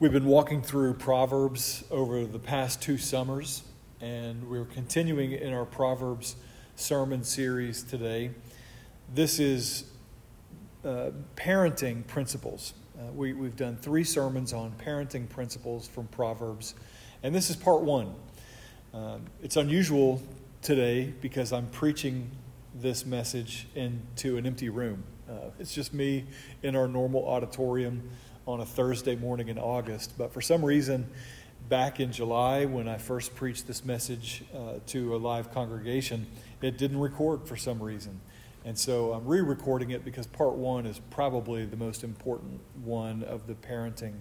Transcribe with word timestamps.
We've 0.00 0.10
been 0.10 0.26
walking 0.26 0.60
through 0.60 0.94
Proverbs 0.94 1.84
over 1.88 2.26
the 2.26 2.40
past 2.40 2.82
two 2.82 2.98
summers, 2.98 3.62
and 4.00 4.50
we're 4.50 4.64
continuing 4.64 5.30
in 5.30 5.54
our 5.54 5.64
Proverbs 5.64 6.34
sermon 6.74 7.22
series 7.22 7.84
today. 7.84 8.32
This 9.14 9.38
is 9.38 9.84
uh, 10.84 11.10
parenting 11.36 12.04
principles. 12.08 12.74
Uh, 12.98 13.12
we, 13.12 13.34
we've 13.34 13.54
done 13.54 13.76
three 13.76 14.02
sermons 14.02 14.52
on 14.52 14.72
parenting 14.84 15.28
principles 15.28 15.86
from 15.86 16.08
Proverbs, 16.08 16.74
and 17.22 17.32
this 17.32 17.48
is 17.48 17.54
part 17.54 17.82
one. 17.82 18.16
Um, 18.92 19.26
it's 19.44 19.56
unusual 19.56 20.20
today 20.60 21.14
because 21.20 21.52
I'm 21.52 21.68
preaching 21.68 22.32
this 22.74 23.06
message 23.06 23.68
into 23.76 24.38
an 24.38 24.44
empty 24.44 24.70
room. 24.70 25.04
Uh, 25.30 25.50
it's 25.60 25.72
just 25.72 25.94
me 25.94 26.24
in 26.64 26.74
our 26.74 26.88
normal 26.88 27.24
auditorium 27.28 28.10
on 28.46 28.60
a 28.60 28.66
Thursday 28.66 29.16
morning 29.16 29.48
in 29.48 29.58
August. 29.58 30.14
But 30.18 30.32
for 30.32 30.40
some 30.40 30.64
reason, 30.64 31.08
back 31.68 32.00
in 32.00 32.12
July, 32.12 32.66
when 32.66 32.88
I 32.88 32.98
first 32.98 33.34
preached 33.34 33.66
this 33.66 33.84
message 33.84 34.44
uh, 34.54 34.74
to 34.88 35.14
a 35.14 35.18
live 35.18 35.52
congregation, 35.52 36.26
it 36.60 36.76
didn't 36.76 37.00
record 37.00 37.46
for 37.46 37.56
some 37.56 37.82
reason. 37.82 38.20
And 38.64 38.78
so 38.78 39.12
I'm 39.12 39.26
re 39.26 39.40
recording 39.40 39.90
it 39.90 40.04
because 40.04 40.26
part 40.26 40.54
one 40.54 40.86
is 40.86 40.98
probably 41.10 41.64
the 41.64 41.76
most 41.76 42.04
important 42.04 42.60
one 42.82 43.22
of 43.24 43.46
the 43.46 43.54
parenting 43.54 44.14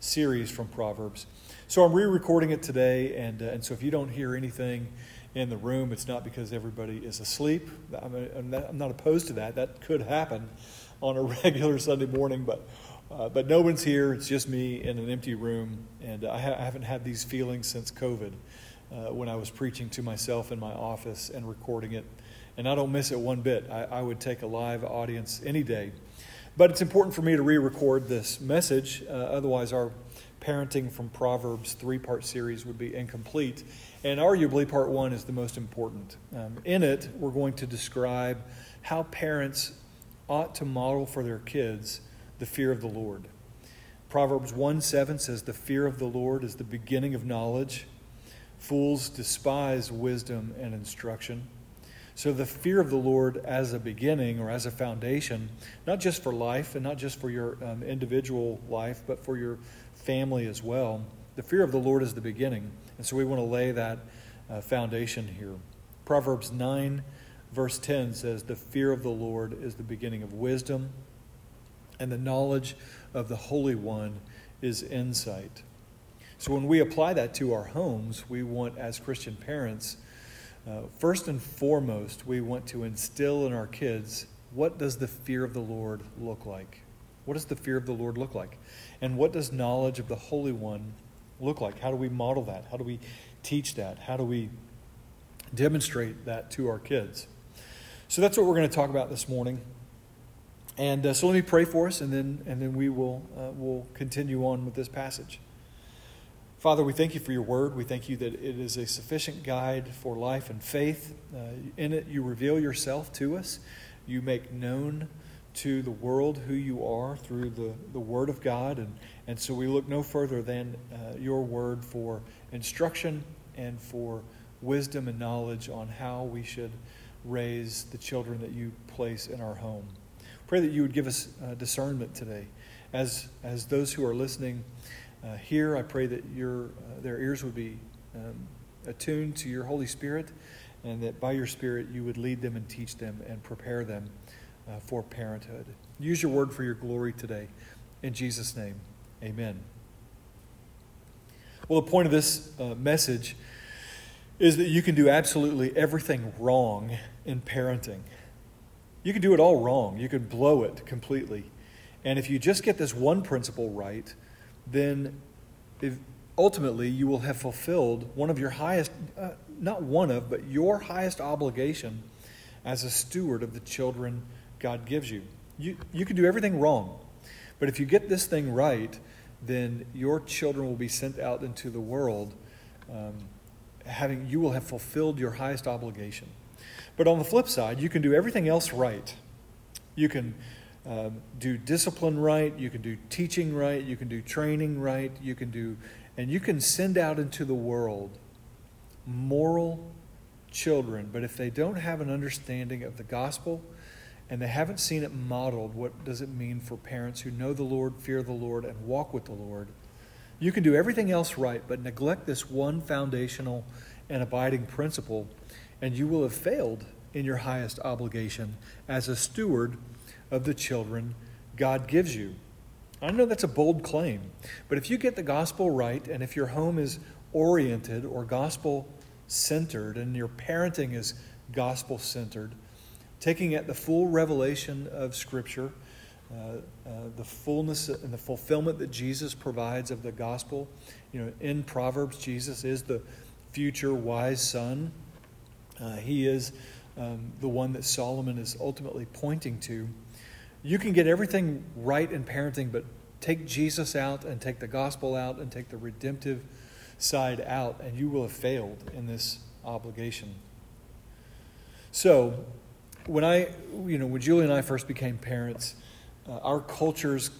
series 0.00 0.50
from 0.50 0.68
Proverbs. 0.68 1.26
So 1.68 1.84
I'm 1.84 1.92
re 1.92 2.04
recording 2.04 2.50
it 2.50 2.62
today. 2.62 3.16
And, 3.16 3.42
uh, 3.42 3.46
and 3.46 3.64
so 3.64 3.74
if 3.74 3.82
you 3.82 3.90
don't 3.90 4.08
hear 4.08 4.34
anything 4.34 4.88
in 5.34 5.48
the 5.48 5.56
room, 5.56 5.92
it's 5.92 6.06
not 6.06 6.22
because 6.22 6.52
everybody 6.52 6.98
is 6.98 7.20
asleep. 7.20 7.68
I'm, 8.00 8.52
I'm 8.52 8.78
not 8.78 8.90
opposed 8.90 9.26
to 9.28 9.32
that. 9.34 9.56
That 9.56 9.80
could 9.80 10.02
happen 10.02 10.48
on 11.00 11.16
a 11.16 11.22
regular 11.44 11.78
Sunday 11.78 12.06
morning, 12.06 12.44
but 12.44 12.66
uh, 13.16 13.28
but 13.28 13.46
no 13.46 13.60
one's 13.60 13.84
here. 13.84 14.12
It's 14.12 14.26
just 14.26 14.48
me 14.48 14.82
in 14.82 14.98
an 14.98 15.08
empty 15.08 15.34
room. 15.34 15.86
And 16.00 16.24
I, 16.24 16.38
ha- 16.38 16.56
I 16.58 16.64
haven't 16.64 16.82
had 16.82 17.04
these 17.04 17.22
feelings 17.22 17.66
since 17.68 17.90
COVID 17.90 18.32
uh, 18.90 19.14
when 19.14 19.28
I 19.28 19.36
was 19.36 19.50
preaching 19.50 19.88
to 19.90 20.02
myself 20.02 20.50
in 20.50 20.58
my 20.58 20.72
office 20.72 21.30
and 21.30 21.48
recording 21.48 21.92
it. 21.92 22.04
And 22.56 22.68
I 22.68 22.74
don't 22.74 22.90
miss 22.90 23.12
it 23.12 23.18
one 23.18 23.40
bit. 23.40 23.70
I, 23.70 23.84
I 23.84 24.02
would 24.02 24.18
take 24.18 24.42
a 24.42 24.46
live 24.46 24.84
audience 24.84 25.40
any 25.44 25.62
day. 25.62 25.92
But 26.56 26.70
it's 26.70 26.82
important 26.82 27.14
for 27.14 27.22
me 27.22 27.36
to 27.36 27.42
re 27.42 27.58
record 27.58 28.08
this 28.08 28.40
message. 28.40 29.04
Uh, 29.08 29.12
otherwise, 29.12 29.72
our 29.72 29.92
parenting 30.40 30.90
from 30.90 31.08
Proverbs 31.08 31.72
three 31.72 31.98
part 31.98 32.24
series 32.24 32.66
would 32.66 32.78
be 32.78 32.94
incomplete. 32.94 33.64
And 34.02 34.20
arguably, 34.20 34.68
part 34.68 34.88
one 34.88 35.12
is 35.12 35.24
the 35.24 35.32
most 35.32 35.56
important. 35.56 36.16
Um, 36.34 36.58
in 36.64 36.82
it, 36.82 37.08
we're 37.16 37.30
going 37.30 37.54
to 37.54 37.66
describe 37.66 38.42
how 38.82 39.04
parents 39.04 39.72
ought 40.28 40.54
to 40.56 40.64
model 40.64 41.06
for 41.06 41.22
their 41.22 41.38
kids 41.38 42.00
the 42.38 42.46
fear 42.46 42.72
of 42.72 42.80
the 42.80 42.88
Lord. 42.88 43.28
Proverbs 44.08 44.52
1 44.52 44.80
7 44.80 45.18
says, 45.18 45.42
The 45.42 45.52
fear 45.52 45.86
of 45.86 45.98
the 45.98 46.04
Lord 46.06 46.44
is 46.44 46.56
the 46.56 46.64
beginning 46.64 47.14
of 47.14 47.24
knowledge. 47.24 47.86
Fools 48.58 49.08
despise 49.08 49.90
wisdom 49.90 50.54
and 50.58 50.72
instruction. 50.72 51.48
So, 52.14 52.32
the 52.32 52.46
fear 52.46 52.80
of 52.80 52.90
the 52.90 52.96
Lord 52.96 53.38
as 53.44 53.72
a 53.72 53.80
beginning 53.80 54.38
or 54.38 54.50
as 54.50 54.66
a 54.66 54.70
foundation, 54.70 55.50
not 55.84 55.98
just 55.98 56.22
for 56.22 56.32
life 56.32 56.76
and 56.76 56.84
not 56.84 56.96
just 56.96 57.20
for 57.20 57.28
your 57.28 57.58
um, 57.64 57.82
individual 57.82 58.60
life, 58.68 59.02
but 59.04 59.18
for 59.18 59.36
your 59.36 59.58
family 59.94 60.46
as 60.46 60.62
well. 60.62 61.04
The 61.34 61.42
fear 61.42 61.64
of 61.64 61.72
the 61.72 61.78
Lord 61.78 62.04
is 62.04 62.14
the 62.14 62.20
beginning. 62.20 62.70
And 62.96 63.04
so, 63.04 63.16
we 63.16 63.24
want 63.24 63.40
to 63.40 63.44
lay 63.44 63.72
that 63.72 63.98
uh, 64.48 64.60
foundation 64.60 65.26
here. 65.26 65.56
Proverbs 66.04 66.52
9, 66.52 67.02
verse 67.52 67.80
10 67.80 68.14
says, 68.14 68.44
The 68.44 68.54
fear 68.54 68.92
of 68.92 69.02
the 69.02 69.08
Lord 69.08 69.60
is 69.60 69.74
the 69.74 69.82
beginning 69.82 70.22
of 70.22 70.32
wisdom 70.32 70.90
and 71.98 72.10
the 72.10 72.18
knowledge 72.18 72.76
of 73.12 73.28
the 73.28 73.36
Holy 73.36 73.74
One 73.74 74.20
is 74.62 74.82
insight. 74.82 75.62
So 76.38 76.52
when 76.52 76.66
we 76.66 76.80
apply 76.80 77.14
that 77.14 77.34
to 77.34 77.52
our 77.52 77.64
homes, 77.64 78.24
we 78.28 78.42
want, 78.42 78.76
as 78.78 78.98
Christian 78.98 79.36
parents, 79.36 79.96
uh, 80.68 80.82
first 80.98 81.28
and 81.28 81.40
foremost, 81.40 82.26
we 82.26 82.40
want 82.40 82.66
to 82.68 82.84
instill 82.84 83.46
in 83.46 83.52
our 83.52 83.66
kids 83.66 84.26
what 84.52 84.78
does 84.78 84.98
the 84.98 85.08
fear 85.08 85.42
of 85.42 85.52
the 85.52 85.60
Lord 85.60 86.02
look 86.18 86.46
like? 86.46 86.80
What 87.24 87.34
does 87.34 87.44
the 87.44 87.56
fear 87.56 87.76
of 87.76 87.86
the 87.86 87.92
Lord 87.92 88.16
look 88.16 88.34
like? 88.34 88.56
And 89.00 89.16
what 89.16 89.32
does 89.32 89.50
knowledge 89.52 89.98
of 89.98 90.08
the 90.08 90.16
Holy 90.16 90.52
One 90.52 90.94
look 91.40 91.60
like? 91.60 91.80
How 91.80 91.90
do 91.90 91.96
we 91.96 92.08
model 92.08 92.44
that? 92.44 92.66
How 92.70 92.76
do 92.76 92.84
we 92.84 93.00
teach 93.42 93.74
that? 93.74 93.98
How 93.98 94.16
do 94.16 94.22
we 94.22 94.50
demonstrate 95.54 96.24
that 96.26 96.50
to 96.52 96.68
our 96.68 96.78
kids? 96.78 97.26
So 98.08 98.22
that's 98.22 98.36
what 98.36 98.46
we're 98.46 98.54
going 98.54 98.68
to 98.68 98.74
talk 98.74 98.90
about 98.90 99.10
this 99.10 99.28
morning. 99.28 99.60
And 100.76 101.06
uh, 101.06 101.14
so 101.14 101.28
let 101.28 101.34
me 101.34 101.42
pray 101.42 101.64
for 101.64 101.86
us, 101.86 102.00
and 102.00 102.12
then, 102.12 102.42
and 102.46 102.60
then 102.60 102.74
we 102.74 102.88
will 102.88 103.22
uh, 103.36 103.52
will 103.52 103.86
continue 103.94 104.44
on 104.44 104.64
with 104.64 104.74
this 104.74 104.88
passage. 104.88 105.38
Father, 106.58 106.82
we 106.82 106.92
thank 106.92 107.14
you 107.14 107.20
for 107.20 107.30
your 107.30 107.42
word. 107.42 107.76
We 107.76 107.84
thank 107.84 108.08
you 108.08 108.16
that 108.16 108.34
it 108.34 108.58
is 108.58 108.76
a 108.76 108.86
sufficient 108.86 109.42
guide 109.42 109.94
for 109.94 110.16
life 110.16 110.48
and 110.48 110.62
faith. 110.62 111.14
Uh, 111.34 111.38
in 111.76 111.92
it, 111.92 112.06
you 112.08 112.22
reveal 112.22 112.58
yourself 112.58 113.12
to 113.12 113.36
us. 113.36 113.60
You 114.06 114.22
make 114.22 114.50
known 114.50 115.08
to 115.56 115.82
the 115.82 115.90
world 115.90 116.38
who 116.38 116.54
you 116.54 116.84
are 116.84 117.16
through 117.16 117.50
the, 117.50 117.74
the 117.92 118.00
word 118.00 118.28
of 118.28 118.40
God. 118.40 118.78
And, 118.78 118.96
and 119.26 119.38
so 119.38 119.54
we 119.54 119.66
look 119.66 119.86
no 119.88 120.02
further 120.02 120.42
than 120.42 120.76
uh, 120.92 121.16
your 121.18 121.44
word 121.44 121.84
for 121.84 122.22
instruction 122.50 123.22
and 123.56 123.80
for 123.80 124.22
wisdom 124.62 125.06
and 125.06 125.18
knowledge 125.18 125.68
on 125.68 125.88
how 125.88 126.24
we 126.24 126.42
should 126.42 126.72
raise 127.24 127.84
the 127.84 127.98
children 127.98 128.40
that 128.40 128.52
you 128.52 128.72
place 128.88 129.26
in 129.28 129.40
our 129.40 129.54
home. 129.54 129.86
Pray 130.46 130.60
that 130.60 130.72
you 130.72 130.82
would 130.82 130.92
give 130.92 131.06
us 131.06 131.28
uh, 131.42 131.54
discernment 131.54 132.14
today. 132.14 132.46
As, 132.92 133.28
as 133.42 133.66
those 133.66 133.92
who 133.92 134.04
are 134.04 134.14
listening 134.14 134.62
uh, 135.24 135.36
here, 135.36 135.76
I 135.76 135.82
pray 135.82 136.06
that 136.06 136.22
your, 136.34 136.66
uh, 136.66 137.00
their 137.00 137.18
ears 137.18 137.42
would 137.42 137.54
be 137.54 137.78
um, 138.14 138.46
attuned 138.86 139.36
to 139.36 139.48
your 139.48 139.64
Holy 139.64 139.86
Spirit 139.86 140.28
and 140.84 141.02
that 141.02 141.18
by 141.18 141.32
your 141.32 141.46
Spirit 141.46 141.88
you 141.92 142.04
would 142.04 142.18
lead 142.18 142.42
them 142.42 142.56
and 142.56 142.68
teach 142.68 142.98
them 142.98 143.22
and 143.26 143.42
prepare 143.42 143.84
them 143.84 144.10
uh, 144.68 144.72
for 144.80 145.02
parenthood. 145.02 145.64
Use 145.98 146.22
your 146.22 146.30
word 146.30 146.52
for 146.52 146.62
your 146.62 146.74
glory 146.74 147.14
today. 147.14 147.48
In 148.02 148.12
Jesus' 148.12 148.54
name, 148.54 148.74
amen. 149.22 149.60
Well, 151.68 151.80
the 151.80 151.90
point 151.90 152.04
of 152.04 152.12
this 152.12 152.50
uh, 152.60 152.74
message 152.74 153.34
is 154.38 154.58
that 154.58 154.68
you 154.68 154.82
can 154.82 154.94
do 154.94 155.08
absolutely 155.08 155.74
everything 155.74 156.34
wrong 156.38 156.98
in 157.24 157.40
parenting. 157.40 158.00
You 159.04 159.12
can 159.12 159.22
do 159.22 159.32
it 159.34 159.38
all 159.38 159.60
wrong. 159.60 159.98
You 159.98 160.08
can 160.08 160.24
blow 160.24 160.64
it 160.64 160.84
completely. 160.84 161.44
And 162.04 162.18
if 162.18 162.28
you 162.28 162.38
just 162.38 162.62
get 162.62 162.76
this 162.76 162.92
one 162.94 163.22
principle 163.22 163.70
right, 163.70 164.12
then 164.66 165.20
ultimately 166.36 166.88
you 166.88 167.06
will 167.06 167.20
have 167.20 167.36
fulfilled 167.36 168.10
one 168.16 168.30
of 168.30 168.38
your 168.38 168.50
highest, 168.50 168.90
uh, 169.16 169.30
not 169.60 169.82
one 169.82 170.10
of, 170.10 170.28
but 170.28 170.44
your 170.48 170.78
highest 170.78 171.20
obligation 171.20 172.02
as 172.64 172.82
a 172.82 172.90
steward 172.90 173.42
of 173.42 173.54
the 173.54 173.60
children 173.60 174.22
God 174.58 174.86
gives 174.86 175.10
you. 175.10 175.22
You, 175.58 175.76
you 175.92 176.04
can 176.04 176.16
do 176.16 176.24
everything 176.24 176.58
wrong. 176.58 176.98
But 177.60 177.68
if 177.68 177.78
you 177.78 177.86
get 177.86 178.08
this 178.08 178.26
thing 178.26 178.52
right, 178.52 178.98
then 179.42 179.86
your 179.94 180.20
children 180.20 180.66
will 180.66 180.76
be 180.76 180.88
sent 180.88 181.18
out 181.18 181.42
into 181.42 181.70
the 181.70 181.80
world 181.80 182.34
um, 182.90 183.14
having 183.86 184.26
you 184.28 184.40
will 184.40 184.52
have 184.52 184.64
fulfilled 184.64 185.18
your 185.18 185.32
highest 185.32 185.66
obligation. 185.66 186.28
But 186.96 187.08
on 187.08 187.18
the 187.18 187.24
flip 187.24 187.48
side, 187.48 187.80
you 187.80 187.88
can 187.88 188.02
do 188.02 188.14
everything 188.14 188.48
else 188.48 188.72
right. 188.72 189.14
You 189.96 190.08
can 190.08 190.34
um, 190.86 191.22
do 191.38 191.56
discipline 191.56 192.18
right, 192.18 192.56
you 192.58 192.68
can 192.68 192.82
do 192.82 192.96
teaching 193.08 193.54
right, 193.54 193.82
you 193.82 193.96
can 193.96 194.08
do 194.08 194.20
training 194.20 194.80
right, 194.80 195.12
you 195.22 195.34
can 195.34 195.50
do, 195.50 195.76
and 196.16 196.30
you 196.30 196.40
can 196.40 196.60
send 196.60 196.98
out 196.98 197.18
into 197.18 197.44
the 197.44 197.54
world 197.54 198.18
moral 199.06 199.90
children. 200.50 201.08
But 201.12 201.24
if 201.24 201.36
they 201.36 201.50
don't 201.50 201.76
have 201.76 202.00
an 202.00 202.10
understanding 202.10 202.82
of 202.82 202.96
the 202.96 203.02
gospel 203.02 203.62
and 204.30 204.40
they 204.40 204.46
haven't 204.46 204.78
seen 204.78 205.02
it 205.02 205.12
modeled, 205.12 205.74
what 205.74 206.04
does 206.04 206.20
it 206.20 206.28
mean 206.28 206.60
for 206.60 206.76
parents 206.76 207.22
who 207.22 207.30
know 207.30 207.52
the 207.52 207.62
Lord, 207.62 207.94
fear 207.98 208.22
the 208.22 208.32
Lord, 208.32 208.64
and 208.64 208.86
walk 208.86 209.12
with 209.12 209.24
the 209.24 209.32
Lord? 209.32 209.68
You 210.38 210.52
can 210.52 210.62
do 210.62 210.74
everything 210.74 211.10
else 211.10 211.38
right, 211.38 211.62
but 211.66 211.80
neglect 211.80 212.26
this 212.26 212.50
one 212.50 212.80
foundational 212.80 213.64
and 214.08 214.22
abiding 214.22 214.66
principle 214.66 215.28
and 215.80 215.96
you 215.96 216.06
will 216.06 216.22
have 216.22 216.34
failed 216.34 216.84
in 217.12 217.24
your 217.24 217.38
highest 217.38 217.78
obligation 217.80 218.56
as 218.88 219.08
a 219.08 219.16
steward 219.16 219.76
of 220.30 220.44
the 220.44 220.54
children 220.54 221.14
God 221.56 221.86
gives 221.86 222.16
you. 222.16 222.34
I 223.00 223.10
know 223.10 223.26
that's 223.26 223.44
a 223.44 223.48
bold 223.48 223.82
claim, 223.82 224.32
but 224.68 224.78
if 224.78 224.90
you 224.90 224.98
get 224.98 225.14
the 225.14 225.22
gospel 225.22 225.70
right, 225.70 226.06
and 226.08 226.22
if 226.22 226.36
your 226.36 226.46
home 226.46 226.78
is 226.78 226.98
oriented 227.32 228.04
or 228.04 228.24
gospel 228.24 228.88
centered, 229.26 229.96
and 229.96 230.16
your 230.16 230.28
parenting 230.28 230.94
is 230.94 231.14
gospel 231.52 231.98
centered, 231.98 232.54
taking 233.20 233.54
at 233.54 233.66
the 233.66 233.74
full 233.74 234.08
revelation 234.08 234.88
of 234.92 235.14
Scripture, 235.14 235.72
uh, 236.32 236.34
uh, 236.86 236.90
the 237.16 237.24
fullness 237.24 237.88
and 237.88 238.12
the 238.12 238.18
fulfillment 238.18 238.78
that 238.78 238.90
Jesus 238.90 239.34
provides 239.34 239.90
of 239.90 240.02
the 240.02 240.12
gospel. 240.12 240.68
You 241.12 241.22
know, 241.22 241.32
in 241.40 241.62
Proverbs, 241.62 242.18
Jesus 242.18 242.64
is 242.64 242.82
the 242.82 243.02
future 243.52 243.94
wise 243.94 244.42
son 244.42 244.90
uh, 245.80 245.96
he 245.96 246.26
is 246.26 246.52
um, 246.96 247.32
the 247.40 247.48
one 247.48 247.72
that 247.72 247.84
Solomon 247.84 248.38
is 248.38 248.56
ultimately 248.60 249.06
pointing 249.06 249.58
to. 249.60 249.88
You 250.62 250.78
can 250.78 250.92
get 250.92 251.06
everything 251.06 251.64
right 251.76 252.10
in 252.10 252.24
parenting, 252.24 252.72
but 252.72 252.84
Take 253.24 253.46
Jesus 253.46 253.96
out 253.96 254.26
and 254.26 254.38
take 254.38 254.58
the 254.58 254.66
gospel 254.66 255.14
out 255.14 255.38
and 255.38 255.50
take 255.50 255.70
the 255.70 255.78
redemptive 255.78 256.44
side 256.98 257.40
out, 257.40 257.80
and 257.80 257.98
you 257.98 258.10
will 258.10 258.20
have 258.20 258.32
failed 258.32 258.90
in 258.92 259.06
this 259.06 259.38
obligation. 259.64 260.34
So, 261.90 262.44
when 263.06 263.24
I, 263.24 263.48
you 263.86 263.96
know, 263.96 264.06
when 264.06 264.20
Julie 264.20 264.44
and 264.44 264.52
I 264.52 264.60
first 264.60 264.86
became 264.86 265.16
parents, 265.16 265.74
uh, 266.28 266.32
our 266.40 266.60
culture's 266.60 267.30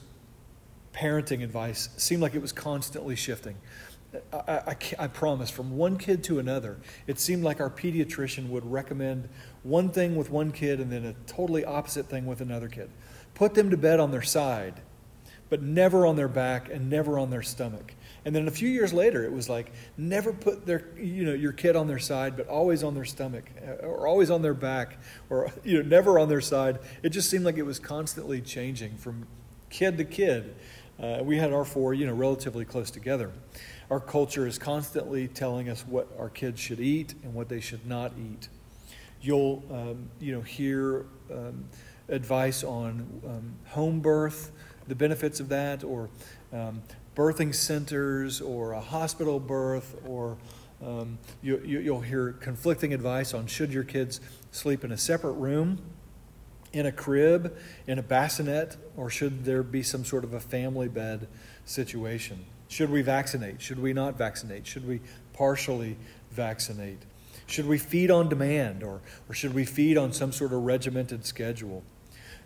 parenting 0.94 1.44
advice 1.44 1.90
seemed 1.98 2.22
like 2.22 2.34
it 2.34 2.40
was 2.40 2.52
constantly 2.52 3.14
shifting. 3.14 3.58
I, 4.32 4.36
I, 4.38 4.76
I, 4.98 5.06
promise, 5.08 5.50
from 5.50 5.76
one 5.76 5.96
kid 5.96 6.24
to 6.24 6.38
another, 6.38 6.78
it 7.06 7.18
seemed 7.18 7.42
like 7.42 7.60
our 7.60 7.70
pediatrician 7.70 8.48
would 8.48 8.70
recommend 8.70 9.28
one 9.62 9.90
thing 9.90 10.16
with 10.16 10.30
one 10.30 10.52
kid 10.52 10.80
and 10.80 10.90
then 10.90 11.04
a 11.04 11.14
totally 11.26 11.64
opposite 11.64 12.06
thing 12.06 12.26
with 12.26 12.40
another 12.40 12.68
kid. 12.68 12.90
Put 13.34 13.54
them 13.54 13.70
to 13.70 13.76
bed 13.76 14.00
on 14.00 14.10
their 14.10 14.22
side, 14.22 14.80
but 15.48 15.62
never 15.62 16.06
on 16.06 16.16
their 16.16 16.28
back 16.28 16.68
and 16.70 16.90
never 16.90 17.18
on 17.18 17.30
their 17.30 17.42
stomach. 17.42 17.94
And 18.24 18.34
then 18.34 18.48
a 18.48 18.50
few 18.50 18.68
years 18.68 18.92
later, 18.92 19.24
it 19.24 19.32
was 19.32 19.48
like 19.48 19.72
never 19.96 20.32
put 20.32 20.64
their, 20.64 20.88
you 20.96 21.24
know, 21.24 21.34
your 21.34 21.52
kid 21.52 21.76
on 21.76 21.86
their 21.86 21.98
side, 21.98 22.36
but 22.36 22.48
always 22.48 22.82
on 22.82 22.94
their 22.94 23.04
stomach, 23.04 23.44
uh, 23.62 23.86
or 23.86 24.06
always 24.06 24.30
on 24.30 24.42
their 24.42 24.54
back, 24.54 24.98
or 25.28 25.52
you 25.64 25.82
know, 25.82 25.88
never 25.88 26.18
on 26.18 26.28
their 26.28 26.40
side. 26.40 26.78
It 27.02 27.10
just 27.10 27.28
seemed 27.28 27.44
like 27.44 27.56
it 27.56 27.64
was 27.64 27.78
constantly 27.78 28.40
changing 28.40 28.96
from 28.96 29.26
kid 29.68 29.98
to 29.98 30.04
kid. 30.04 30.54
Uh, 30.98 31.18
we 31.22 31.36
had 31.36 31.52
our 31.52 31.64
four, 31.64 31.92
you 31.92 32.06
know, 32.06 32.14
relatively 32.14 32.64
close 32.64 32.90
together. 32.90 33.32
Our 33.94 34.00
culture 34.00 34.44
is 34.44 34.58
constantly 34.58 35.28
telling 35.28 35.68
us 35.68 35.86
what 35.86 36.08
our 36.18 36.28
kids 36.28 36.58
should 36.58 36.80
eat 36.80 37.14
and 37.22 37.32
what 37.32 37.48
they 37.48 37.60
should 37.60 37.86
not 37.86 38.10
eat. 38.18 38.48
You'll, 39.20 39.62
um, 39.70 40.10
you 40.18 40.34
know, 40.34 40.40
hear 40.40 41.06
um, 41.30 41.66
advice 42.08 42.64
on 42.64 43.06
um, 43.24 43.54
home 43.68 44.00
birth, 44.00 44.50
the 44.88 44.96
benefits 44.96 45.38
of 45.38 45.48
that, 45.50 45.84
or 45.84 46.10
um, 46.52 46.82
birthing 47.14 47.54
centers, 47.54 48.40
or 48.40 48.72
a 48.72 48.80
hospital 48.80 49.38
birth, 49.38 49.94
or 50.04 50.38
um, 50.84 51.16
you, 51.40 51.62
you, 51.64 51.78
you'll 51.78 52.00
hear 52.00 52.32
conflicting 52.32 52.92
advice 52.92 53.32
on 53.32 53.46
should 53.46 53.72
your 53.72 53.84
kids 53.84 54.20
sleep 54.50 54.82
in 54.82 54.90
a 54.90 54.98
separate 54.98 55.34
room 55.34 55.78
in 56.72 56.84
a 56.84 56.90
crib, 56.90 57.56
in 57.86 58.00
a 58.00 58.02
bassinet, 58.02 58.76
or 58.96 59.08
should 59.08 59.44
there 59.44 59.62
be 59.62 59.84
some 59.84 60.04
sort 60.04 60.24
of 60.24 60.34
a 60.34 60.40
family 60.40 60.88
bed 60.88 61.28
situation? 61.64 62.44
Should 62.68 62.90
we 62.90 63.02
vaccinate? 63.02 63.60
Should 63.60 63.78
we 63.78 63.92
not 63.92 64.16
vaccinate? 64.16 64.66
Should 64.66 64.86
we 64.86 65.00
partially 65.32 65.96
vaccinate? 66.30 66.98
Should 67.46 67.66
we 67.66 67.78
feed 67.78 68.10
on 68.10 68.28
demand 68.28 68.82
or, 68.82 69.00
or 69.28 69.34
should 69.34 69.54
we 69.54 69.64
feed 69.64 69.98
on 69.98 70.12
some 70.12 70.32
sort 70.32 70.52
of 70.52 70.62
regimented 70.62 71.26
schedule? 71.26 71.82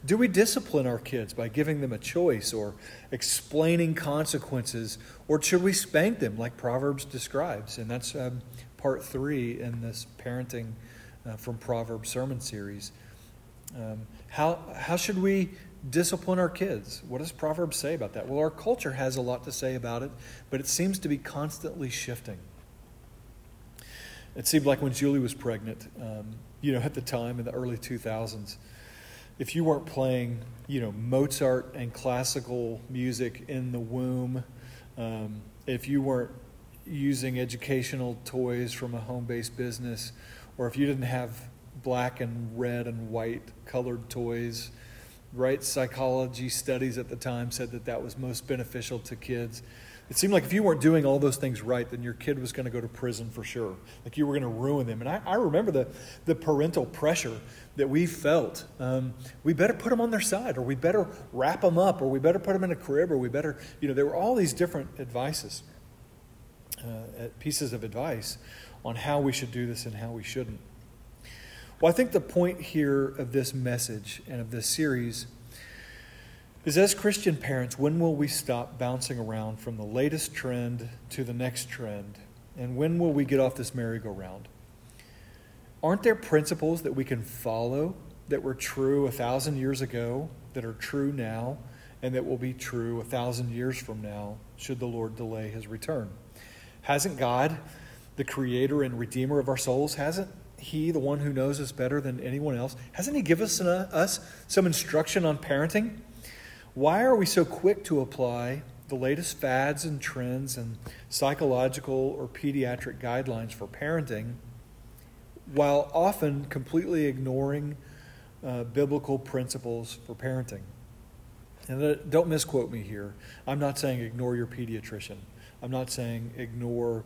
Do 0.04 0.16
we 0.16 0.28
discipline 0.28 0.86
our 0.86 0.98
kids 0.98 1.32
by 1.32 1.48
giving 1.48 1.80
them 1.80 1.92
a 1.92 1.98
choice 1.98 2.52
or 2.52 2.74
explaining 3.10 3.94
consequences, 3.94 4.98
or 5.26 5.42
should 5.42 5.62
we 5.62 5.72
spank 5.72 6.20
them 6.20 6.38
like 6.38 6.56
Proverbs 6.56 7.04
describes? 7.04 7.78
And 7.78 7.90
that's 7.90 8.14
um, 8.14 8.40
part 8.76 9.04
three 9.04 9.60
in 9.60 9.80
this 9.80 10.06
parenting 10.24 10.72
uh, 11.26 11.36
from 11.36 11.58
Proverbs 11.58 12.08
sermon 12.08 12.40
series. 12.40 12.92
Um, 13.76 14.06
how, 14.28 14.60
how 14.74 14.96
should 14.96 15.20
we 15.20 15.50
discipline 15.88 16.38
our 16.38 16.48
kids. 16.48 17.02
What 17.08 17.18
does 17.18 17.32
Proverbs 17.32 17.76
say 17.76 17.94
about 17.94 18.12
that? 18.14 18.28
Well, 18.28 18.38
our 18.38 18.50
culture 18.50 18.92
has 18.92 19.16
a 19.16 19.20
lot 19.20 19.44
to 19.44 19.52
say 19.52 19.74
about 19.74 20.02
it, 20.02 20.10
but 20.50 20.60
it 20.60 20.66
seems 20.66 20.98
to 21.00 21.08
be 21.08 21.18
constantly 21.18 21.90
shifting. 21.90 22.38
It 24.36 24.46
seemed 24.46 24.66
like 24.66 24.82
when 24.82 24.92
Julie 24.92 25.20
was 25.20 25.34
pregnant, 25.34 25.88
um, 26.00 26.34
you 26.60 26.72
know, 26.72 26.80
at 26.80 26.94
the 26.94 27.00
time 27.00 27.38
in 27.38 27.44
the 27.44 27.52
early 27.52 27.76
2000s, 27.76 28.56
if 29.38 29.54
you 29.54 29.64
weren't 29.64 29.86
playing, 29.86 30.40
you 30.66 30.80
know, 30.80 30.92
Mozart 30.92 31.74
and 31.74 31.92
classical 31.92 32.80
music 32.90 33.44
in 33.48 33.72
the 33.72 33.78
womb, 33.78 34.44
um, 34.96 35.40
if 35.66 35.88
you 35.88 36.02
weren't 36.02 36.32
using 36.84 37.38
educational 37.38 38.18
toys 38.24 38.72
from 38.72 38.94
a 38.94 39.00
home 39.00 39.24
based 39.24 39.56
business, 39.56 40.12
or 40.56 40.66
if 40.66 40.76
you 40.76 40.86
didn't 40.86 41.02
have 41.02 41.48
black 41.82 42.20
and 42.20 42.58
red 42.58 42.86
and 42.86 43.10
white 43.10 43.42
colored 43.64 44.08
toys, 44.10 44.72
right? 45.32 45.62
Psychology 45.62 46.48
studies 46.48 46.98
at 46.98 47.08
the 47.08 47.16
time 47.16 47.50
said 47.50 47.70
that 47.72 47.84
that 47.84 48.02
was 48.02 48.16
most 48.16 48.46
beneficial 48.46 48.98
to 49.00 49.16
kids. 49.16 49.62
It 50.10 50.16
seemed 50.16 50.32
like 50.32 50.44
if 50.44 50.54
you 50.54 50.62
weren't 50.62 50.80
doing 50.80 51.04
all 51.04 51.18
those 51.18 51.36
things 51.36 51.60
right, 51.60 51.88
then 51.88 52.02
your 52.02 52.14
kid 52.14 52.38
was 52.38 52.50
going 52.50 52.64
to 52.64 52.70
go 52.70 52.80
to 52.80 52.88
prison 52.88 53.28
for 53.28 53.44
sure. 53.44 53.76
Like 54.06 54.16
you 54.16 54.26
were 54.26 54.32
going 54.32 54.50
to 54.50 54.58
ruin 54.58 54.86
them. 54.86 55.02
And 55.02 55.08
I, 55.08 55.20
I 55.26 55.34
remember 55.34 55.70
the, 55.70 55.86
the 56.24 56.34
parental 56.34 56.86
pressure 56.86 57.38
that 57.76 57.90
we 57.90 58.06
felt. 58.06 58.64
Um, 58.80 59.12
we 59.44 59.52
better 59.52 59.74
put 59.74 59.90
them 59.90 60.00
on 60.00 60.10
their 60.10 60.20
side, 60.20 60.56
or 60.56 60.62
we 60.62 60.74
better 60.74 61.06
wrap 61.32 61.60
them 61.60 61.76
up, 61.76 62.00
or 62.00 62.08
we 62.08 62.18
better 62.18 62.38
put 62.38 62.54
them 62.54 62.64
in 62.64 62.70
a 62.70 62.76
crib, 62.76 63.12
or 63.12 63.18
we 63.18 63.28
better, 63.28 63.58
you 63.80 63.88
know, 63.88 63.94
there 63.94 64.06
were 64.06 64.16
all 64.16 64.34
these 64.34 64.54
different 64.54 64.88
advices, 64.98 65.62
uh, 66.78 67.28
pieces 67.38 67.74
of 67.74 67.84
advice 67.84 68.38
on 68.86 68.96
how 68.96 69.20
we 69.20 69.32
should 69.32 69.52
do 69.52 69.66
this 69.66 69.84
and 69.84 69.94
how 69.94 70.10
we 70.10 70.22
shouldn't. 70.22 70.60
Well, 71.80 71.92
I 71.92 71.94
think 71.94 72.10
the 72.10 72.20
point 72.20 72.60
here 72.60 73.06
of 73.06 73.30
this 73.30 73.54
message 73.54 74.20
and 74.26 74.40
of 74.40 74.50
this 74.50 74.66
series 74.66 75.28
is 76.64 76.76
as 76.76 76.92
Christian 76.92 77.36
parents, 77.36 77.78
when 77.78 78.00
will 78.00 78.16
we 78.16 78.26
stop 78.26 78.80
bouncing 78.80 79.16
around 79.16 79.60
from 79.60 79.76
the 79.76 79.84
latest 79.84 80.34
trend 80.34 80.88
to 81.10 81.22
the 81.22 81.32
next 81.32 81.68
trend? 81.68 82.18
And 82.56 82.76
when 82.76 82.98
will 82.98 83.12
we 83.12 83.24
get 83.24 83.38
off 83.38 83.54
this 83.54 83.76
merry-go-round? 83.76 84.48
Aren't 85.80 86.02
there 86.02 86.16
principles 86.16 86.82
that 86.82 86.96
we 86.96 87.04
can 87.04 87.22
follow 87.22 87.94
that 88.28 88.42
were 88.42 88.54
true 88.54 89.06
a 89.06 89.12
thousand 89.12 89.56
years 89.56 89.80
ago, 89.80 90.28
that 90.54 90.64
are 90.64 90.72
true 90.72 91.12
now, 91.12 91.58
and 92.02 92.12
that 92.12 92.26
will 92.26 92.38
be 92.38 92.54
true 92.54 93.00
a 93.00 93.04
thousand 93.04 93.52
years 93.52 93.80
from 93.80 94.02
now, 94.02 94.38
should 94.56 94.80
the 94.80 94.86
Lord 94.86 95.14
delay 95.14 95.48
his 95.48 95.68
return? 95.68 96.10
Hasn't 96.82 97.18
God, 97.18 97.56
the 98.16 98.24
creator 98.24 98.82
and 98.82 98.98
redeemer 98.98 99.38
of 99.38 99.48
our 99.48 99.56
souls, 99.56 99.94
hasn't 99.94 100.28
he, 100.58 100.90
the 100.90 100.98
one 100.98 101.20
who 101.20 101.32
knows 101.32 101.60
us 101.60 101.72
better 101.72 102.00
than 102.00 102.20
anyone 102.20 102.56
else, 102.56 102.76
hasn't 102.92 103.16
He 103.16 103.22
given 103.22 103.44
us, 103.44 103.60
uh, 103.60 103.88
us 103.92 104.20
some 104.46 104.66
instruction 104.66 105.24
on 105.24 105.38
parenting? 105.38 105.98
Why 106.74 107.02
are 107.02 107.16
we 107.16 107.26
so 107.26 107.44
quick 107.44 107.84
to 107.84 108.00
apply 108.00 108.62
the 108.88 108.94
latest 108.94 109.38
fads 109.38 109.84
and 109.84 110.00
trends 110.00 110.56
and 110.56 110.78
psychological 111.08 112.16
or 112.18 112.28
pediatric 112.28 113.00
guidelines 113.00 113.52
for 113.52 113.66
parenting 113.66 114.34
while 115.52 115.90
often 115.94 116.44
completely 116.46 117.06
ignoring 117.06 117.76
uh, 118.44 118.64
biblical 118.64 119.18
principles 119.18 119.98
for 120.06 120.14
parenting? 120.14 120.62
And 121.68 122.10
don't 122.10 122.28
misquote 122.28 122.70
me 122.70 122.82
here. 122.82 123.14
I'm 123.46 123.58
not 123.58 123.78
saying 123.78 124.00
ignore 124.00 124.36
your 124.36 124.46
pediatrician. 124.46 125.16
I'm 125.62 125.70
not 125.70 125.90
saying 125.90 126.32
ignore 126.36 127.04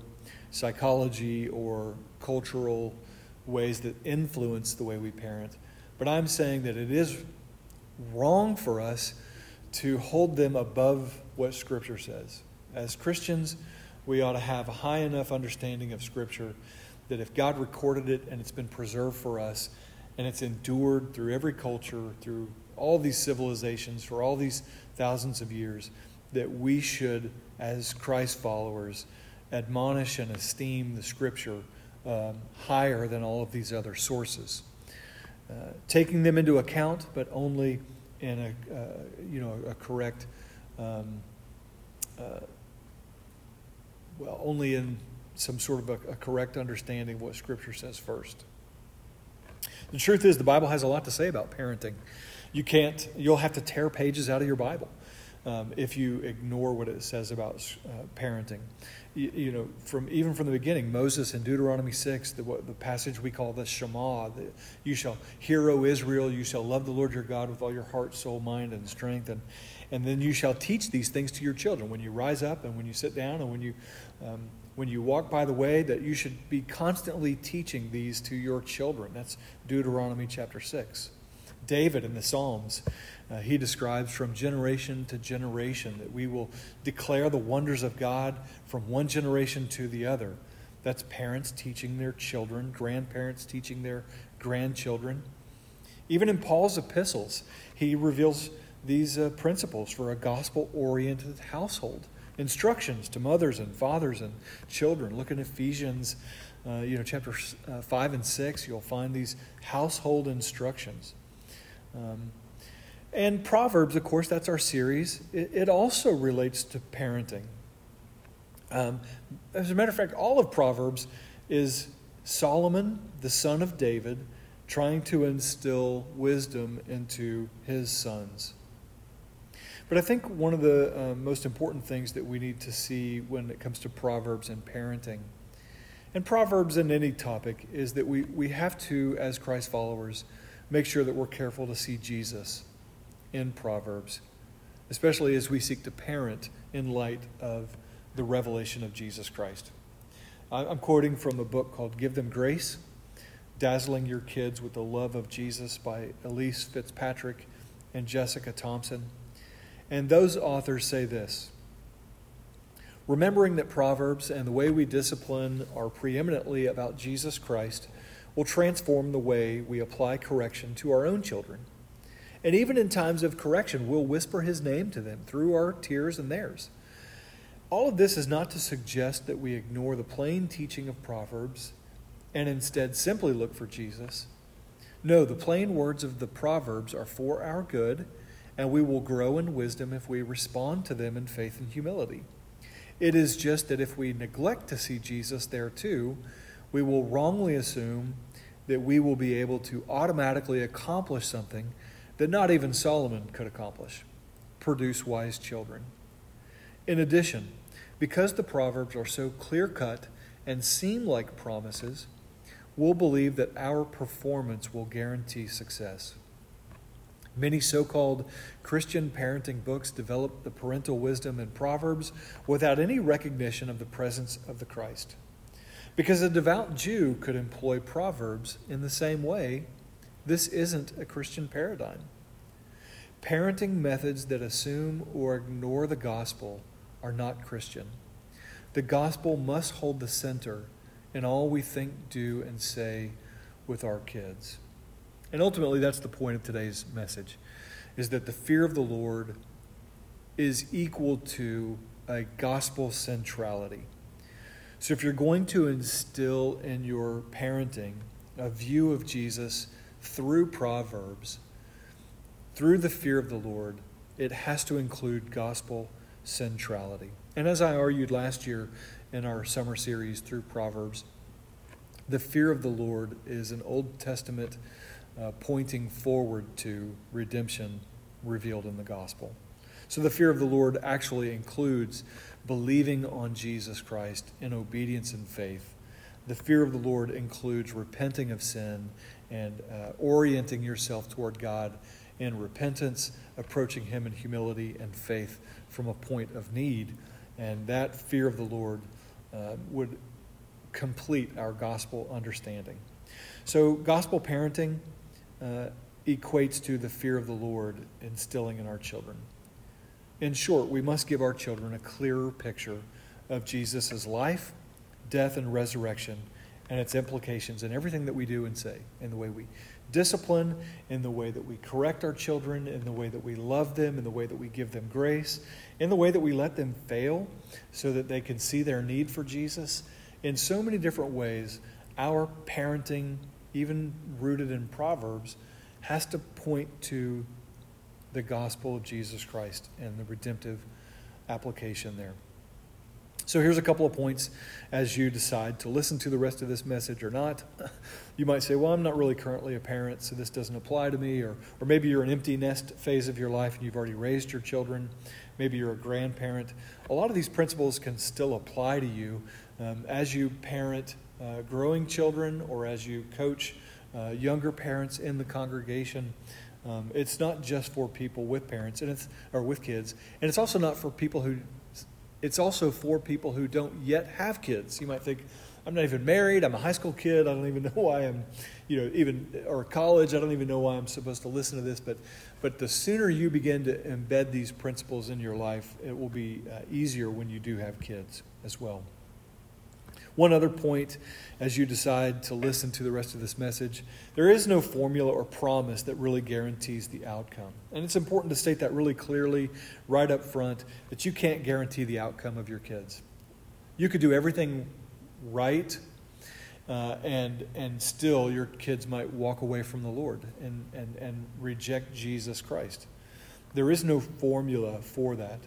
psychology 0.51 1.49
or 1.49 1.95
cultural 2.21 2.95
ways 3.47 3.81
that 3.81 3.95
influence 4.05 4.75
the 4.75 4.85
way 4.85 4.99
we 4.99 5.11
parent. 5.11 5.57
But 5.99 6.09
I'm 6.09 6.27
saying 6.27 6.63
that 6.63 6.77
it 6.77 6.91
is 6.91 7.25
wrong 8.13 8.57
for 8.57 8.81
us 8.81 9.15
to 9.73 9.99
hold 9.99 10.37
them 10.37 10.57
above 10.57 11.21
what 11.37 11.55
Scripture 11.55 11.99
says. 11.99 12.43
As 12.75 12.97
Christians, 12.97 13.57
we 14.07 14.21
ought 14.21 14.33
to 14.33 14.39
have 14.39 14.69
a 14.69 14.73
high 14.73 14.99
enough 14.99 15.33
understanding 15.33 15.93
of 15.93 16.03
Scripture 16.03 16.55
that 17.09 17.21
if 17.21 17.35
God 17.35 17.59
recorded 17.59 18.09
it 18.09 18.27
and 18.31 18.41
it's 18.41 18.51
been 18.51 18.69
preserved 18.69 19.17
for 19.17 19.39
us 19.39 19.71
and 20.19 20.27
it's 20.27 20.43
endured 20.43 21.15
through 21.15 21.33
every 21.33 21.53
culture, 21.53 22.11
through 22.21 22.49
all 22.77 22.99
these 22.99 23.19
civilizations, 23.19 24.05
for 24.05 24.23
all 24.23 24.37
these 24.37 24.63
thousands 24.97 25.41
of 25.41 25.53
years, 25.53 25.91
that 26.33 26.51
we 26.51 26.81
should, 26.81 27.31
as 27.59 27.93
Christ 27.95 28.39
followers, 28.39 29.07
admonish 29.53 30.19
and 30.19 30.31
esteem 30.35 30.95
the 30.95 31.03
Scripture 31.03 31.63
um, 32.07 32.41
higher 32.67 33.07
than 33.07 33.23
all 33.23 33.43
of 33.43 33.53
these 33.53 33.73
other 33.73 33.95
sources. 33.95 34.63
Uh, 35.51 35.73
taking 35.89 36.23
them 36.23 36.39
into 36.39 36.59
account, 36.59 37.07
but 37.15 37.29
only 37.33 37.81
in 38.21 38.39
a, 38.39 38.75
uh, 38.75 38.85
you 39.31 39.41
know, 39.41 39.59
a 39.69 39.75
correct, 39.75 40.27
um, 40.79 41.23
uh, 42.19 42.41
well, 44.19 44.41
only 44.43 44.75
in 44.75 44.99
some 45.35 45.59
sort 45.59 45.81
of 45.81 45.91
a, 45.91 46.13
a 46.13 46.17
correct 46.17 46.57
understanding 46.57 47.17
of 47.17 47.23
what 47.23 47.35
Scripture 47.35 47.73
says 47.73 47.99
first. 47.99 48.45
The 49.91 49.99
truth 49.99 50.25
is, 50.25 50.39
the 50.39 50.45
Bible 50.45 50.69
has 50.69 50.83
a 50.83 50.87
lot 50.87 51.05
to 51.05 51.11
say 51.11 51.29
about 51.29 51.51
parenting. 51.51 51.95
You 52.53 52.65
can't, 52.65 53.09
you'll 53.17 53.39
have 53.39 53.53
to 53.53 53.61
tear 53.61 53.91
pages 53.91 54.31
out 54.31 54.41
of 54.41 54.47
your 54.47 54.57
Bible 54.57 54.89
um, 55.45 55.73
if 55.77 55.97
you 55.97 56.21
ignore 56.21 56.73
what 56.73 56.89
it 56.89 57.03
says 57.03 57.31
about 57.31 57.57
uh, 57.85 58.05
parenting 58.15 58.61
you, 59.15 59.31
you, 59.35 59.53
know, 59.53 59.69
from 59.85 60.09
even 60.11 60.35
from 60.35 60.47
the 60.47 60.53
beginning, 60.53 60.91
Moses 60.91 61.35
in 61.35 61.43
Deuteronomy 61.43 61.93
6, 61.93 62.33
the, 62.33 62.43
the 62.43 62.73
passage 62.73 63.21
we 63.21 63.31
call 63.31 63.53
the 63.53 63.67
Shema, 63.67 64.29
the, 64.31 64.47
you 64.85 64.95
shall 64.95 65.19
hear, 65.39 65.71
O 65.71 65.85
Israel, 65.85 66.31
you 66.31 66.45
shall 66.45 66.65
love 66.65 66.87
the 66.87 66.93
Lord 66.93 67.13
your 67.13 67.23
God 67.23 67.51
with 67.51 67.61
all 67.61 67.73
your 67.73 67.83
heart, 67.85 68.15
soul, 68.15 68.41
mind, 68.41 68.73
and 68.73 68.89
strength. 68.89 69.29
And, 69.29 69.43
and 69.91 70.05
then 70.05 70.21
you 70.21 70.33
shall 70.33 70.55
teach 70.55 70.91
these 70.91 71.11
things 71.11 71.31
to 71.33 71.45
your 71.45 71.53
children 71.53 71.91
when 71.91 72.01
you 72.01 72.11
rise 72.11 72.43
up 72.43 72.65
and 72.65 72.77
when 72.77 72.87
you 72.87 72.95
sit 72.95 73.15
down 73.15 73.41
and 73.41 73.51
when 73.51 73.61
you, 73.61 73.75
um, 74.25 74.41
when 74.77 74.89
you 74.89 75.03
walk 75.03 75.31
by 75.31 75.45
the 75.45 75.53
way, 75.53 75.83
that 75.83 76.01
you 76.01 76.15
should 76.15 76.49
be 76.49 76.63
constantly 76.63 77.37
teaching 77.37 77.91
these 77.93 78.21
to 78.23 78.35
your 78.35 78.63
children. 78.63 79.13
That's 79.15 79.37
Deuteronomy 79.67 80.27
chapter 80.27 80.61
6. 80.61 81.11
David 81.67 82.05
in 82.05 82.15
the 82.15 82.23
Psalms, 82.23 82.83
uh, 83.31 83.39
he 83.39 83.57
describes 83.57 84.13
from 84.13 84.35
generation 84.35 85.05
to 85.07 85.19
generation 85.19 85.97
that 85.99 86.13
we 86.13 86.27
will 86.27 86.51
declare 86.85 87.31
the 87.31 87.39
wonders 87.39 87.83
of 87.83 87.97
God 87.97 88.37
from 88.67 88.89
one 88.89 89.09
generation 89.09 89.69
to 89.69 89.89
the 89.89 90.07
other. 90.07 90.37
That's 90.83 91.05
parents 91.05 91.53
teaching 91.53 91.99
their 91.99 92.13
children, 92.13 92.73
grandparents 92.73 93.45
teaching 93.45 93.83
their 93.83 94.05
grandchildren. 94.39 95.23
Even 96.09 96.29
in 96.29 96.39
Paul's 96.39 96.77
epistles, 96.77 97.45
he 97.75 97.95
reveals 97.95 98.51
these 98.85 99.17
uh, 99.17 99.31
principles 99.31 99.91
for 99.91 100.11
a 100.11 100.17
gospel 100.17 100.69
oriented 100.75 101.39
household. 101.39 102.09
Instructions 102.39 103.09
to 103.11 103.21
mothers 103.21 103.59
and 103.59 103.75
fathers 103.75 104.21
and 104.21 104.33
children. 104.69 105.17
Look 105.17 105.31
in 105.31 105.39
Ephesians, 105.39 106.17
uh, 106.67 106.81
you 106.81 106.97
know, 106.97 107.03
chapter 107.03 107.33
uh, 107.69 107.81
5 107.81 108.15
and 108.15 108.27
6, 108.27 108.67
you'll 108.67 108.81
find 108.81 109.15
these 109.15 109.37
household 109.63 110.27
instructions. 110.27 111.15
Um, 111.95 112.33
and 113.13 113.45
Proverbs, 113.45 113.95
of 113.97 114.05
course, 114.05 114.29
that's 114.29 114.49
our 114.49 114.59
series. 114.59 115.23
It, 115.33 115.51
it 115.53 115.69
also 115.69 116.11
relates 116.11 116.65
to 116.65 116.81
parenting. 116.93 117.45
Um, 118.71 119.01
as 119.53 119.71
a 119.71 119.75
matter 119.75 119.91
of 119.91 119.97
fact, 119.97 120.15
all 120.15 120.39
of 120.39 120.51
Proverbs 120.51 121.07
is 121.51 121.89
Solomon, 122.25 122.99
the 123.21 123.29
son 123.29 123.61
of 123.61 123.77
David, 123.77 124.25
trying 124.67 125.03
to 125.03 125.25
instill 125.25 126.07
wisdom 126.17 126.81
into 126.89 127.51
his 127.67 127.91
sons. 127.91 128.55
But 129.91 129.99
I 129.99 130.01
think 130.01 130.31
one 130.31 130.55
of 130.55 130.63
the 130.63 130.99
uh, 130.99 131.15
most 131.15 131.45
important 131.45 131.85
things 131.85 132.13
that 132.15 132.25
we 132.25 132.39
need 132.39 132.61
to 132.61 132.73
see 132.73 133.21
when 133.21 133.51
it 133.51 133.61
comes 133.61 133.79
to 133.81 133.91
Proverbs 133.91 134.49
and 134.49 134.65
parenting, 134.65 135.19
and 136.15 136.25
Proverbs 136.25 136.79
in 136.79 136.91
any 136.91 137.13
topic, 137.13 137.67
is 137.73 137.93
that 137.95 138.07
we, 138.07 138.23
we 138.23 138.49
have 138.49 138.79
to, 138.79 139.17
as 139.19 139.39
Christ 139.39 139.71
followers, 139.71 140.25
make 140.73 140.87
sure 140.87 141.05
that 141.05 141.15
we're 141.15 141.27
careful 141.27 141.67
to 141.67 141.77
see 141.77 141.99
Jesus 141.99 142.65
in 143.31 143.53
Proverbs, 143.53 144.23
especially 144.89 145.35
as 145.35 145.51
we 145.51 145.61
seek 145.61 145.83
to 145.83 145.91
parent 145.91 146.49
in 146.73 146.91
light 146.91 147.21
of 147.43 147.77
the 148.17 148.25
revelation 148.25 148.83
of 148.83 148.95
Jesus 148.95 149.29
Christ. 149.29 149.71
I'm 150.51 150.79
quoting 150.79 151.15
from 151.15 151.39
a 151.39 151.45
book 151.45 151.73
called 151.73 151.99
Give 151.99 152.15
Them 152.15 152.31
Grace 152.31 152.79
Dazzling 153.59 154.07
Your 154.07 154.21
Kids 154.21 154.63
with 154.63 154.73
the 154.73 154.83
Love 154.83 155.15
of 155.15 155.29
Jesus 155.29 155.77
by 155.77 156.15
Elyse 156.25 156.67
Fitzpatrick 156.67 157.47
and 157.93 158.07
Jessica 158.07 158.51
Thompson. 158.51 159.05
And 159.91 160.09
those 160.09 160.39
authors 160.39 160.87
say 160.87 161.05
this 161.05 161.51
Remembering 163.07 163.57
that 163.57 163.69
Proverbs 163.69 164.31
and 164.31 164.47
the 164.47 164.53
way 164.53 164.71
we 164.71 164.87
discipline 164.87 165.67
are 165.77 165.91
preeminently 165.91 166.65
about 166.65 166.97
Jesus 166.97 167.39
Christ 167.39 167.89
will 168.35 168.45
transform 168.45 169.13
the 169.13 169.19
way 169.19 169.61
we 169.61 169.79
apply 169.79 170.17
correction 170.17 170.75
to 170.75 170.91
our 170.91 171.07
own 171.07 171.23
children. 171.23 171.61
And 172.45 172.55
even 172.55 172.77
in 172.77 172.89
times 172.89 173.23
of 173.23 173.37
correction, 173.37 173.89
we'll 173.89 174.05
whisper 174.05 174.41
his 174.41 174.61
name 174.61 174.91
to 174.93 175.01
them 175.01 175.21
through 175.27 175.55
our 175.55 175.73
tears 175.73 176.19
and 176.19 176.31
theirs. 176.31 176.71
All 177.71 177.89
of 177.89 177.97
this 177.97 178.17
is 178.17 178.27
not 178.27 178.51
to 178.51 178.59
suggest 178.59 179.27
that 179.27 179.39
we 179.39 179.55
ignore 179.55 179.97
the 179.97 180.05
plain 180.05 180.49
teaching 180.49 180.89
of 180.89 181.03
Proverbs 181.03 181.73
and 182.35 182.49
instead 182.49 182.97
simply 182.97 183.33
look 183.33 183.55
for 183.55 183.67
Jesus. 183.67 184.27
No, 185.05 185.25
the 185.25 185.35
plain 185.35 185.75
words 185.75 186.05
of 186.05 186.19
the 186.19 186.27
Proverbs 186.27 186.95
are 186.95 187.07
for 187.07 187.43
our 187.43 187.63
good, 187.63 188.07
and 188.57 188.71
we 188.71 188.83
will 188.83 189.01
grow 189.01 189.39
in 189.39 189.55
wisdom 189.55 189.93
if 189.93 190.09
we 190.09 190.23
respond 190.23 190.85
to 190.87 190.95
them 190.95 191.17
in 191.17 191.27
faith 191.27 191.59
and 191.61 191.73
humility. 191.73 192.25
It 193.01 193.15
is 193.15 193.37
just 193.37 193.69
that 193.69 193.81
if 193.81 193.97
we 193.97 194.13
neglect 194.13 194.69
to 194.69 194.79
see 194.79 194.99
Jesus 194.99 195.47
there 195.47 195.71
too, 195.71 196.19
we 196.73 196.83
will 196.83 197.05
wrongly 197.05 197.55
assume 197.55 198.15
that 198.67 198.81
we 198.81 198.99
will 198.99 199.17
be 199.17 199.35
able 199.35 199.59
to 199.59 199.85
automatically 199.89 200.63
accomplish 200.63 201.27
something 201.27 201.73
that 202.17 202.31
not 202.31 202.51
even 202.51 202.73
Solomon 202.73 203.29
could 203.33 203.47
accomplish 203.47 204.05
produce 204.61 205.05
wise 205.05 205.39
children. 205.39 205.83
In 206.87 207.01
addition, 207.01 207.49
because 207.99 208.35
the 208.35 208.45
Proverbs 208.45 208.95
are 208.95 209.05
so 209.05 209.31
clear 209.31 209.67
cut 209.67 210.07
and 210.47 210.65
seem 210.65 211.05
like 211.05 211.37
promises, 211.37 212.07
we'll 212.77 212.95
believe 212.95 213.37
that 213.37 213.57
our 213.57 213.85
performance 213.85 214.73
will 214.73 214.85
guarantee 214.85 215.49
success. 215.49 216.15
Many 217.37 217.61
so 217.61 217.85
called 217.85 218.29
Christian 218.63 219.11
parenting 219.11 219.65
books 219.65 219.91
develop 219.91 220.45
the 220.45 220.51
parental 220.51 220.99
wisdom 220.99 221.41
in 221.41 221.49
Proverbs 221.49 222.13
without 222.47 222.79
any 222.79 222.99
recognition 222.99 223.71
of 223.71 223.79
the 223.79 223.85
presence 223.85 224.39
of 224.47 224.59
the 224.59 224.65
Christ. 224.65 225.17
Because 225.95 226.23
a 226.23 226.31
devout 226.31 226.75
Jew 226.75 227.17
could 227.21 227.37
employ 227.37 227.79
Proverbs 227.79 228.59
in 228.69 228.81
the 228.81 228.91
same 228.91 229.23
way, 229.23 229.67
this 230.25 230.49
isn't 230.49 230.93
a 230.99 231.05
Christian 231.05 231.49
paradigm. 231.49 232.01
Parenting 233.21 233.75
methods 233.75 234.27
that 234.27 234.41
assume 234.41 235.07
or 235.15 235.37
ignore 235.37 235.87
the 235.87 235.97
gospel 235.97 236.61
are 237.03 237.13
not 237.13 237.45
Christian. 237.45 237.89
The 238.73 238.83
gospel 238.83 239.37
must 239.37 239.75
hold 239.75 240.01
the 240.01 240.09
center 240.09 240.65
in 241.13 241.25
all 241.25 241.49
we 241.49 241.61
think, 241.61 241.93
do, 242.09 242.43
and 242.43 242.61
say 242.61 243.11
with 243.67 243.85
our 243.85 243.99
kids. 243.99 244.59
And 245.31 245.43
ultimately, 245.43 245.79
that's 245.79 246.01
the 246.01 246.09
point 246.09 246.37
of 246.37 246.43
today's 246.43 246.85
message, 246.95 247.39
is 247.97 248.09
that 248.11 248.27
the 248.27 248.33
fear 248.33 248.65
of 248.65 248.75
the 248.75 248.81
Lord 248.81 249.37
is 250.39 250.67
equal 250.73 251.19
to 251.19 251.79
a 252.09 252.23
gospel 252.23 252.91
centrality. 252.91 253.85
So 254.83 254.93
if 254.93 255.05
you're 255.05 255.13
going 255.13 255.47
to 255.47 255.69
instill 255.69 256.59
in 256.65 256.83
your 256.83 257.23
parenting 257.31 257.93
a 258.37 258.51
view 258.51 258.91
of 258.91 259.07
Jesus 259.07 259.69
through 260.01 260.47
Proverbs, 260.47 261.39
through 262.57 262.79
the 262.79 262.89
fear 262.89 263.17
of 263.17 263.29
the 263.29 263.37
Lord, 263.37 263.79
it 264.19 264.33
has 264.33 264.65
to 264.65 264.79
include 264.79 265.31
gospel 265.31 265.89
centrality. 266.25 267.13
And 267.37 267.47
as 267.47 267.63
I 267.63 267.77
argued 267.77 268.11
last 268.11 268.45
year 268.45 268.71
in 269.13 269.25
our 269.25 269.45
summer 269.45 269.77
series 269.77 270.19
through 270.19 270.43
Proverbs, 270.43 271.05
the 272.09 272.19
fear 272.19 272.51
of 272.51 272.63
the 272.63 272.69
Lord 272.69 273.17
is 273.25 273.53
an 273.53 273.63
Old 273.65 274.01
Testament 274.01 274.59
uh, 275.17 275.31
pointing 275.39 275.91
forward 275.91 276.57
to 276.57 276.93
redemption 277.13 277.83
revealed 278.25 278.65
in 278.65 278.79
the 278.79 278.83
gospel. 278.83 279.37
So 279.87 280.01
the 280.01 280.11
fear 280.11 280.31
of 280.31 280.39
the 280.39 280.47
Lord 280.47 280.79
actually 280.83 281.35
includes 281.35 282.03
believing 282.47 283.07
on 283.07 283.35
Jesus 283.35 283.81
Christ 283.81 284.33
in 284.41 284.53
obedience 284.53 285.13
and 285.13 285.27
faith. 285.27 285.75
The 286.27 286.35
fear 286.35 286.63
of 286.63 286.73
the 286.73 286.79
Lord 286.79 287.11
includes 287.11 287.73
repenting 287.73 288.31
of 288.31 288.43
sin 288.43 288.91
and 289.31 289.61
uh, 289.71 289.93
orienting 289.99 290.63
yourself 290.63 291.09
toward 291.09 291.39
God 291.39 291.79
in 292.19 292.39
repentance, 292.39 293.13
approaching 293.37 293.87
Him 293.87 294.07
in 294.07 294.13
humility 294.13 294.77
and 294.79 294.95
faith 294.95 295.41
from 295.69 295.89
a 295.89 295.95
point 295.95 296.35
of 296.37 296.53
need. 296.53 296.97
And 297.39 297.67
that 297.67 297.95
fear 297.95 298.27
of 298.27 298.37
the 298.37 298.45
Lord 298.45 298.81
uh, 299.35 299.57
would 299.71 299.99
complete 300.73 301.37
our 301.37 301.53
gospel 301.53 302.09
understanding. 302.13 302.79
So, 303.45 303.75
gospel 303.75 304.21
parenting 304.21 304.79
uh, 305.43 305.67
equates 306.07 306.63
to 306.65 306.79
the 306.79 306.89
fear 306.89 307.17
of 307.17 307.27
the 307.27 307.33
Lord 307.33 307.77
instilling 308.01 308.59
in 308.59 308.67
our 308.67 308.79
children. 308.79 309.17
In 310.23 310.35
short, 310.35 310.69
we 310.69 310.81
must 310.81 311.09
give 311.09 311.21
our 311.21 311.35
children 311.35 311.75
a 311.75 311.81
clearer 311.81 312.31
picture 312.31 312.79
of 313.29 313.45
Jesus' 313.45 314.07
life, 314.07 314.53
death, 315.11 315.37
and 315.37 315.53
resurrection 315.53 316.17
and 316.71 316.79
its 316.79 316.95
implications 316.95 317.65
in 317.65 317.73
everything 317.73 318.07
that 318.07 318.13
we 318.13 318.25
do 318.25 318.45
and 318.45 318.57
say, 318.57 318.79
in 319.01 319.11
the 319.11 319.17
way 319.17 319.31
we 319.31 319.49
discipline, 319.91 320.55
in 320.91 321.03
the 321.03 321.11
way 321.11 321.33
that 321.33 321.45
we 321.45 321.57
correct 321.57 322.05
our 322.05 322.13
children, 322.13 322.69
in 322.69 322.85
the 322.85 322.93
way 322.93 323.09
that 323.09 323.25
we 323.25 323.35
love 323.35 323.75
them, 323.75 323.99
in 323.99 324.05
the 324.05 324.11
way 324.11 324.25
that 324.25 324.37
we 324.37 324.47
give 324.47 324.71
them 324.71 324.89
grace, 324.93 325.41
in 325.81 325.91
the 325.91 325.97
way 325.97 326.13
that 326.13 326.21
we 326.21 326.33
let 326.33 326.55
them 326.55 326.73
fail 326.87 327.27
so 327.73 327.93
that 327.93 328.07
they 328.07 328.21
can 328.21 328.39
see 328.39 328.63
their 328.63 328.81
need 328.81 329.11
for 329.11 329.25
Jesus. 329.25 329.83
In 330.23 330.37
so 330.37 330.63
many 330.63 330.79
different 330.79 331.11
ways, 331.11 331.59
our 331.99 332.29
parenting, 332.47 333.17
even 333.55 333.93
rooted 334.21 334.53
in 334.53 334.69
Proverbs, 334.69 335.35
has 335.81 336.07
to 336.07 336.19
point 336.19 336.69
to 336.83 337.27
the 338.13 338.23
gospel 338.23 338.77
of 338.77 338.83
Jesus 338.83 339.25
Christ 339.25 339.69
and 339.81 339.99
the 339.99 340.05
redemptive 340.05 340.59
application 341.29 341.97
there. 341.97 342.15
So 343.25 343.41
here's 343.41 343.57
a 343.57 343.63
couple 343.63 343.87
of 343.87 343.93
points 343.93 344.31
as 344.73 344.97
you 344.97 345.09
decide 345.09 345.61
to 345.61 345.69
listen 345.69 345.99
to 346.01 346.11
the 346.11 346.19
rest 346.19 346.43
of 346.43 346.49
this 346.49 346.67
message 346.67 347.03
or 347.03 347.11
not. 347.11 347.43
You 348.19 348.27
might 348.27 348.43
say, 348.43 348.57
Well, 348.57 348.75
I'm 348.75 348.83
not 348.83 348.95
really 348.95 349.15
currently 349.15 349.55
a 349.55 349.59
parent, 349.59 350.03
so 350.03 350.15
this 350.15 350.29
doesn't 350.29 350.55
apply 350.55 350.91
to 350.91 350.99
me. 350.99 351.23
Or, 351.23 351.35
or 351.61 351.67
maybe 351.67 351.89
you're 351.89 352.03
an 352.03 352.11
empty 352.11 352.37
nest 352.37 352.73
phase 352.75 353.09
of 353.09 353.19
your 353.19 353.31
life 353.31 353.55
and 353.55 353.65
you've 353.65 353.75
already 353.75 353.95
raised 353.95 354.33
your 354.33 354.43
children. 354.43 354.91
Maybe 355.39 355.57
you're 355.57 355.73
a 355.73 355.77
grandparent. 355.77 356.53
A 356.91 356.93
lot 356.93 357.09
of 357.09 357.15
these 357.15 357.31
principles 357.31 357.79
can 357.79 357.97
still 357.97 358.35
apply 358.35 358.81
to 358.81 358.87
you 358.87 359.23
um, 359.59 359.87
as 359.89 360.15
you 360.15 360.29
parent 360.43 360.97
uh, 361.23 361.41
growing 361.49 361.87
children 361.87 362.43
or 362.49 362.67
as 362.67 362.87
you 362.87 363.07
coach 363.17 363.55
uh, 363.95 364.11
younger 364.11 364.53
parents 364.53 364.99
in 364.99 365.17
the 365.17 365.25
congregation. 365.25 366.13
Um, 366.65 366.91
it's 366.95 367.19
not 367.19 367.43
just 367.43 367.73
for 367.73 367.89
people 367.89 368.25
with 368.25 368.47
parents 368.47 368.83
and 368.83 368.91
it's 368.91 369.09
or 369.33 369.43
with 369.43 369.63
kids, 369.63 369.95
and 370.21 370.29
it's 370.29 370.39
also 370.39 370.59
not 370.59 370.77
for 370.77 370.91
people 370.91 371.23
who. 371.23 371.39
It's 372.21 372.39
also 372.39 372.71
for 372.71 373.01
people 373.01 373.33
who 373.33 373.49
don't 373.49 373.83
yet 373.83 374.07
have 374.07 374.41
kids. 374.41 374.81
You 374.81 374.87
might 374.87 375.03
think, 375.03 375.25
I'm 375.65 375.75
not 375.75 375.85
even 375.85 376.05
married. 376.05 376.45
I'm 376.45 376.55
a 376.55 376.59
high 376.59 376.73
school 376.73 376.93
kid. 376.93 377.29
I 377.29 377.35
don't 377.35 377.47
even 377.47 377.63
know 377.65 377.71
why 377.75 378.01
I'm, 378.01 378.25
you 378.69 378.81
know, 378.81 378.91
even 378.95 379.45
or 379.47 379.65
college. 379.65 380.15
I 380.15 380.21
don't 380.21 380.33
even 380.33 380.49
know 380.49 380.61
why 380.61 380.77
I'm 380.77 380.87
supposed 380.87 381.23
to 381.23 381.29
listen 381.29 381.59
to 381.59 381.65
this. 381.65 381.81
But, 381.81 381.99
but 382.41 382.59
the 382.59 382.69
sooner 382.69 383.09
you 383.11 383.31
begin 383.31 383.65
to 383.65 383.77
embed 383.79 384.31
these 384.33 384.51
principles 384.51 385.11
in 385.11 385.21
your 385.21 385.37
life, 385.37 385.75
it 385.85 385.97
will 385.97 386.09
be 386.09 386.43
uh, 386.51 386.61
easier 386.71 387.11
when 387.11 387.31
you 387.31 387.39
do 387.39 387.57
have 387.59 387.81
kids 387.81 388.23
as 388.45 388.61
well. 388.61 388.83
One 390.15 390.33
other 390.33 390.51
point 390.51 390.99
as 391.41 391.57
you 391.57 391.65
decide 391.65 392.23
to 392.25 392.35
listen 392.35 392.71
to 392.73 392.83
the 392.83 392.93
rest 392.93 393.15
of 393.15 393.21
this 393.21 393.39
message 393.39 393.83
there 394.15 394.31
is 394.31 394.47
no 394.47 394.61
formula 394.61 395.11
or 395.11 395.25
promise 395.25 395.83
that 395.85 395.95
really 395.95 396.21
guarantees 396.21 396.89
the 396.89 397.07
outcome. 397.07 397.53
And 397.73 397.83
it's 397.83 397.97
important 397.97 398.31
to 398.31 398.37
state 398.37 398.59
that 398.59 398.73
really 398.73 398.95
clearly 398.95 399.49
right 399.89 400.11
up 400.11 400.23
front 400.23 400.65
that 400.91 401.07
you 401.07 401.13
can't 401.13 401.43
guarantee 401.43 401.85
the 401.85 401.99
outcome 401.99 402.37
of 402.37 402.49
your 402.49 402.59
kids. 402.59 403.01
You 403.79 403.89
could 403.89 404.03
do 404.03 404.13
everything 404.13 404.67
right, 405.31 405.79
uh, 406.69 406.97
and, 407.03 407.47
and 407.55 407.81
still 407.81 408.31
your 408.31 408.47
kids 408.47 408.87
might 408.87 409.11
walk 409.15 409.41
away 409.41 409.63
from 409.63 409.83
the 409.83 409.89
Lord 409.89 410.21
and, 410.43 410.65
and, 410.75 410.95
and 410.97 411.27
reject 411.41 411.95
Jesus 411.95 412.43
Christ. 412.43 412.87
There 413.55 413.71
is 413.71 413.83
no 413.83 414.01
formula 414.01 414.81
for 414.83 415.17
that. 415.17 415.41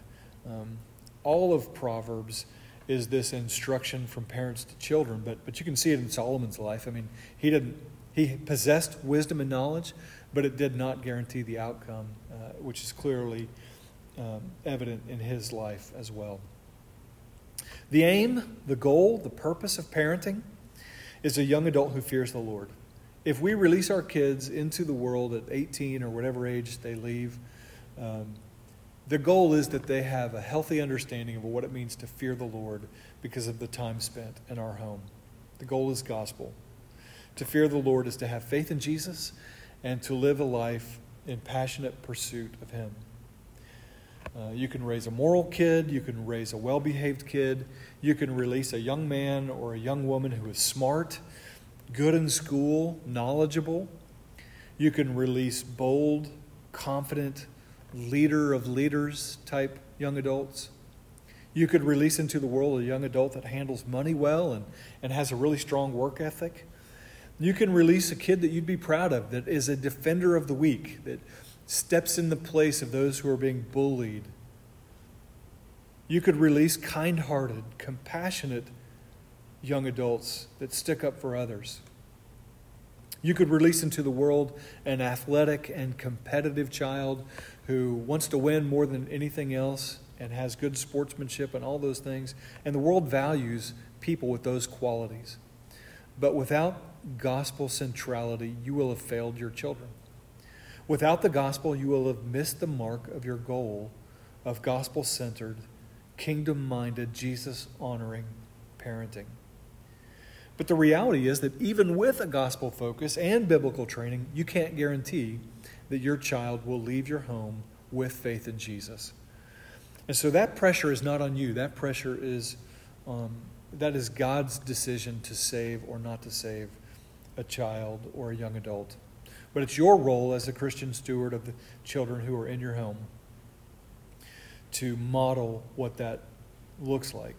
Um, 0.44 0.78
all 1.22 1.54
of 1.54 1.72
Proverbs 1.72 2.46
is 2.88 3.08
this 3.08 3.32
instruction 3.32 4.06
from 4.06 4.24
parents 4.24 4.64
to 4.64 4.76
children, 4.76 5.22
but, 5.24 5.44
but 5.44 5.58
you 5.58 5.64
can 5.64 5.76
see 5.76 5.92
it 5.92 5.98
in 5.98 6.08
Solomon's 6.08 6.58
life. 6.58 6.86
I 6.86 6.90
mean, 6.90 7.08
he 7.36 7.50
didn't 7.50 7.76
he 8.16 8.34
possessed 8.46 8.96
wisdom 9.04 9.42
and 9.42 9.50
knowledge, 9.50 9.92
but 10.32 10.46
it 10.46 10.56
did 10.56 10.74
not 10.74 11.02
guarantee 11.02 11.42
the 11.42 11.58
outcome, 11.58 12.06
uh, 12.32 12.54
which 12.58 12.82
is 12.82 12.90
clearly 12.90 13.46
um, 14.18 14.40
evident 14.64 15.02
in 15.06 15.18
his 15.18 15.52
life 15.52 15.92
as 15.94 16.10
well. 16.10 16.40
The 17.90 18.04
aim, 18.04 18.56
the 18.66 18.74
goal, 18.74 19.18
the 19.18 19.28
purpose 19.28 19.76
of 19.76 19.90
parenting 19.90 20.40
is 21.22 21.36
a 21.36 21.44
young 21.44 21.66
adult 21.66 21.92
who 21.92 22.00
fears 22.00 22.32
the 22.32 22.38
Lord. 22.38 22.70
If 23.26 23.42
we 23.42 23.52
release 23.52 23.90
our 23.90 24.02
kids 24.02 24.48
into 24.48 24.84
the 24.84 24.94
world 24.94 25.34
at 25.34 25.42
18 25.50 26.02
or 26.02 26.08
whatever 26.08 26.46
age 26.46 26.78
they 26.78 26.94
leave, 26.94 27.36
um, 28.00 28.34
the 29.08 29.18
goal 29.18 29.54
is 29.54 29.68
that 29.68 29.86
they 29.86 30.02
have 30.02 30.34
a 30.34 30.40
healthy 30.40 30.80
understanding 30.80 31.36
of 31.36 31.44
what 31.44 31.62
it 31.62 31.72
means 31.72 31.94
to 31.96 32.06
fear 32.06 32.34
the 32.34 32.44
Lord 32.44 32.88
because 33.22 33.46
of 33.46 33.58
the 33.58 33.68
time 33.68 34.00
spent 34.00 34.40
in 34.48 34.58
our 34.58 34.74
home. 34.74 35.02
The 35.58 35.64
goal 35.64 35.90
is 35.90 36.02
gospel. 36.02 36.52
To 37.36 37.44
fear 37.44 37.68
the 37.68 37.76
Lord 37.76 38.06
is 38.06 38.16
to 38.16 38.26
have 38.26 38.42
faith 38.42 38.70
in 38.70 38.80
Jesus 38.80 39.32
and 39.84 40.02
to 40.02 40.14
live 40.14 40.40
a 40.40 40.44
life 40.44 40.98
in 41.26 41.38
passionate 41.38 42.02
pursuit 42.02 42.54
of 42.60 42.70
Him. 42.70 42.94
Uh, 44.36 44.50
you 44.52 44.68
can 44.68 44.84
raise 44.84 45.06
a 45.06 45.10
moral 45.10 45.44
kid, 45.44 45.90
you 45.90 46.00
can 46.00 46.26
raise 46.26 46.52
a 46.52 46.56
well 46.56 46.80
behaved 46.80 47.26
kid, 47.26 47.66
you 48.00 48.14
can 48.14 48.34
release 48.34 48.72
a 48.72 48.80
young 48.80 49.08
man 49.08 49.48
or 49.48 49.74
a 49.74 49.78
young 49.78 50.06
woman 50.06 50.32
who 50.32 50.50
is 50.50 50.58
smart, 50.58 51.20
good 51.92 52.14
in 52.14 52.28
school, 52.28 53.00
knowledgeable. 53.06 53.88
You 54.78 54.90
can 54.90 55.14
release 55.14 55.62
bold, 55.62 56.28
confident, 56.72 57.46
leader 57.96 58.52
of 58.52 58.68
leaders 58.68 59.38
type 59.46 59.78
young 59.98 60.18
adults. 60.18 60.68
You 61.54 61.66
could 61.66 61.82
release 61.82 62.18
into 62.18 62.38
the 62.38 62.46
world 62.46 62.80
a 62.80 62.84
young 62.84 63.02
adult 63.02 63.32
that 63.32 63.46
handles 63.46 63.86
money 63.86 64.12
well 64.12 64.52
and, 64.52 64.66
and 65.02 65.12
has 65.12 65.32
a 65.32 65.36
really 65.36 65.56
strong 65.56 65.94
work 65.94 66.20
ethic. 66.20 66.66
You 67.40 67.54
can 67.54 67.72
release 67.72 68.12
a 68.12 68.16
kid 68.16 68.42
that 68.42 68.48
you'd 68.48 68.66
be 68.66 68.76
proud 68.76 69.12
of, 69.12 69.30
that 69.30 69.48
is 69.48 69.68
a 69.68 69.76
defender 69.76 70.36
of 70.36 70.48
the 70.48 70.54
weak, 70.54 71.04
that 71.04 71.20
steps 71.66 72.18
in 72.18 72.28
the 72.28 72.36
place 72.36 72.82
of 72.82 72.92
those 72.92 73.20
who 73.20 73.30
are 73.30 73.36
being 73.36 73.64
bullied. 73.72 74.24
You 76.08 76.20
could 76.20 76.36
release 76.36 76.76
kind 76.76 77.20
hearted, 77.20 77.64
compassionate 77.78 78.66
young 79.62 79.86
adults 79.86 80.46
that 80.58 80.72
stick 80.72 81.02
up 81.02 81.18
for 81.18 81.34
others. 81.34 81.80
You 83.22 83.34
could 83.34 83.48
release 83.48 83.82
into 83.82 84.02
the 84.02 84.10
world 84.10 84.58
an 84.84 85.00
athletic 85.00 85.72
and 85.74 85.98
competitive 85.98 86.70
child 86.70 87.24
who 87.66 87.94
wants 87.94 88.28
to 88.28 88.38
win 88.38 88.68
more 88.68 88.86
than 88.86 89.08
anything 89.08 89.52
else 89.54 89.98
and 90.18 90.32
has 90.32 90.56
good 90.56 90.78
sportsmanship 90.78 91.54
and 91.54 91.64
all 91.64 91.78
those 91.78 91.98
things. 91.98 92.34
And 92.64 92.74
the 92.74 92.78
world 92.78 93.08
values 93.08 93.74
people 94.00 94.28
with 94.28 94.44
those 94.44 94.66
qualities. 94.66 95.36
But 96.18 96.34
without 96.34 96.80
gospel 97.18 97.68
centrality, 97.68 98.56
you 98.64 98.74
will 98.74 98.88
have 98.90 99.00
failed 99.00 99.38
your 99.38 99.50
children. 99.50 99.88
Without 100.88 101.22
the 101.22 101.28
gospel, 101.28 101.74
you 101.74 101.88
will 101.88 102.06
have 102.06 102.24
missed 102.24 102.60
the 102.60 102.66
mark 102.66 103.08
of 103.08 103.24
your 103.24 103.36
goal 103.36 103.90
of 104.44 104.62
gospel 104.62 105.02
centered, 105.02 105.58
kingdom 106.16 106.66
minded, 106.66 107.12
Jesus 107.12 107.66
honoring 107.80 108.24
parenting. 108.78 109.26
But 110.56 110.68
the 110.68 110.74
reality 110.74 111.28
is 111.28 111.40
that 111.40 111.60
even 111.60 111.96
with 111.96 112.20
a 112.20 112.26
gospel 112.26 112.70
focus 112.70 113.18
and 113.18 113.46
biblical 113.48 113.84
training, 113.84 114.26
you 114.32 114.44
can't 114.44 114.76
guarantee 114.76 115.40
that 115.88 115.98
your 115.98 116.16
child 116.16 116.66
will 116.66 116.80
leave 116.80 117.08
your 117.08 117.20
home 117.20 117.62
with 117.92 118.12
faith 118.12 118.48
in 118.48 118.58
Jesus. 118.58 119.12
And 120.08 120.16
so 120.16 120.30
that 120.30 120.56
pressure 120.56 120.92
is 120.92 121.02
not 121.02 121.20
on 121.20 121.36
you. 121.36 121.52
That 121.52 121.74
pressure 121.74 122.18
is 122.20 122.56
um, 123.06 123.36
that 123.72 123.94
is 123.94 124.08
God's 124.08 124.58
decision 124.58 125.20
to 125.22 125.34
save 125.34 125.82
or 125.86 125.98
not 125.98 126.22
to 126.22 126.30
save 126.30 126.68
a 127.36 127.44
child 127.44 128.00
or 128.14 128.30
a 128.30 128.36
young 128.36 128.56
adult. 128.56 128.96
But 129.52 129.62
it's 129.62 129.76
your 129.76 129.96
role 129.96 130.32
as 130.32 130.48
a 130.48 130.52
Christian 130.52 130.92
steward 130.92 131.32
of 131.32 131.46
the 131.46 131.52
children 131.84 132.24
who 132.26 132.36
are 132.36 132.46
in 132.46 132.60
your 132.60 132.74
home 132.74 132.98
to 134.72 134.96
model 134.96 135.64
what 135.76 135.96
that 135.96 136.20
looks 136.80 137.14
like. 137.14 137.36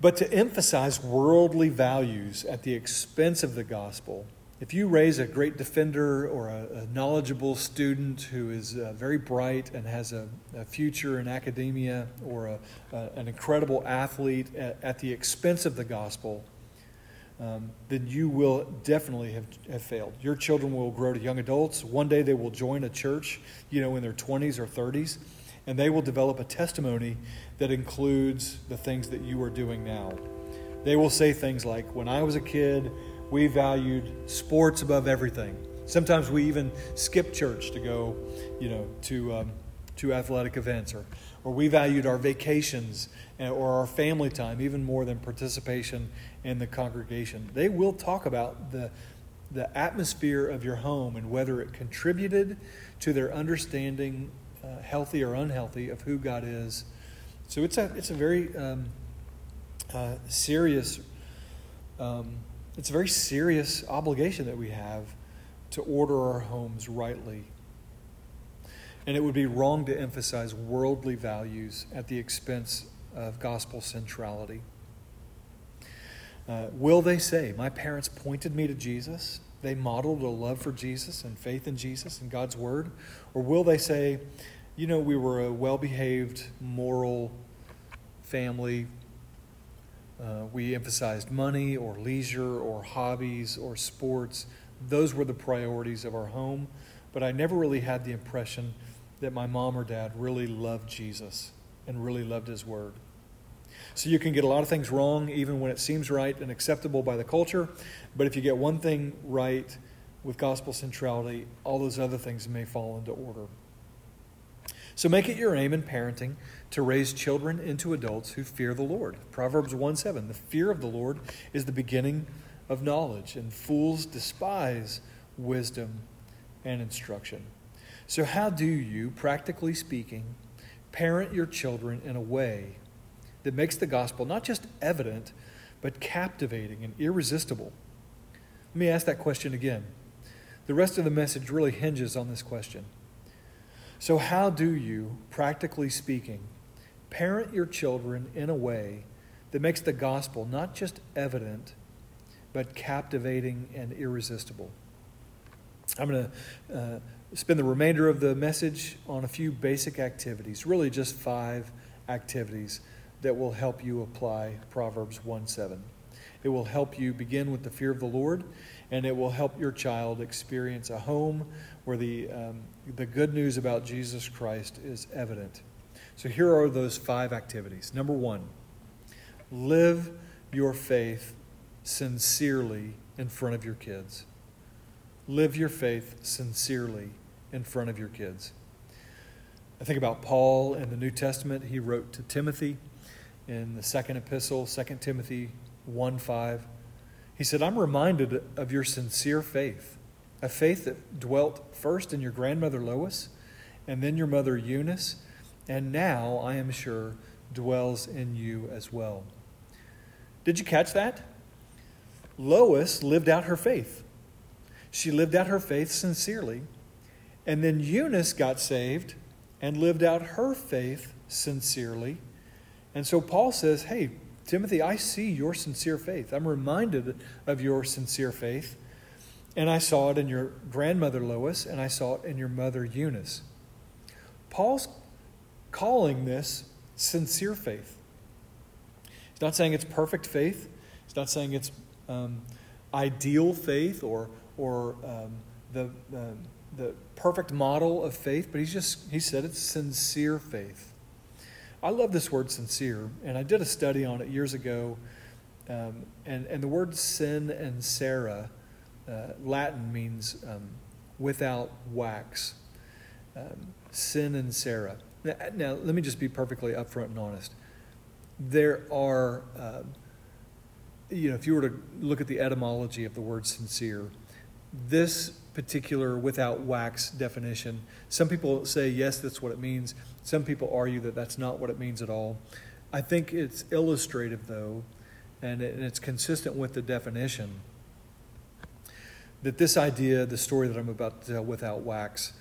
But 0.00 0.16
to 0.18 0.32
emphasize 0.32 1.02
worldly 1.02 1.68
values 1.68 2.44
at 2.44 2.62
the 2.62 2.74
expense 2.74 3.42
of 3.42 3.54
the 3.54 3.64
gospel, 3.64 4.26
if 4.60 4.74
you 4.74 4.86
raise 4.86 5.18
a 5.18 5.26
great 5.26 5.56
defender 5.56 6.28
or 6.28 6.50
a, 6.50 6.66
a 6.80 6.86
knowledgeable 6.88 7.56
student 7.56 8.20
who 8.20 8.50
is 8.50 8.76
uh, 8.76 8.92
very 8.94 9.16
bright 9.16 9.70
and 9.72 9.86
has 9.86 10.12
a, 10.12 10.28
a, 10.54 10.66
future 10.66 11.18
in 11.18 11.26
academia 11.26 12.06
or 12.26 12.46
a, 12.46 12.58
an 13.16 13.26
incredible 13.26 13.82
athlete 13.86 14.54
at, 14.54 14.76
at, 14.82 14.98
the 14.98 15.10
expense 15.10 15.64
of 15.64 15.76
the 15.76 15.84
gospel, 15.84 16.44
um, 17.40 17.70
then 17.88 18.06
you 18.06 18.28
will 18.28 18.64
definitely 18.84 19.32
have, 19.32 19.46
have 19.72 19.80
failed. 19.80 20.12
Your 20.20 20.36
children 20.36 20.74
will 20.74 20.90
grow 20.90 21.14
to 21.14 21.18
young 21.18 21.38
adults. 21.38 21.82
One 21.82 22.06
day 22.06 22.20
they 22.20 22.34
will 22.34 22.50
join 22.50 22.84
a 22.84 22.90
church, 22.90 23.40
you 23.70 23.80
know, 23.80 23.96
in 23.96 24.02
their 24.02 24.12
20s 24.12 24.58
or 24.58 24.66
30s, 24.66 25.16
and 25.66 25.78
they 25.78 25.88
will 25.88 26.02
develop 26.02 26.38
a 26.38 26.44
testimony 26.44 27.16
that 27.56 27.70
includes 27.70 28.58
the 28.68 28.76
things 28.76 29.08
that 29.08 29.22
you 29.22 29.42
are 29.42 29.50
doing 29.50 29.82
now. 29.84 30.12
They 30.84 30.96
will 30.96 31.10
say 31.10 31.32
things 31.32 31.64
like, 31.64 31.94
When 31.94 32.08
I 32.08 32.22
was 32.22 32.36
a 32.36 32.40
kid, 32.40 32.90
we 33.30 33.46
valued 33.46 34.12
sports 34.30 34.82
above 34.82 35.06
everything. 35.06 35.56
Sometimes 35.86 36.30
we 36.30 36.44
even 36.44 36.70
skip 36.94 37.32
church 37.32 37.70
to 37.72 37.80
go, 37.80 38.16
you 38.60 38.68
know, 38.68 38.86
to, 39.02 39.34
um, 39.34 39.52
to 39.96 40.12
athletic 40.12 40.56
events, 40.56 40.94
or, 40.94 41.04
or 41.44 41.52
we 41.52 41.68
valued 41.68 42.06
our 42.06 42.18
vacations 42.18 43.08
or 43.38 43.78
our 43.80 43.86
family 43.86 44.30
time 44.30 44.60
even 44.60 44.84
more 44.84 45.04
than 45.04 45.18
participation 45.18 46.10
in 46.44 46.58
the 46.58 46.66
congregation. 46.66 47.48
They 47.54 47.68
will 47.68 47.92
talk 47.92 48.26
about 48.26 48.70
the, 48.70 48.90
the 49.50 49.76
atmosphere 49.76 50.46
of 50.46 50.64
your 50.64 50.76
home 50.76 51.16
and 51.16 51.30
whether 51.30 51.60
it 51.60 51.72
contributed 51.72 52.56
to 53.00 53.12
their 53.12 53.32
understanding, 53.32 54.30
uh, 54.62 54.82
healthy 54.82 55.24
or 55.24 55.34
unhealthy, 55.34 55.88
of 55.88 56.02
who 56.02 56.18
God 56.18 56.44
is. 56.44 56.84
So 57.48 57.62
it's 57.62 57.78
a, 57.78 57.90
it's 57.96 58.10
a 58.10 58.14
very 58.14 58.54
um, 58.56 58.86
uh, 59.92 60.16
serious, 60.28 61.00
um, 61.98 62.36
it's 62.80 62.88
a 62.88 62.94
very 62.94 63.08
serious 63.08 63.84
obligation 63.90 64.46
that 64.46 64.56
we 64.56 64.70
have 64.70 65.04
to 65.70 65.82
order 65.82 66.18
our 66.18 66.40
homes 66.40 66.88
rightly. 66.88 67.44
And 69.06 69.18
it 69.18 69.20
would 69.22 69.34
be 69.34 69.44
wrong 69.44 69.84
to 69.84 70.00
emphasize 70.00 70.54
worldly 70.54 71.14
values 71.14 71.84
at 71.94 72.08
the 72.08 72.18
expense 72.18 72.86
of 73.14 73.38
gospel 73.38 73.82
centrality. 73.82 74.62
Uh, 76.48 76.68
will 76.72 77.02
they 77.02 77.18
say, 77.18 77.52
My 77.54 77.68
parents 77.68 78.08
pointed 78.08 78.56
me 78.56 78.66
to 78.66 78.72
Jesus? 78.72 79.40
They 79.60 79.74
modeled 79.74 80.22
a 80.22 80.28
love 80.28 80.62
for 80.62 80.72
Jesus 80.72 81.22
and 81.22 81.38
faith 81.38 81.68
in 81.68 81.76
Jesus 81.76 82.22
and 82.22 82.30
God's 82.30 82.56
Word? 82.56 82.92
Or 83.34 83.42
will 83.42 83.62
they 83.62 83.76
say, 83.76 84.20
You 84.74 84.86
know, 84.86 85.00
we 85.00 85.18
were 85.18 85.44
a 85.44 85.52
well 85.52 85.76
behaved, 85.76 86.44
moral 86.62 87.30
family. 88.22 88.86
Uh, 90.20 90.44
we 90.52 90.74
emphasized 90.74 91.30
money 91.30 91.76
or 91.76 91.98
leisure 91.98 92.60
or 92.60 92.82
hobbies 92.82 93.56
or 93.56 93.74
sports. 93.74 94.46
Those 94.88 95.14
were 95.14 95.24
the 95.24 95.34
priorities 95.34 96.04
of 96.04 96.14
our 96.14 96.26
home. 96.26 96.68
But 97.12 97.22
I 97.22 97.32
never 97.32 97.56
really 97.56 97.80
had 97.80 98.04
the 98.04 98.12
impression 98.12 98.74
that 99.20 99.32
my 99.32 99.46
mom 99.46 99.76
or 99.76 99.84
dad 99.84 100.12
really 100.14 100.46
loved 100.46 100.88
Jesus 100.88 101.52
and 101.86 102.04
really 102.04 102.24
loved 102.24 102.48
His 102.48 102.64
Word. 102.64 102.94
So 103.94 104.10
you 104.10 104.18
can 104.18 104.32
get 104.32 104.44
a 104.44 104.46
lot 104.46 104.62
of 104.62 104.68
things 104.68 104.90
wrong, 104.90 105.28
even 105.30 105.60
when 105.60 105.70
it 105.70 105.78
seems 105.78 106.10
right 106.10 106.38
and 106.38 106.50
acceptable 106.50 107.02
by 107.02 107.16
the 107.16 107.24
culture. 107.24 107.68
But 108.16 108.26
if 108.26 108.36
you 108.36 108.42
get 108.42 108.56
one 108.56 108.78
thing 108.78 109.16
right 109.24 109.76
with 110.22 110.36
gospel 110.36 110.72
centrality, 110.72 111.46
all 111.64 111.78
those 111.78 111.98
other 111.98 112.18
things 112.18 112.48
may 112.48 112.64
fall 112.64 112.98
into 112.98 113.12
order. 113.12 113.46
So 114.94 115.08
make 115.08 115.28
it 115.28 115.36
your 115.36 115.54
aim 115.54 115.72
in 115.72 115.82
parenting 115.82 116.36
to 116.70 116.82
raise 116.82 117.12
children 117.12 117.58
into 117.58 117.92
adults 117.92 118.32
who 118.32 118.44
fear 118.44 118.74
the 118.74 118.82
Lord. 118.82 119.16
Proverbs 119.30 119.74
1 119.74 119.96
7. 119.96 120.28
The 120.28 120.34
fear 120.34 120.70
of 120.70 120.80
the 120.80 120.86
Lord 120.86 121.18
is 121.52 121.64
the 121.64 121.72
beginning 121.72 122.26
of 122.68 122.82
knowledge, 122.82 123.34
and 123.34 123.52
fools 123.52 124.06
despise 124.06 125.00
wisdom 125.36 126.00
and 126.64 126.80
instruction. 126.80 127.46
So, 128.06 128.24
how 128.24 128.50
do 128.50 128.64
you, 128.64 129.10
practically 129.10 129.74
speaking, 129.74 130.34
parent 130.92 131.32
your 131.32 131.46
children 131.46 132.00
in 132.04 132.16
a 132.16 132.20
way 132.20 132.76
that 133.42 133.54
makes 133.54 133.76
the 133.76 133.86
gospel 133.86 134.24
not 134.24 134.44
just 134.44 134.66
evident, 134.80 135.32
but 135.80 136.00
captivating 136.00 136.84
and 136.84 136.94
irresistible? 136.98 137.72
Let 138.72 138.76
me 138.76 138.88
ask 138.88 139.06
that 139.06 139.18
question 139.18 139.54
again. 139.54 139.86
The 140.66 140.74
rest 140.74 140.98
of 140.98 141.04
the 141.04 141.10
message 141.10 141.50
really 141.50 141.72
hinges 141.72 142.16
on 142.16 142.28
this 142.28 142.42
question. 142.42 142.84
So, 143.98 144.18
how 144.18 144.50
do 144.50 144.72
you, 144.72 145.18
practically 145.30 145.90
speaking, 145.90 146.40
parent 147.10 147.52
your 147.52 147.66
children 147.66 148.30
in 148.34 148.48
a 148.48 148.54
way 148.54 149.04
that 149.50 149.60
makes 149.60 149.80
the 149.80 149.92
gospel 149.92 150.46
not 150.46 150.74
just 150.74 151.00
evident, 151.14 151.74
but 152.52 152.74
captivating 152.74 153.68
and 153.74 153.92
irresistible? 153.92 154.70
I'm 155.98 156.08
going 156.08 156.30
to 156.68 156.78
uh, 156.78 157.00
spend 157.34 157.58
the 157.58 157.64
remainder 157.64 158.08
of 158.08 158.20
the 158.20 158.34
message 158.34 158.96
on 159.08 159.24
a 159.24 159.28
few 159.28 159.50
basic 159.50 159.98
activities, 159.98 160.66
really 160.66 160.90
just 160.90 161.16
five 161.16 161.70
activities 162.08 162.80
that 163.22 163.36
will 163.36 163.52
help 163.52 163.84
you 163.84 164.02
apply 164.02 164.58
Proverbs 164.70 165.24
1 165.24 165.46
7. 165.46 165.82
It 166.42 166.48
will 166.48 166.64
help 166.64 166.98
you 166.98 167.12
begin 167.12 167.52
with 167.52 167.64
the 167.64 167.70
fear 167.70 167.90
of 167.90 168.00
the 168.00 168.06
Lord, 168.06 168.44
and 168.90 169.04
it 169.04 169.14
will 169.14 169.30
help 169.30 169.60
your 169.60 169.72
child 169.72 170.20
experience 170.20 170.88
a 170.88 170.98
home 170.98 171.46
where 171.84 171.96
the, 171.96 172.30
um, 172.30 172.62
the 172.96 173.04
good 173.04 173.34
news 173.34 173.58
about 173.58 173.84
Jesus 173.84 174.28
Christ 174.28 174.78
is 174.82 175.06
evident. 175.12 175.62
So 176.20 176.28
here 176.28 176.54
are 176.54 176.68
those 176.68 176.98
five 176.98 177.32
activities. 177.32 177.92
Number 177.94 178.12
one, 178.12 178.42
live 179.50 180.10
your 180.52 180.74
faith 180.74 181.34
sincerely 181.82 182.92
in 183.16 183.30
front 183.30 183.54
of 183.54 183.64
your 183.64 183.76
kids. 183.76 184.26
Live 185.26 185.56
your 185.56 185.70
faith 185.70 186.16
sincerely 186.20 187.08
in 187.54 187.64
front 187.64 187.88
of 187.88 187.98
your 187.98 188.08
kids. 188.08 188.52
I 189.80 189.84
think 189.84 189.96
about 189.96 190.20
Paul 190.20 190.74
in 190.74 190.90
the 190.90 190.96
New 190.98 191.10
Testament. 191.10 191.64
He 191.64 191.78
wrote 191.78 192.12
to 192.12 192.22
Timothy 192.24 192.76
in 193.48 193.74
the 193.74 193.82
second 193.82 194.18
epistle, 194.18 194.66
2 194.66 194.98
Timothy 195.00 195.52
1 195.86 196.18
5. 196.18 196.66
He 197.34 197.44
said, 197.44 197.62
I'm 197.62 197.78
reminded 197.78 198.42
of 198.58 198.70
your 198.70 198.84
sincere 198.84 199.40
faith, 199.40 199.96
a 200.42 200.50
faith 200.50 200.84
that 200.84 201.18
dwelt 201.18 201.74
first 201.74 202.12
in 202.12 202.20
your 202.20 202.30
grandmother 202.30 202.80
Lois 202.80 203.30
and 203.88 204.02
then 204.02 204.18
your 204.18 204.26
mother 204.26 204.58
Eunice, 204.58 205.16
and 205.70 205.92
now, 205.92 206.38
I 206.38 206.56
am 206.56 206.72
sure, 206.72 207.14
dwells 207.52 208.08
in 208.08 208.34
you 208.34 208.68
as 208.72 208.92
well. 208.92 209.22
Did 210.42 210.58
you 210.58 210.64
catch 210.64 210.92
that? 210.94 211.22
Lois 212.36 213.04
lived 213.04 213.28
out 213.28 213.44
her 213.44 213.56
faith. 213.56 214.02
She 214.90 215.12
lived 215.12 215.36
out 215.36 215.46
her 215.46 215.60
faith 215.60 215.92
sincerely. 215.92 216.62
And 217.46 217.62
then 217.62 217.78
Eunice 217.78 218.32
got 218.32 218.58
saved 218.58 219.14
and 219.60 219.76
lived 219.76 220.02
out 220.02 220.22
her 220.22 220.54
faith 220.54 221.14
sincerely. 221.28 222.18
And 222.92 223.06
so 223.06 223.20
Paul 223.20 223.52
says, 223.52 223.84
Hey, 223.84 224.10
Timothy, 224.46 224.82
I 224.82 224.96
see 224.96 225.30
your 225.30 225.54
sincere 225.54 225.98
faith. 225.98 226.32
I'm 226.32 226.48
reminded 226.48 227.16
of 227.46 227.60
your 227.60 227.84
sincere 227.84 228.32
faith. 228.32 228.74
And 229.54 229.70
I 229.70 229.78
saw 229.78 230.10
it 230.10 230.18
in 230.18 230.26
your 230.26 230.46
grandmother 230.68 231.20
Lois, 231.20 231.64
and 231.64 231.80
I 231.80 231.86
saw 231.86 232.16
it 232.16 232.24
in 232.24 232.38
your 232.38 232.48
mother 232.48 232.84
Eunice. 232.84 233.42
Paul's 234.48 234.88
calling 235.70 236.24
this 236.24 236.64
sincere 236.96 237.54
faith. 237.54 237.96
He's 239.32 239.40
not 239.40 239.54
saying 239.54 239.72
it's 239.72 239.84
perfect 239.84 240.26
faith, 240.26 240.68
he's 241.06 241.16
not 241.16 241.30
saying 241.30 241.52
it's 241.52 241.72
um, 242.08 242.42
ideal 242.92 243.54
faith 243.54 244.02
or, 244.02 244.28
or 244.56 244.96
um, 245.04 245.32
the, 245.72 245.90
uh, 246.16 246.32
the 246.76 246.94
perfect 247.16 247.52
model 247.52 248.04
of 248.04 248.14
faith, 248.14 248.48
but 248.50 248.58
he's 248.58 248.72
just, 248.72 249.10
he 249.10 249.20
said 249.20 249.44
it's 249.44 249.58
sincere 249.58 250.38
faith. 250.38 250.92
I 251.82 251.90
love 251.90 252.12
this 252.12 252.30
word 252.30 252.50
sincere, 252.50 253.10
and 253.24 253.38
I 253.38 253.42
did 253.42 253.62
a 253.62 253.64
study 253.64 254.04
on 254.04 254.20
it 254.20 254.28
years 254.28 254.52
ago. 254.52 254.98
Um, 255.68 256.04
and, 256.26 256.46
and 256.46 256.62
the 256.62 256.68
word 256.68 256.94
sine 256.96 257.80
cera, 257.80 258.50
uh, 259.08 259.28
Latin 259.42 259.92
means 259.92 260.44
um, 260.46 260.68
without 261.18 261.70
wax. 261.90 262.54
Um, 263.36 263.68
sine 263.92 264.52
cera. 264.52 264.96
Now, 265.22 265.34
now, 265.54 265.72
let 265.74 265.94
me 265.94 266.02
just 266.02 266.18
be 266.18 266.28
perfectly 266.28 266.72
upfront 266.72 267.06
and 267.06 267.18
honest. 267.18 267.54
There 268.38 268.86
are, 268.90 269.42
uh, 269.58 269.82
you 271.10 271.28
know, 271.28 271.34
if 271.34 271.46
you 271.46 271.54
were 271.54 271.68
to 271.68 271.82
look 272.00 272.20
at 272.20 272.26
the 272.26 272.40
etymology 272.40 273.04
of 273.04 273.14
the 273.14 273.20
word 273.20 273.46
sincere, 273.46 274.10
this 274.72 275.30
particular 275.52 276.16
without 276.16 276.60
wax 276.60 277.10
definition, 277.10 277.82
some 278.08 278.28
people 278.28 278.64
say, 278.64 278.88
yes, 278.88 279.18
that's 279.18 279.42
what 279.42 279.52
it 279.52 279.58
means. 279.58 279.94
Some 280.22 280.44
people 280.44 280.70
argue 280.72 281.00
that 281.00 281.14
that's 281.14 281.36
not 281.36 281.58
what 281.58 281.70
it 281.70 281.78
means 281.78 282.00
at 282.00 282.08
all. 282.08 282.38
I 282.92 283.00
think 283.00 283.32
it's 283.32 283.64
illustrative, 283.70 284.46
though, 284.46 284.84
and, 285.42 285.62
it's 285.62 285.98
consistent 285.98 286.56
with 286.56 286.74
the 286.74 286.82
definition 286.82 287.60
that 289.42 289.58
this 289.58 289.76
idea, 289.76 290.26
the 290.26 290.36
story 290.36 290.68
that 290.68 290.76
I'm 290.76 290.88
about 290.88 291.22
to 291.22 291.32
tell 291.34 291.44
without 291.44 291.80
wax, 291.80 292.32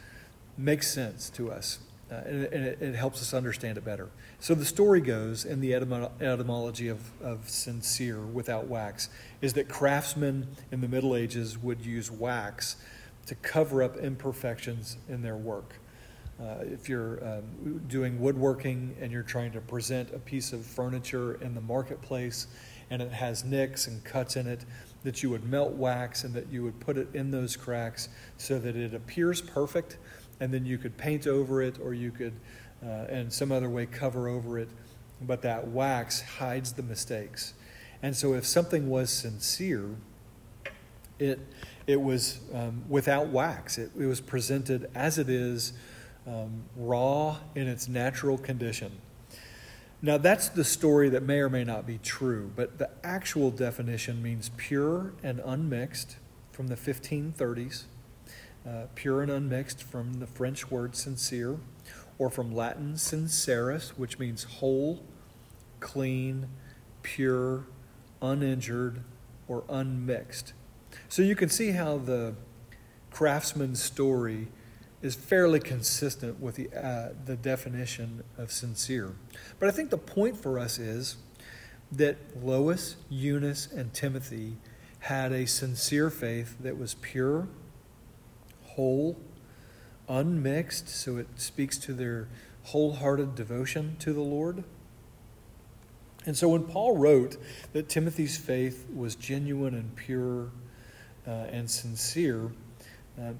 makes 0.57 0.91
sense 0.91 1.29
to 1.31 1.51
us. 1.51 1.79
Uh, 2.11 2.15
and, 2.25 2.43
it, 2.43 2.81
it, 2.81 2.95
helps 2.95 3.21
us 3.21 3.35
understand 3.35 3.77
it 3.77 3.85
better. 3.85 4.09
So 4.39 4.55
the 4.55 4.65
story 4.65 4.99
goes, 4.99 5.45
in 5.45 5.61
the 5.61 5.75
etymology 5.75 6.87
of, 6.87 6.99
of 7.21 7.47
sincere 7.47 8.21
without 8.21 8.67
wax, 8.67 9.09
is 9.41 9.53
that 9.53 9.69
craftsmen 9.69 10.47
in 10.71 10.81
the 10.81 10.87
Middle 10.87 11.15
Ages 11.15 11.55
would 11.59 11.85
use 11.85 12.09
wax 12.09 12.77
to 13.27 13.35
cover 13.35 13.83
up 13.83 13.95
imperfections 13.97 14.97
in 15.07 15.21
their 15.21 15.37
work. 15.37 15.75
Uh, 16.41 16.55
if 16.61 16.89
you're 16.89 17.23
um, 17.23 17.81
doing 17.87 18.19
woodworking 18.19 18.95
and 18.99 19.11
you're 19.11 19.21
trying 19.21 19.51
to 19.51 19.61
present 19.61 20.09
a 20.13 20.19
piece 20.19 20.53
of 20.53 20.65
furniture 20.65 21.35
in 21.41 21.53
the 21.53 21.61
marketplace 21.61 22.47
and 22.89 23.01
it 23.01 23.11
has 23.11 23.43
nicks 23.43 23.87
and 23.87 24.03
cuts 24.03 24.35
in 24.35 24.47
it, 24.47 24.65
that 25.03 25.21
you 25.21 25.29
would 25.29 25.43
melt 25.43 25.73
wax 25.73 26.23
and 26.23 26.33
that 26.33 26.49
you 26.49 26.63
would 26.63 26.79
put 26.79 26.97
it 26.97 27.07
in 27.13 27.29
those 27.29 27.55
cracks 27.55 28.09
so 28.37 28.57
that 28.57 28.75
it 28.75 28.93
appears 28.93 29.41
perfect, 29.41 29.97
and 30.39 30.53
then 30.53 30.65
you 30.65 30.77
could 30.77 30.97
paint 30.97 31.27
over 31.27 31.61
it 31.61 31.79
or 31.81 31.93
you 31.93 32.11
could, 32.11 32.33
uh, 32.85 33.05
in 33.09 33.29
some 33.29 33.51
other 33.51 33.69
way, 33.69 33.85
cover 33.85 34.27
over 34.27 34.57
it. 34.59 34.69
But 35.21 35.41
that 35.41 35.67
wax 35.67 36.21
hides 36.21 36.73
the 36.73 36.83
mistakes. 36.83 37.53
And 38.01 38.15
so 38.15 38.33
if 38.33 38.45
something 38.45 38.89
was 38.89 39.09
sincere, 39.09 39.95
it, 41.19 41.39
it 41.85 42.01
was 42.01 42.39
um, 42.53 42.83
without 42.87 43.27
wax. 43.27 43.77
It, 43.77 43.91
it 43.99 44.05
was 44.05 44.21
presented 44.21 44.89
as 44.95 45.17
it 45.17 45.29
is 45.29 45.73
um, 46.25 46.63
raw 46.77 47.37
in 47.55 47.67
its 47.67 47.87
natural 47.87 48.37
condition. 48.37 48.91
Now, 50.01 50.17
that's 50.17 50.47
the 50.47 50.63
story 50.63 51.09
that 51.09 51.23
may 51.23 51.39
or 51.39 51.49
may 51.49 51.65
not 51.65 51.85
be 51.85 51.97
true, 51.97 52.51
but 52.55 52.77
the 52.77 52.89
actual 53.03 53.51
definition 53.51 54.23
means 54.23 54.49
pure 54.55 55.13
and 55.23 55.41
unmixed 55.43 56.15
from 56.51 56.67
the 56.67 56.75
1530s, 56.75 57.83
uh, 58.67 58.85
pure 58.95 59.21
and 59.21 59.31
unmixed 59.31 59.83
from 59.83 60.19
the 60.19 60.27
French 60.27 60.69
word 60.69 60.95
sincere, 60.95 61.57
or 62.17 62.29
from 62.29 62.53
Latin 62.53 62.97
sincerus, 62.97 63.97
which 63.97 64.19
means 64.19 64.43
whole, 64.43 65.03
clean, 65.79 66.49
pure, 67.01 67.65
uninjured, 68.21 69.03
or 69.47 69.63
unmixed. 69.69 70.53
So 71.07 71.21
you 71.21 71.35
can 71.35 71.49
see 71.49 71.71
how 71.71 71.97
the 71.97 72.35
craftsman's 73.11 73.81
story 73.81 74.47
is 75.01 75.15
fairly 75.15 75.59
consistent 75.59 76.39
with 76.39 76.55
the, 76.55 76.69
uh, 76.75 77.13
the 77.25 77.35
definition 77.35 78.23
of 78.37 78.51
sincere. 78.51 79.15
But 79.57 79.69
I 79.69 79.71
think 79.71 79.89
the 79.89 79.97
point 79.97 80.37
for 80.37 80.59
us 80.59 80.77
is 80.77 81.17
that 81.91 82.17
Lois, 82.43 82.97
Eunice, 83.09 83.71
and 83.71 83.93
Timothy 83.93 84.57
had 84.99 85.31
a 85.31 85.47
sincere 85.47 86.09
faith 86.09 86.57
that 86.59 86.77
was 86.77 86.95
pure, 86.95 87.47
whole, 88.79 89.17
unmixed, 90.07 90.87
so 90.87 91.17
it 91.17 91.27
speaks 91.35 91.77
to 91.77 91.91
their 91.91 92.29
wholehearted 92.63 93.35
devotion 93.35 93.97
to 93.99 94.13
the 94.13 94.21
Lord. 94.21 94.63
And 96.25 96.37
so 96.37 96.47
when 96.47 96.63
Paul 96.63 96.95
wrote 96.95 97.35
that 97.73 97.89
Timothy's 97.89 98.37
faith 98.37 98.87
was 98.89 99.15
genuine 99.15 99.73
and 99.73 99.93
pure 99.97 100.51
uh, 101.27 101.31
and 101.51 101.69
sincere, 101.69 102.51
uh, 103.21 103.33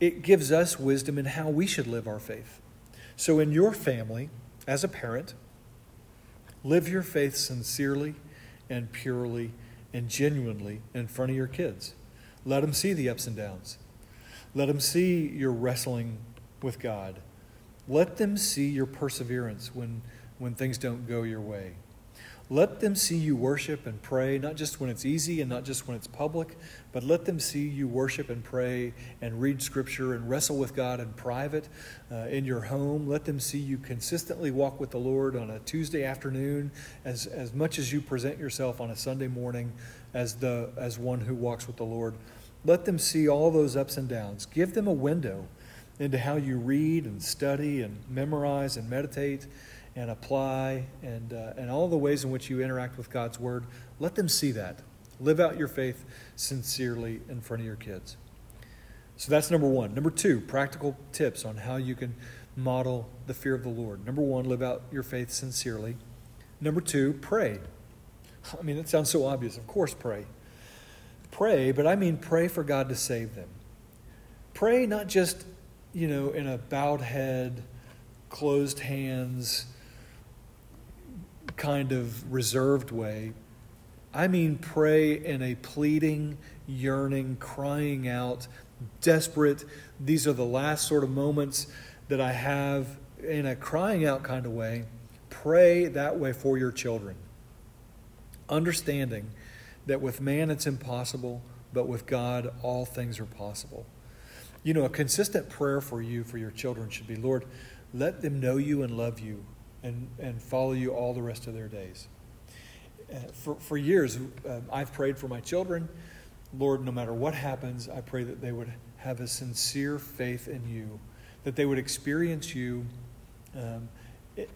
it 0.00 0.22
gives 0.22 0.50
us 0.50 0.76
wisdom 0.76 1.18
in 1.18 1.26
how 1.26 1.48
we 1.48 1.68
should 1.68 1.86
live 1.86 2.08
our 2.08 2.18
faith. 2.18 2.60
So, 3.14 3.38
in 3.38 3.52
your 3.52 3.72
family, 3.72 4.28
as 4.66 4.82
a 4.82 4.88
parent, 4.88 5.34
live 6.64 6.88
your 6.88 7.02
faith 7.02 7.36
sincerely 7.36 8.16
and 8.68 8.90
purely 8.90 9.52
and 9.94 10.08
genuinely 10.08 10.82
in 10.92 11.06
front 11.06 11.30
of 11.30 11.36
your 11.36 11.46
kids. 11.46 11.94
Let 12.44 12.60
them 12.60 12.72
see 12.72 12.92
the 12.92 13.08
ups 13.08 13.28
and 13.28 13.36
downs. 13.36 13.78
Let 14.56 14.68
them 14.68 14.80
see 14.80 15.28
your 15.28 15.52
wrestling 15.52 16.16
with 16.62 16.78
God 16.78 17.16
Let 17.86 18.16
them 18.16 18.38
see 18.38 18.68
your 18.70 18.86
perseverance 18.86 19.74
when, 19.74 20.00
when 20.38 20.54
things 20.54 20.78
don't 20.78 21.06
go 21.06 21.24
your 21.24 21.42
way. 21.42 21.74
Let 22.48 22.80
them 22.80 22.94
see 22.96 23.16
you 23.18 23.36
worship 23.36 23.86
and 23.86 24.00
pray, 24.00 24.38
not 24.38 24.54
just 24.54 24.80
when 24.80 24.88
it's 24.88 25.04
easy 25.04 25.42
and 25.42 25.50
not 25.50 25.64
just 25.64 25.86
when 25.86 25.96
it's 25.96 26.06
public, 26.06 26.56
but 26.92 27.02
let 27.02 27.26
them 27.26 27.38
see 27.38 27.68
you 27.68 27.86
worship 27.86 28.30
and 28.30 28.42
pray 28.42 28.94
and 29.20 29.42
read 29.42 29.60
Scripture 29.60 30.14
and 30.14 30.30
wrestle 30.30 30.56
with 30.56 30.74
God 30.74 31.00
in 31.00 31.12
private, 31.12 31.68
uh, 32.10 32.28
in 32.28 32.46
your 32.46 32.62
home. 32.62 33.06
Let 33.06 33.26
them 33.26 33.38
see 33.40 33.58
you 33.58 33.76
consistently 33.76 34.50
walk 34.52 34.80
with 34.80 34.90
the 34.90 34.98
Lord 34.98 35.36
on 35.36 35.50
a 35.50 35.58
Tuesday 35.60 36.04
afternoon 36.04 36.70
as, 37.04 37.26
as 37.26 37.52
much 37.52 37.78
as 37.78 37.92
you 37.92 38.00
present 38.00 38.38
yourself 38.38 38.80
on 38.80 38.90
a 38.90 38.96
Sunday 38.96 39.28
morning 39.28 39.72
as, 40.14 40.36
the, 40.36 40.70
as 40.78 40.98
one 40.98 41.20
who 41.20 41.34
walks 41.34 41.66
with 41.66 41.76
the 41.76 41.84
Lord. 41.84 42.14
Let 42.66 42.84
them 42.84 42.98
see 42.98 43.28
all 43.28 43.52
those 43.52 43.76
ups 43.76 43.96
and 43.96 44.08
downs. 44.08 44.44
Give 44.44 44.74
them 44.74 44.88
a 44.88 44.92
window 44.92 45.46
into 46.00 46.18
how 46.18 46.34
you 46.34 46.58
read 46.58 47.04
and 47.06 47.22
study 47.22 47.80
and 47.80 48.02
memorize 48.10 48.76
and 48.76 48.90
meditate 48.90 49.46
and 49.94 50.10
apply 50.10 50.86
and, 51.00 51.32
uh, 51.32 51.52
and 51.56 51.70
all 51.70 51.86
the 51.86 51.96
ways 51.96 52.24
in 52.24 52.32
which 52.32 52.50
you 52.50 52.60
interact 52.60 52.98
with 52.98 53.08
God's 53.08 53.38
Word. 53.38 53.66
Let 54.00 54.16
them 54.16 54.28
see 54.28 54.50
that. 54.50 54.80
Live 55.20 55.38
out 55.38 55.56
your 55.56 55.68
faith 55.68 56.04
sincerely 56.34 57.20
in 57.28 57.40
front 57.40 57.60
of 57.60 57.66
your 57.66 57.76
kids. 57.76 58.16
So 59.16 59.30
that's 59.30 59.48
number 59.50 59.68
one. 59.68 59.94
Number 59.94 60.10
two, 60.10 60.40
practical 60.40 60.98
tips 61.12 61.44
on 61.44 61.58
how 61.58 61.76
you 61.76 61.94
can 61.94 62.16
model 62.56 63.08
the 63.28 63.32
fear 63.32 63.54
of 63.54 63.62
the 63.62 63.68
Lord. 63.68 64.04
Number 64.04 64.22
one, 64.22 64.44
live 64.44 64.60
out 64.60 64.82
your 64.90 65.04
faith 65.04 65.30
sincerely. 65.30 65.96
Number 66.60 66.80
two, 66.80 67.12
pray. 67.14 67.60
I 68.58 68.62
mean, 68.62 68.76
it 68.76 68.88
sounds 68.88 69.08
so 69.08 69.24
obvious. 69.24 69.56
Of 69.56 69.68
course, 69.68 69.94
pray. 69.94 70.26
Pray, 71.36 71.70
but 71.70 71.86
I 71.86 71.96
mean 71.96 72.16
pray 72.16 72.48
for 72.48 72.64
God 72.64 72.88
to 72.88 72.94
save 72.94 73.34
them. 73.34 73.50
Pray 74.54 74.86
not 74.86 75.06
just, 75.06 75.44
you 75.92 76.08
know, 76.08 76.30
in 76.30 76.46
a 76.46 76.56
bowed 76.56 77.02
head, 77.02 77.62
closed 78.30 78.80
hands, 78.80 79.66
kind 81.58 81.92
of 81.92 82.32
reserved 82.32 82.90
way. 82.90 83.34
I 84.14 84.28
mean, 84.28 84.56
pray 84.56 85.12
in 85.12 85.42
a 85.42 85.56
pleading, 85.56 86.38
yearning, 86.66 87.36
crying 87.36 88.08
out, 88.08 88.46
desperate. 89.02 89.62
These 90.00 90.26
are 90.26 90.32
the 90.32 90.46
last 90.46 90.88
sort 90.88 91.04
of 91.04 91.10
moments 91.10 91.66
that 92.08 92.18
I 92.18 92.32
have 92.32 92.96
in 93.22 93.44
a 93.44 93.54
crying 93.54 94.06
out 94.06 94.22
kind 94.22 94.46
of 94.46 94.52
way. 94.52 94.86
Pray 95.28 95.84
that 95.88 96.18
way 96.18 96.32
for 96.32 96.56
your 96.56 96.72
children. 96.72 97.16
Understanding 98.48 99.32
that 99.86 100.00
with 100.00 100.20
man 100.20 100.50
it's 100.50 100.66
impossible, 100.66 101.42
but 101.72 101.88
with 101.88 102.06
God 102.06 102.52
all 102.62 102.84
things 102.84 103.18
are 103.18 103.26
possible. 103.26 103.86
You 104.62 104.74
know, 104.74 104.84
a 104.84 104.88
consistent 104.88 105.48
prayer 105.48 105.80
for 105.80 106.02
you, 106.02 106.24
for 106.24 106.38
your 106.38 106.50
children, 106.50 106.90
should 106.90 107.06
be 107.06 107.16
Lord, 107.16 107.44
let 107.94 108.20
them 108.20 108.40
know 108.40 108.56
you 108.56 108.82
and 108.82 108.96
love 108.96 109.20
you 109.20 109.44
and, 109.82 110.08
and 110.18 110.42
follow 110.42 110.72
you 110.72 110.92
all 110.92 111.14
the 111.14 111.22
rest 111.22 111.46
of 111.46 111.54
their 111.54 111.68
days. 111.68 112.08
Uh, 113.12 113.18
for, 113.32 113.54
for 113.56 113.76
years, 113.76 114.18
uh, 114.48 114.60
I've 114.72 114.92
prayed 114.92 115.16
for 115.16 115.28
my 115.28 115.40
children. 115.40 115.88
Lord, 116.58 116.84
no 116.84 116.90
matter 116.90 117.12
what 117.12 117.34
happens, 117.34 117.88
I 117.88 118.00
pray 118.00 118.24
that 118.24 118.40
they 118.40 118.52
would 118.52 118.72
have 118.96 119.20
a 119.20 119.28
sincere 119.28 119.98
faith 119.98 120.48
in 120.48 120.68
you, 120.68 120.98
that 121.44 121.54
they 121.54 121.66
would 121.66 121.78
experience 121.78 122.54
you, 122.54 122.86
um, 123.54 123.88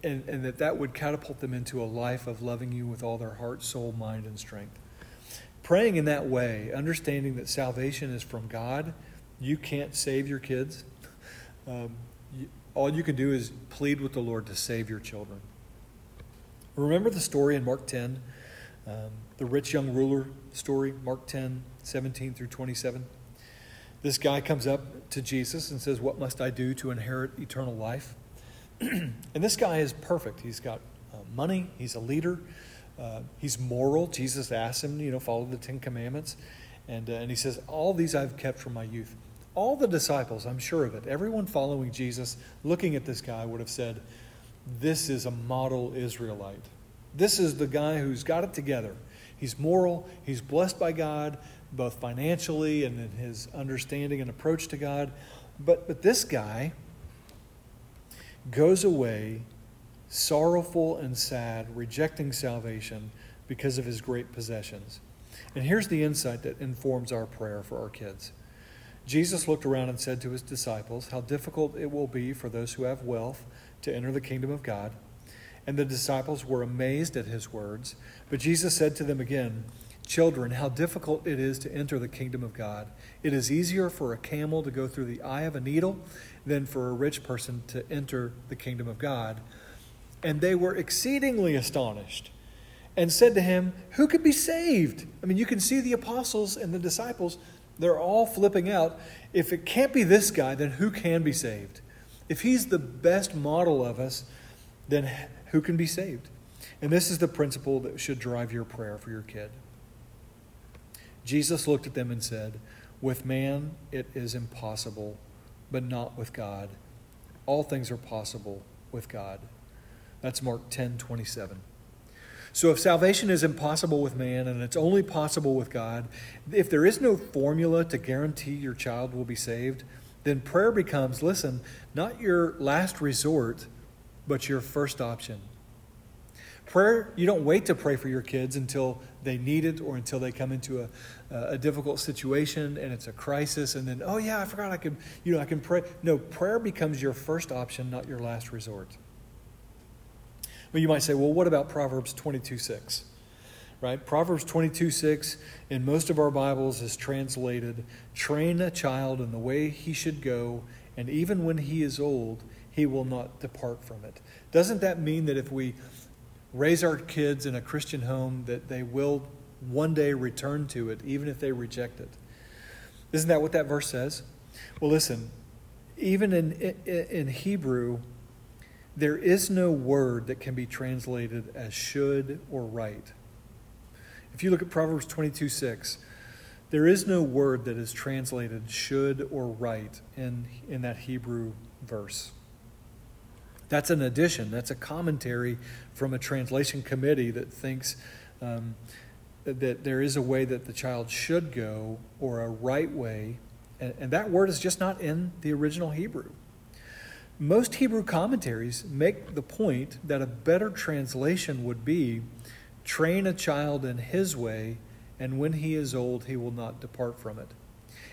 and, 0.03 0.29
and 0.29 0.45
that 0.45 0.59
that 0.59 0.77
would 0.77 0.93
catapult 0.95 1.41
them 1.41 1.55
into 1.55 1.81
a 1.81 1.85
life 1.85 2.27
of 2.27 2.43
loving 2.43 2.73
you 2.73 2.87
with 2.87 3.03
all 3.03 3.19
their 3.19 3.35
heart, 3.35 3.63
soul, 3.63 3.95
mind, 3.97 4.27
and 4.27 4.39
strength. 4.39 4.79
Praying 5.71 5.95
in 5.95 6.05
that 6.07 6.27
way, 6.27 6.73
understanding 6.75 7.37
that 7.37 7.49
salvation 7.49 8.13
is 8.13 8.25
from 8.25 8.49
God, 8.49 8.93
you 9.39 9.57
can't 9.57 9.95
save 9.95 10.27
your 10.29 10.41
kids. 10.41 10.83
Um, 11.69 11.95
all 12.75 12.93
you 12.93 13.05
can 13.05 13.15
do 13.15 13.33
is 13.33 13.53
plead 13.69 14.01
with 14.01 14.15
the 14.15 14.21
Lord 14.21 14.47
to 14.47 14.57
save 14.57 14.91
your 14.91 14.99
children. 14.99 15.41
Remember 16.75 17.11
the 17.11 17.21
story 17.21 17.55
in 17.55 17.65
Mark 17.65 17.87
10, 17.87 18.21
um, 18.89 18.95
the 19.37 19.45
rich 19.45 19.73
young 19.73 19.95
ruler 19.95 20.27
story, 20.53 20.95
Mark 21.05 21.27
10, 21.27 21.63
17 21.83 22.35
through 22.35 22.49
27? 22.49 23.05
This 24.03 24.19
guy 24.19 24.41
comes 24.41 24.67
up 24.67 25.11
to 25.11 25.23
Jesus 25.23 25.71
and 25.71 25.81
says, 25.81 26.01
What 26.01 26.19
must 26.19 26.41
I 26.41 26.51
do 26.51 26.75
to 26.75 26.91
inherit 26.91 27.39
eternal 27.39 27.77
life? 27.77 28.15
and 28.81 29.15
this 29.35 29.55
guy 29.55 29.79
is 29.79 29.93
perfect. 29.93 30.41
He's 30.41 30.59
got 30.59 30.81
uh, 31.15 31.19
money, 31.37 31.71
he's 31.79 31.95
a 31.95 32.01
leader, 32.01 32.41
uh, 33.01 33.21
he's 33.39 33.59
moral. 33.59 34.07
Jesus 34.07 34.53
asks 34.53 34.85
him, 34.85 35.01
you 35.01 35.11
know, 35.11 35.21
follow 35.21 35.45
the 35.45 35.57
Ten 35.57 35.81
Commandments. 35.81 36.37
And, 36.89 37.09
uh, 37.09 37.15
and 37.15 37.31
he 37.31 37.37
says, 37.37 37.61
All 37.67 37.95
these 37.95 38.15
I've 38.15 38.37
kept 38.37 38.59
from 38.59 38.75
my 38.75 38.85
youth 38.85 39.17
all 39.55 39.77
the 39.77 39.89
disciples, 39.89 40.47
I'm 40.47 40.59
sure 40.59 40.85
of 40.85 40.95
it, 40.95 41.07
everyone 41.07 41.47
following 41.47 41.91
Jesus, 41.91 42.37
looking 42.63 42.95
at 42.97 43.05
this 43.05 43.21
guy, 43.21 43.45
would 43.45 43.61
have 43.61 43.69
said, 43.69 44.01
This 44.81 45.09
is 45.11 45.27
a 45.27 45.31
model 45.31 45.93
Israelite. 45.95 46.65
This 47.15 47.39
is 47.39 47.57
the 47.57 47.67
guy 47.67 47.99
who's 47.99 48.23
got 48.23 48.45
it 48.45 48.55
together. 48.55 48.95
He's 49.37 49.59
moral, 49.59 50.09
he's 50.25 50.41
blessed 50.41 50.79
by 50.79 50.93
God, 50.93 51.39
both 51.73 51.95
financially 51.95 52.85
and 52.85 52.99
in 52.99 53.11
his 53.19 53.49
understanding 53.55 54.21
and 54.21 54.31
approach 54.31 54.69
to 54.69 54.77
God. 54.77 55.13
But, 55.59 55.87
but 55.87 56.03
this 56.03 56.25
guy 56.25 56.73
goes 58.51 58.85
away 58.85 59.43
sorrowful 60.11 60.99
and 60.99 61.17
sad, 61.17 61.75
rejecting 61.75 62.33
salvation 62.33 63.11
because 63.47 63.79
of 63.79 63.87
his 63.87 64.01
great 64.01 64.33
possessions. 64.33 65.01
And 65.55 65.65
here's 65.65 65.89
the 65.89 66.03
insight 66.03 66.43
that 66.43 66.61
informs 66.61 67.13
our 67.13 67.27
prayer 67.27 67.63
for 67.63 67.81
our 67.81 67.89
kids 67.89 68.33
Jesus 69.07 69.49
looked 69.49 69.65
around 69.65 69.89
and 69.89 69.99
said 69.99 70.21
to 70.21 70.31
his 70.31 70.43
disciples, 70.43 71.09
How 71.09 71.23
difficult 71.23 71.77
it 71.77 71.91
will 71.91 72.07
be 72.07 72.33
for 72.33 72.49
those 72.49 72.75
who 72.75 72.83
have 72.85 73.03
wealth 73.03 73.45
to 73.83 73.95
enter 73.95 74.13
the 74.13 74.21
kingdom 74.21 74.51
of 74.51 74.63
God. 74.63 74.93
And 75.67 75.79
the 75.79 75.85
disciples 75.85 76.45
were 76.45 76.63
amazed 76.63 77.17
at 77.17 77.27
his 77.27 77.53
words. 77.53 77.95
But 78.29 78.41
Jesus 78.41 78.77
said 78.77 78.97
to 78.97 79.05
them 79.05 79.21
again, 79.21 79.65
Children, 80.07 80.53
how 80.53 80.69
difficult 80.69 81.27
it 81.27 81.39
is 81.39 81.59
to 81.61 81.73
enter 81.73 81.99
the 81.99 82.09
kingdom 82.09 82.43
of 82.43 82.53
God. 82.53 82.91
It 83.23 83.33
is 83.33 83.51
easier 83.51 83.89
for 83.89 84.13
a 84.13 84.19
camel 84.19 84.63
to 84.63 84.71
go 84.71 84.89
through 84.89 85.05
the 85.05 85.23
eye 85.23 85.43
of 85.43 85.55
a 85.55 85.61
needle 85.61 85.99
than 86.45 86.67
for 86.67 86.89
a 86.89 86.93
rich 86.93 87.23
person 87.23 87.63
to 87.69 87.89
enter 87.91 88.33
the 88.49 88.57
kingdom 88.57 88.89
of 88.89 88.99
God. 88.99 89.41
And 90.23 90.41
they 90.41 90.55
were 90.55 90.75
exceedingly 90.75 91.55
astonished 91.55 92.31
and 92.97 93.13
said 93.13 93.35
to 93.35 93.41
him, 93.41 93.73
Who 93.93 94.07
could 94.07 94.23
be 94.23 94.33
saved? 94.33 95.07
I 95.23 95.27
mean, 95.27 95.39
you 95.39 95.47
can 95.47 95.61
see 95.61 95.81
the 95.81 95.93
apostles 95.93 96.57
and 96.57 96.75
the 96.75 96.79
disciples 96.79 97.39
they're 97.81 97.99
all 97.99 98.27
flipping 98.27 98.71
out. 98.71 99.01
If 99.33 99.53
it 99.53 99.65
can't 99.65 99.93
be 99.93 100.03
this 100.03 100.31
guy, 100.31 100.55
then 100.55 100.73
who 100.73 100.91
can 100.91 101.23
be 101.23 101.33
saved? 101.33 101.81
If 102.29 102.43
he's 102.43 102.67
the 102.67 102.79
best 102.79 103.35
model 103.35 103.85
of 103.85 103.99
us, 103.99 104.25
then 104.89 105.11
who 105.47 105.61
can 105.61 105.77
be 105.77 105.87
saved? 105.87 106.29
And 106.83 106.93
this 106.93 107.11
is 107.11 107.19
the 107.19 107.27
principle 107.27 107.81
that 107.81 107.99
should 107.99 108.19
drive 108.19 108.53
your 108.53 108.65
prayer 108.65 108.99
for 108.99 109.11
your 109.11 109.23
kid. 109.23 109.51
Jesus 111.25 111.67
looked 111.67 111.87
at 111.87 111.95
them 111.95 112.11
and 112.11 112.23
said, 112.23 112.61
With 113.01 113.25
man 113.25 113.73
it 113.91 114.09
is 114.15 114.35
impossible, 114.35 115.17
but 115.71 115.83
not 115.83 116.19
with 116.19 116.33
God. 116.35 116.69
All 117.47 117.63
things 117.63 117.91
are 117.91 117.97
possible 117.97 118.63
with 118.93 119.09
God. 119.09 119.41
That's 120.21 120.43
Mark 120.43 120.69
10 120.71 120.99
27. 120.99 121.61
So, 122.53 122.71
if 122.71 122.81
salvation 122.81 123.31
is 123.31 123.45
impossible 123.45 124.03
with 124.03 124.17
man 124.17 124.49
and 124.49 124.61
it's 124.61 124.77
only 124.77 125.05
possible 125.05 125.55
with 125.55 125.71
God, 125.71 126.09
if 126.51 126.69
there 126.69 126.85
is 126.85 127.01
no 127.01 127.17
formula 127.17 127.85
to 127.85 127.97
guarantee 127.97 128.55
your 128.55 128.75
child 128.75 129.15
will 129.15 129.25
be 129.25 129.37
saved, 129.37 129.85
then 130.25 130.41
prayer 130.41 130.73
becomes, 130.73 131.23
listen, 131.23 131.61
not 131.95 132.21
your 132.21 132.57
last 132.59 133.01
resort, 133.01 133.67
but 134.27 134.49
your 134.49 134.61
first 134.61 135.01
option. 135.01 135.41
Prayer, 136.67 137.13
you 137.17 137.27
don't 137.27 137.45
wait 137.45 137.67
to 137.67 137.75
pray 137.75 137.97
for 137.97 138.09
your 138.09 138.21
kids 138.21 138.55
until 138.55 139.01
they 139.25 139.39
need 139.39 139.65
it 139.65 139.81
or 139.81 139.97
until 139.97 140.21
they 140.21 140.31
come 140.31 140.53
into 140.53 140.83
a, 140.83 140.89
a 141.31 141.59
difficult 141.59 141.99
situation 141.99 142.77
and 142.77 142.93
it's 142.93 143.09
a 143.09 143.13
crisis 143.13 143.75
and 143.75 143.89
then, 143.89 144.03
oh 144.05 144.19
yeah, 144.19 144.41
I 144.41 144.45
forgot 144.45 144.71
I 144.71 144.77
could, 144.77 144.97
you 145.25 145.33
know, 145.33 145.41
I 145.41 145.47
can 145.47 145.61
pray. 145.61 145.83
No, 146.03 146.19
prayer 146.19 146.59
becomes 146.59 147.03
your 147.03 147.13
first 147.13 147.51
option, 147.51 147.91
not 147.91 148.07
your 148.07 148.21
last 148.21 148.53
resort. 148.53 148.97
But 150.73 150.81
you 150.81 150.89
might 150.89 151.03
say, 151.03 151.15
well, 151.15 151.33
what 151.33 151.47
about 151.47 151.69
Proverbs 151.69 152.13
22 152.13 152.59
6? 152.59 153.05
Right? 153.81 154.05
Proverbs 154.05 154.45
22 154.45 154.91
6 154.91 155.37
in 155.71 155.85
most 155.85 156.11
of 156.11 156.19
our 156.19 156.31
Bibles 156.31 156.83
is 156.83 156.97
translated 156.97 157.85
train 158.15 158.61
a 158.61 158.71
child 158.71 159.21
in 159.21 159.33
the 159.33 159.39
way 159.39 159.71
he 159.71 159.93
should 159.93 160.21
go, 160.21 160.65
and 160.97 161.09
even 161.09 161.45
when 161.45 161.59
he 161.59 161.83
is 161.83 161.99
old, 161.99 162.43
he 162.71 162.87
will 162.87 163.05
not 163.05 163.41
depart 163.41 163.85
from 163.85 164.05
it. 164.05 164.21
Doesn't 164.53 164.81
that 164.83 165.01
mean 165.01 165.27
that 165.27 165.37
if 165.37 165.51
we 165.51 165.75
raise 166.53 166.85
our 166.85 166.97
kids 166.97 167.47
in 167.47 167.55
a 167.55 167.61
Christian 167.61 168.03
home, 168.03 168.45
that 168.47 168.69
they 168.69 168.83
will 168.83 169.23
one 169.69 169.95
day 169.95 170.13
return 170.13 170.67
to 170.69 170.91
it, 170.91 171.01
even 171.05 171.27
if 171.27 171.39
they 171.41 171.53
reject 171.53 172.01
it? 172.01 172.11
Isn't 173.13 173.29
that 173.29 173.43
what 173.43 173.53
that 173.53 173.67
verse 173.67 173.89
says? 173.89 174.23
Well, 174.81 174.91
listen, 174.91 175.31
even 175.97 176.33
in, 176.33 176.53
in, 176.53 176.77
in 176.87 177.29
Hebrew, 177.29 178.01
there 179.01 179.17
is 179.17 179.49
no 179.49 179.71
word 179.71 180.27
that 180.27 180.41
can 180.41 180.55
be 180.55 180.67
translated 180.67 181.51
as 181.55 181.73
should 181.73 182.39
or 182.51 182.65
right. 182.65 183.13
If 184.35 184.43
you 184.43 184.51
look 184.51 184.63
at 184.63 184.71
Proverbs 184.71 185.07
22 185.07 185.49
6, 185.49 185.99
there 186.71 186.87
is 186.87 187.07
no 187.07 187.23
word 187.23 187.65
that 187.65 187.77
is 187.77 187.93
translated 187.93 188.71
should 188.71 189.27
or 189.33 189.47
right 189.47 190.01
in, 190.17 190.47
in 190.69 190.83
that 190.83 190.99
Hebrew 190.99 191.53
verse. 191.83 192.33
That's 193.71 193.89
an 193.91 194.03
addition, 194.03 194.51
that's 194.51 194.71
a 194.71 194.75
commentary 194.75 195.57
from 195.95 196.13
a 196.13 196.19
translation 196.19 196.83
committee 196.83 197.31
that 197.31 197.53
thinks 197.53 197.97
um, 198.43 198.75
that 199.45 199.85
there 199.85 200.03
is 200.03 200.17
a 200.17 200.23
way 200.23 200.45
that 200.45 200.67
the 200.67 200.73
child 200.73 201.11
should 201.11 201.53
go 201.53 201.99
or 202.21 202.43
a 202.43 202.51
right 202.51 202.91
way. 202.91 203.39
And, 203.81 203.95
and 203.99 204.11
that 204.11 204.31
word 204.31 204.51
is 204.51 204.61
just 204.61 204.79
not 204.79 205.01
in 205.01 205.33
the 205.41 205.53
original 205.53 205.91
Hebrew. 205.91 206.31
Most 207.43 207.77
Hebrew 207.77 208.03
commentaries 208.03 208.85
make 208.85 209.35
the 209.35 209.41
point 209.41 209.97
that 210.07 210.21
a 210.21 210.27
better 210.27 210.69
translation 210.69 211.65
would 211.65 211.87
be 211.87 212.21
train 212.85 213.27
a 213.27 213.33
child 213.33 213.83
in 213.83 213.97
his 213.97 214.37
way, 214.37 214.77
and 215.19 215.39
when 215.39 215.55
he 215.55 215.75
is 215.75 215.95
old, 215.95 216.27
he 216.27 216.37
will 216.37 216.51
not 216.51 216.83
depart 216.83 217.19
from 217.19 217.39
it. 217.39 217.49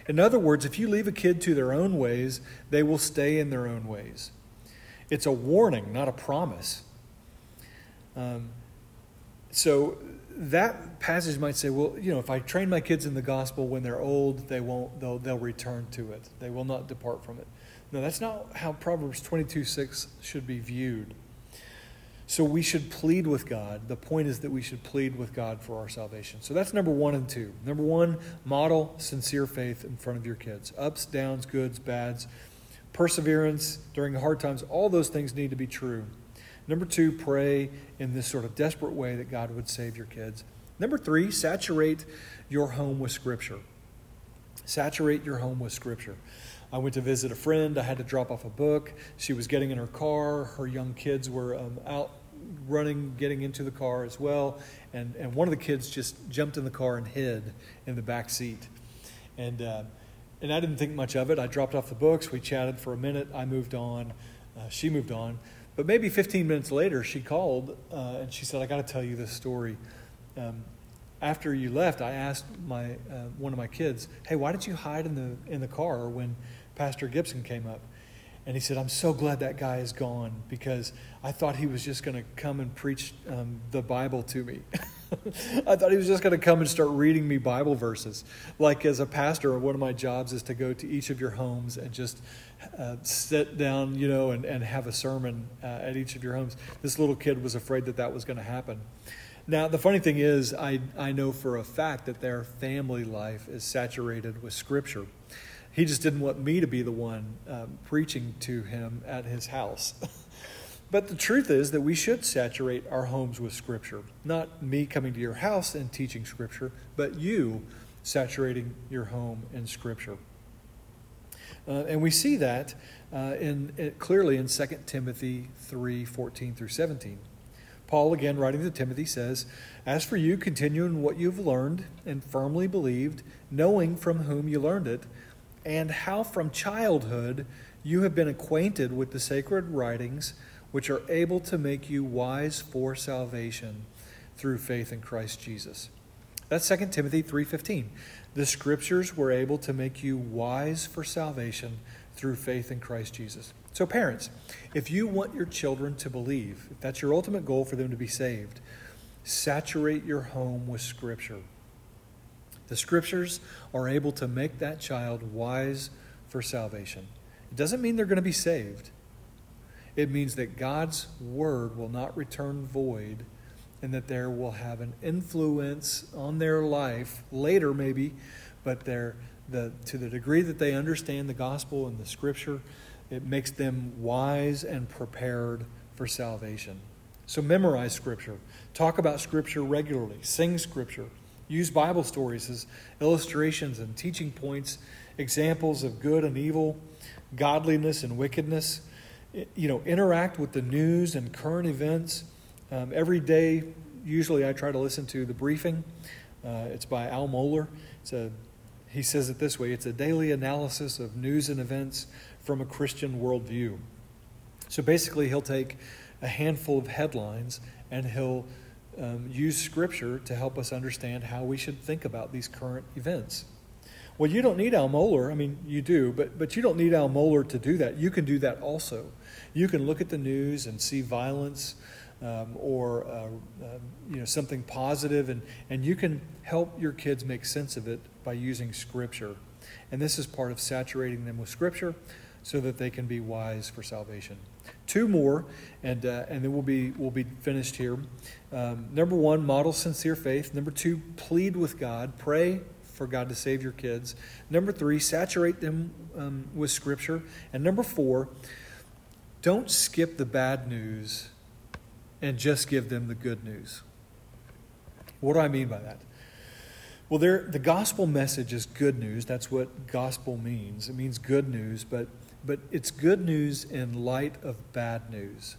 In 0.07 0.17
other 0.17 0.39
words, 0.39 0.63
if 0.63 0.79
you 0.79 0.87
leave 0.87 1.09
a 1.09 1.11
kid 1.11 1.41
to 1.41 1.53
their 1.53 1.73
own 1.73 1.97
ways, 1.97 2.39
they 2.69 2.83
will 2.83 2.97
stay 2.97 3.37
in 3.37 3.49
their 3.49 3.67
own 3.67 3.85
ways. 3.85 4.31
It's 5.09 5.25
a 5.25 5.31
warning, 5.31 5.91
not 5.91 6.07
a 6.07 6.13
promise. 6.13 6.83
Um, 8.15 8.51
so 9.51 9.97
that 10.29 11.01
passage 11.01 11.37
might 11.37 11.57
say, 11.57 11.69
well, 11.69 11.95
you 11.99 12.13
know, 12.13 12.19
if 12.19 12.29
I 12.29 12.39
train 12.39 12.69
my 12.69 12.79
kids 12.79 13.05
in 13.05 13.13
the 13.13 13.21
gospel 13.21 13.67
when 13.67 13.83
they're 13.83 13.99
old, 13.99 14.47
they 14.47 14.61
won't, 14.61 15.01
they'll, 15.01 15.19
they'll 15.19 15.37
return 15.37 15.87
to 15.91 16.13
it. 16.13 16.29
They 16.39 16.49
will 16.49 16.65
not 16.65 16.87
depart 16.87 17.25
from 17.25 17.39
it. 17.39 17.47
No, 17.91 18.01
that's 18.01 18.19
not 18.19 18.55
how 18.55 18.73
Proverbs 18.73 19.21
22 19.21 19.63
6 19.63 20.07
should 20.21 20.45
be 20.45 20.59
viewed. 20.59 21.13
So 22.29 22.43
we 22.43 22.61
should 22.61 22.91
plead 22.91 23.25
with 23.25 23.45
God. 23.45 23.87
The 23.87 23.95
point 23.95 24.27
is 24.27 24.41
that 24.41 24.51
we 24.51 24.61
should 24.61 24.83
plead 24.83 25.15
with 25.17 25.33
God 25.33 25.61
for 25.61 25.77
our 25.77 25.87
salvation. 25.87 26.41
So 26.41 26.53
that's 26.53 26.73
number 26.73 26.91
one 26.91 27.15
and 27.15 27.27
two. 27.27 27.53
Number 27.65 27.83
one, 27.83 28.17
model 28.43 28.93
sincere 28.97 29.47
faith 29.47 29.85
in 29.85 29.95
front 29.95 30.19
of 30.19 30.25
your 30.25 30.35
kids. 30.35 30.73
Ups, 30.77 31.05
downs, 31.05 31.45
goods, 31.45 31.79
bads, 31.79 32.27
perseverance 32.91 33.77
during 33.93 34.15
hard 34.15 34.41
times, 34.41 34.63
all 34.69 34.89
those 34.89 35.07
things 35.07 35.35
need 35.35 35.51
to 35.51 35.55
be 35.55 35.67
true. 35.67 36.05
Number 36.67 36.83
two, 36.85 37.13
pray 37.13 37.69
in 37.97 38.13
this 38.13 38.27
sort 38.27 38.43
of 38.43 38.55
desperate 38.55 38.93
way 38.93 39.15
that 39.15 39.31
God 39.31 39.51
would 39.51 39.69
save 39.69 39.95
your 39.95 40.07
kids. 40.07 40.43
Number 40.79 40.97
three, 40.97 41.31
saturate 41.31 42.05
your 42.49 42.71
home 42.71 42.99
with 42.99 43.11
Scripture. 43.11 43.59
Saturate 44.65 45.23
your 45.23 45.37
home 45.37 45.59
with 45.59 45.71
Scripture. 45.71 46.17
I 46.71 46.79
went 46.79 46.95
to 46.95 47.01
visit 47.01 47.31
a 47.31 47.35
friend. 47.35 47.77
I 47.77 47.83
had 47.83 47.97
to 47.97 48.03
drop 48.03 48.29
off 48.29 48.43
a 48.43 48.49
book. 48.49 48.93
She 49.15 49.33
was 49.33 49.47
getting 49.47 49.71
in 49.71 49.77
her 49.77 49.87
car. 49.87 50.43
Her 50.43 50.67
young 50.67 50.93
kids 50.93 51.29
were 51.29 51.55
um, 51.55 51.79
out 51.85 52.11
running, 52.67 53.15
getting 53.17 53.41
into 53.41 53.63
the 53.63 53.71
car 53.71 54.03
as 54.03 54.19
well. 54.19 54.59
And, 54.93 55.15
and 55.15 55.33
one 55.33 55.47
of 55.47 55.51
the 55.51 55.63
kids 55.63 55.89
just 55.89 56.29
jumped 56.29 56.57
in 56.57 56.65
the 56.65 56.71
car 56.71 56.97
and 56.97 57.07
hid 57.07 57.53
in 57.85 57.95
the 57.95 58.01
back 58.01 58.29
seat. 58.29 58.67
And, 59.37 59.61
uh, 59.61 59.83
and 60.41 60.53
I 60.53 60.59
didn't 60.59 60.77
think 60.77 60.93
much 60.93 61.15
of 61.15 61.31
it. 61.31 61.39
I 61.39 61.47
dropped 61.47 61.73
off 61.73 61.89
the 61.89 61.95
books. 61.95 62.31
We 62.31 62.39
chatted 62.39 62.79
for 62.79 62.93
a 62.93 62.97
minute. 62.97 63.29
I 63.33 63.45
moved 63.45 63.73
on. 63.73 64.13
Uh, 64.57 64.69
she 64.69 64.89
moved 64.89 65.11
on. 65.11 65.39
But 65.75 65.85
maybe 65.85 66.09
15 66.09 66.47
minutes 66.47 66.71
later, 66.71 67.03
she 67.03 67.21
called 67.21 67.77
uh, 67.93 68.17
and 68.21 68.33
she 68.33 68.45
said, 68.45 68.61
I 68.61 68.65
got 68.65 68.85
to 68.85 68.93
tell 68.93 69.03
you 69.03 69.15
this 69.15 69.31
story. 69.31 69.77
Um, 70.35 70.63
after 71.21 71.53
you 71.53 71.71
left, 71.71 72.01
I 72.01 72.11
asked 72.11 72.45
my, 72.67 72.91
uh, 73.11 73.25
one 73.37 73.53
of 73.53 73.57
my 73.57 73.67
kids, 73.67 74.07
Hey, 74.27 74.35
why 74.35 74.51
did 74.51 74.67
you 74.67 74.75
hide 74.75 75.05
in 75.05 75.15
the, 75.15 75.51
in 75.51 75.61
the 75.61 75.67
car 75.67 76.09
when 76.09 76.35
Pastor 76.77 77.07
Gibson 77.07 77.41
came 77.41 77.67
up? 77.67 77.81
And 78.45 78.55
he 78.55 78.61
said, 78.61 78.77
I'm 78.77 78.87
so 78.87 79.11
glad 79.11 79.41
that 79.41 79.57
guy 79.57 79.79
is 79.79 79.91
gone 79.91 80.31
because 80.47 80.93
I 81.21 81.33
thought 81.33 81.57
he 81.57 81.65
was 81.65 81.83
just 81.83 82.01
going 82.01 82.15
to 82.15 82.23
come 82.37 82.61
and 82.61 82.73
preach 82.73 83.13
um, 83.27 83.59
the 83.71 83.81
Bible 83.81 84.23
to 84.23 84.43
me. 84.45 84.61
I 85.67 85.75
thought 85.75 85.91
he 85.91 85.97
was 85.97 86.07
just 86.07 86.23
going 86.23 86.31
to 86.31 86.37
come 86.37 86.59
and 86.59 86.69
start 86.69 86.87
reading 86.91 87.27
me 87.27 87.39
Bible 87.39 87.75
verses. 87.75 88.23
Like 88.57 88.85
as 88.85 89.01
a 89.01 89.05
pastor, 89.05 89.57
one 89.59 89.75
of 89.75 89.81
my 89.81 89.91
jobs 89.91 90.31
is 90.31 90.43
to 90.43 90.53
go 90.53 90.71
to 90.73 90.87
each 90.87 91.09
of 91.09 91.19
your 91.19 91.31
homes 91.31 91.77
and 91.77 91.91
just 91.91 92.21
uh, 92.77 92.95
sit 93.01 93.57
down, 93.57 93.95
you 93.95 94.07
know, 94.07 94.31
and, 94.31 94.45
and 94.45 94.63
have 94.63 94.87
a 94.87 94.93
sermon 94.93 95.49
uh, 95.61 95.65
at 95.65 95.97
each 95.97 96.15
of 96.15 96.23
your 96.23 96.35
homes. 96.35 96.55
This 96.81 96.97
little 96.97 97.17
kid 97.17 97.43
was 97.43 97.53
afraid 97.53 97.83
that 97.87 97.97
that 97.97 98.13
was 98.13 98.23
going 98.23 98.37
to 98.37 98.43
happen. 98.43 98.79
Now, 99.45 99.67
the 99.67 99.77
funny 99.77 99.99
thing 99.99 100.19
is, 100.19 100.53
I, 100.53 100.79
I 100.97 101.11
know 101.11 101.33
for 101.33 101.57
a 101.57 101.65
fact 101.65 102.05
that 102.05 102.21
their 102.21 102.45
family 102.45 103.03
life 103.03 103.49
is 103.49 103.65
saturated 103.65 104.41
with 104.41 104.53
Scripture. 104.53 105.07
He 105.77 105.85
just 105.85 106.01
didn't 106.01 106.21
want 106.21 106.43
me 106.43 106.59
to 106.59 106.65
be 106.65 106.81
the 106.81 106.91
one 106.91 107.37
um, 107.47 107.77
preaching 107.85 108.33
to 108.39 108.63
him 108.63 109.03
at 109.05 109.25
his 109.25 109.45
house. 109.45 109.93
but 110.91 111.07
the 111.07 111.13
truth 111.13 111.51
is 111.51 111.69
that 111.69 111.81
we 111.81 111.93
should 111.93 112.25
saturate 112.25 112.83
our 112.89 113.05
homes 113.05 113.39
with 113.39 113.53
Scripture. 113.53 114.01
Not 114.25 114.63
me 114.63 114.87
coming 114.87 115.13
to 115.13 115.19
your 115.19 115.35
house 115.35 115.75
and 115.75 115.91
teaching 115.91 116.25
Scripture, 116.25 116.71
but 116.95 117.19
you 117.19 117.61
saturating 118.01 118.73
your 118.89 119.05
home 119.05 119.43
in 119.53 119.67
Scripture. 119.67 120.17
Uh, 121.67 121.83
and 121.83 122.01
we 122.01 122.09
see 122.09 122.37
that 122.37 122.73
uh, 123.13 123.35
in, 123.39 123.71
it 123.77 123.99
clearly 123.99 124.35
in 124.37 124.47
2 124.47 124.65
Timothy 124.87 125.49
3 125.59 126.05
14 126.05 126.55
through 126.55 126.69
17. 126.69 127.19
Paul, 127.85 128.13
again 128.13 128.37
writing 128.37 128.63
to 128.63 128.71
Timothy, 128.71 129.05
says, 129.05 129.45
As 129.85 130.03
for 130.03 130.17
you, 130.17 130.37
continue 130.37 130.85
in 130.85 131.03
what 131.03 131.19
you've 131.19 131.39
learned 131.39 131.85
and 132.03 132.23
firmly 132.23 132.65
believed, 132.65 133.21
knowing 133.51 133.95
from 133.95 134.23
whom 134.23 134.47
you 134.47 134.59
learned 134.59 134.87
it 134.87 135.03
and 135.67 135.91
how 135.91 136.23
from 136.23 136.49
childhood 136.49 137.45
you 137.83 138.03
have 138.03 138.15
been 138.15 138.29
acquainted 138.29 138.95
with 138.95 139.11
the 139.11 139.19
sacred 139.19 139.69
writings, 139.69 140.33
which 140.71 140.89
are 140.89 141.01
able 141.09 141.41
to 141.41 141.57
make 141.57 141.89
you 141.89 142.05
wise 142.05 142.61
for 142.61 142.95
salvation 142.95 143.85
through 144.37 144.57
faith 144.57 144.93
in 144.93 145.01
Christ 145.01 145.41
Jesus. 145.41 145.89
That's 146.47 146.65
2 146.65 146.93
Timothy 146.93 147.21
3:15. 147.21 147.89
The 148.33 148.45
scriptures 148.45 149.17
were 149.17 149.29
able 149.29 149.57
to 149.57 149.73
make 149.73 150.01
you 150.01 150.15
wise 150.15 150.85
for 150.85 151.03
salvation 151.03 151.79
through 152.15 152.37
faith 152.37 152.71
in 152.71 152.79
Christ 152.79 153.15
Jesus. 153.15 153.53
So 153.73 153.85
parents, 153.85 154.29
if 154.73 154.89
you 154.89 155.05
want 155.05 155.35
your 155.35 155.45
children 155.45 155.95
to 155.97 156.09
believe, 156.09 156.69
if 156.71 156.79
that's 156.79 157.01
your 157.01 157.13
ultimate 157.13 157.45
goal 157.45 157.65
for 157.65 157.75
them 157.75 157.89
to 157.89 157.97
be 157.97 158.07
saved, 158.07 158.61
saturate 159.25 160.05
your 160.05 160.21
home 160.21 160.65
with 160.65 160.79
scripture. 160.79 161.41
The 162.67 162.75
scriptures 162.75 163.39
are 163.73 163.87
able 163.87 164.11
to 164.13 164.27
make 164.27 164.59
that 164.59 164.79
child 164.79 165.33
wise 165.33 165.89
for 166.27 166.41
salvation. 166.41 167.07
It 167.51 167.55
doesn't 167.55 167.81
mean 167.81 167.95
they're 167.95 168.05
going 168.05 168.17
to 168.17 168.21
be 168.21 168.31
saved. 168.31 168.89
It 169.95 170.11
means 170.11 170.35
that 170.35 170.57
God's 170.57 171.07
word 171.19 171.77
will 171.77 171.89
not 171.89 172.15
return 172.15 172.67
void 172.67 173.25
and 173.81 173.93
that 173.93 174.07
there 174.07 174.29
will 174.29 174.51
have 174.51 174.81
an 174.81 174.93
influence 175.01 176.05
on 176.15 176.39
their 176.39 176.61
life 176.61 177.23
later, 177.31 177.73
maybe, 177.73 178.13
but 178.63 178.81
they're, 178.81 179.15
the, 179.49 179.71
to 179.85 179.97
the 179.97 180.09
degree 180.09 180.41
that 180.41 180.59
they 180.59 180.73
understand 180.73 181.29
the 181.29 181.33
gospel 181.33 181.87
and 181.87 181.97
the 181.99 182.05
scripture, 182.05 182.61
it 183.09 183.23
makes 183.23 183.51
them 183.51 183.93
wise 183.97 184.63
and 184.63 184.89
prepared 184.89 185.65
for 185.95 186.07
salvation. 186.07 186.79
So 187.25 187.41
memorize 187.41 187.93
scripture, 187.93 188.37
talk 188.73 188.97
about 188.97 189.19
scripture 189.19 189.61
regularly, 189.61 190.17
sing 190.21 190.57
scripture. 190.57 191.09
Use 191.47 191.69
Bible 191.69 192.03
stories 192.03 192.49
as 192.49 192.67
illustrations 192.99 193.79
and 193.79 193.95
teaching 193.95 194.31
points, 194.31 194.77
examples 195.17 195.83
of 195.83 195.99
good 195.99 196.23
and 196.23 196.37
evil, 196.37 196.77
godliness 197.35 198.03
and 198.03 198.17
wickedness. 198.17 198.81
You 199.55 199.67
know, 199.67 199.81
interact 199.85 200.39
with 200.39 200.51
the 200.51 200.61
news 200.61 201.15
and 201.15 201.31
current 201.31 201.67
events. 201.67 202.25
Um, 202.71 202.91
every 202.93 203.19
day, 203.19 203.63
usually 204.03 204.47
I 204.47 204.53
try 204.53 204.71
to 204.71 204.79
listen 204.79 205.05
to 205.07 205.25
the 205.25 205.33
briefing. 205.33 205.83
Uh, 206.43 206.65
it's 206.69 206.85
by 206.85 207.07
Al 207.07 207.27
Mohler. 207.27 207.67
It's 208.01 208.13
a, 208.13 208.31
he 208.89 209.03
says 209.03 209.29
it 209.29 209.39
this 209.39 209.59
way 209.59 209.71
it's 209.71 209.85
a 209.85 209.93
daily 209.93 210.31
analysis 210.31 210.99
of 210.99 211.15
news 211.15 211.49
and 211.49 211.59
events 211.59 212.07
from 212.41 212.61
a 212.61 212.65
Christian 212.65 213.21
worldview. 213.21 213.77
So 214.69 214.83
basically, 214.83 215.29
he'll 215.29 215.41
take 215.41 215.77
a 216.21 216.27
handful 216.27 216.77
of 216.77 216.87
headlines 216.87 217.61
and 217.91 218.05
he'll 218.05 218.45
um, 218.99 219.29
use 219.31 219.57
Scripture 219.57 220.19
to 220.19 220.35
help 220.35 220.57
us 220.57 220.73
understand 220.73 221.25
how 221.25 221.43
we 221.43 221.57
should 221.57 221.79
think 221.79 222.05
about 222.05 222.31
these 222.31 222.47
current 222.47 222.85
events. 222.95 223.45
Well, 224.17 224.31
you 224.31 224.41
don't 224.41 224.57
need 224.57 224.73
Al 224.73 224.89
Mohler. 224.89 225.31
I 225.31 225.35
mean, 225.35 225.59
you 225.67 225.81
do, 225.81 226.11
but, 226.11 226.39
but 226.39 226.55
you 226.55 226.63
don't 226.63 226.77
need 226.77 226.93
Al 226.93 227.07
Mohler 227.07 227.47
to 227.49 227.59
do 227.59 227.77
that. 227.77 227.97
You 227.97 228.09
can 228.09 228.25
do 228.25 228.39
that 228.39 228.59
also. 228.61 229.11
You 229.53 229.67
can 229.67 229.85
look 229.85 230.01
at 230.01 230.09
the 230.09 230.17
news 230.17 230.65
and 230.65 230.81
see 230.81 231.01
violence 231.01 231.75
um, 232.21 232.55
or 232.55 233.05
uh, 233.05 233.27
uh, 233.63 233.77
you 234.09 234.17
know 234.17 234.25
something 234.25 234.63
positive, 234.63 235.29
and, 235.29 235.43
and 235.69 235.85
you 235.85 235.95
can 235.95 236.21
help 236.41 236.81
your 236.81 236.91
kids 236.91 237.23
make 237.23 237.45
sense 237.45 237.77
of 237.77 237.87
it 237.87 237.99
by 238.23 238.33
using 238.33 238.73
Scripture. 238.73 239.35
And 239.91 240.01
this 240.01 240.17
is 240.17 240.25
part 240.25 240.51
of 240.51 240.59
saturating 240.59 241.25
them 241.25 241.37
with 241.37 241.49
Scripture 241.49 241.93
so 242.41 242.59
that 242.61 242.77
they 242.77 242.89
can 242.89 243.05
be 243.05 243.19
wise 243.19 243.69
for 243.69 243.83
salvation. 243.83 244.37
Two 244.85 245.07
more, 245.07 245.45
and, 245.83 246.05
uh, 246.05 246.25
and 246.29 246.43
then 246.43 246.53
we'll 246.53 246.61
be, 246.61 246.91
we'll 246.91 247.11
be 247.11 247.25
finished 247.41 247.75
here. 247.75 247.97
Um, 248.51 248.89
number 248.93 249.15
one, 249.15 249.45
model 249.45 249.73
sincere 249.73 250.15
faith. 250.15 250.53
Number 250.53 250.71
two, 250.71 251.01
plead 251.17 251.55
with 251.55 251.77
God. 251.77 252.17
Pray 252.17 252.61
for 252.83 253.07
God 253.07 253.29
to 253.29 253.35
save 253.35 253.61
your 253.61 253.73
kids. 253.73 254.15
Number 254.49 254.71
three, 254.71 254.99
saturate 254.99 255.61
them 255.61 255.93
um, 256.17 256.47
with 256.55 256.71
Scripture. 256.71 257.23
And 257.53 257.63
number 257.63 257.83
four, 257.83 258.29
don't 259.41 259.69
skip 259.69 260.17
the 260.17 260.25
bad 260.25 260.67
news 260.67 261.29
and 262.21 262.37
just 262.37 262.67
give 262.67 262.89
them 262.89 263.07
the 263.07 263.15
good 263.15 263.43
news. 263.43 263.83
What 265.19 265.33
do 265.33 265.39
I 265.39 265.47
mean 265.47 265.67
by 265.67 265.79
that? 265.79 265.99
Well, 267.09 267.19
there, 267.19 267.43
the 267.43 267.59
gospel 267.59 268.05
message 268.05 268.51
is 268.51 268.65
good 268.65 268.99
news. 268.99 269.25
That's 269.25 269.49
what 269.49 269.87
gospel 269.87 270.37
means. 270.37 270.89
It 270.89 270.95
means 270.95 271.17
good 271.17 271.47
news, 271.47 271.83
but 271.83 272.07
but 272.47 272.59
it's 272.71 272.89
good 272.89 273.23
news 273.23 273.65
in 273.65 274.05
light 274.05 274.41
of 274.41 274.73
bad 274.73 275.11
news. 275.11 275.57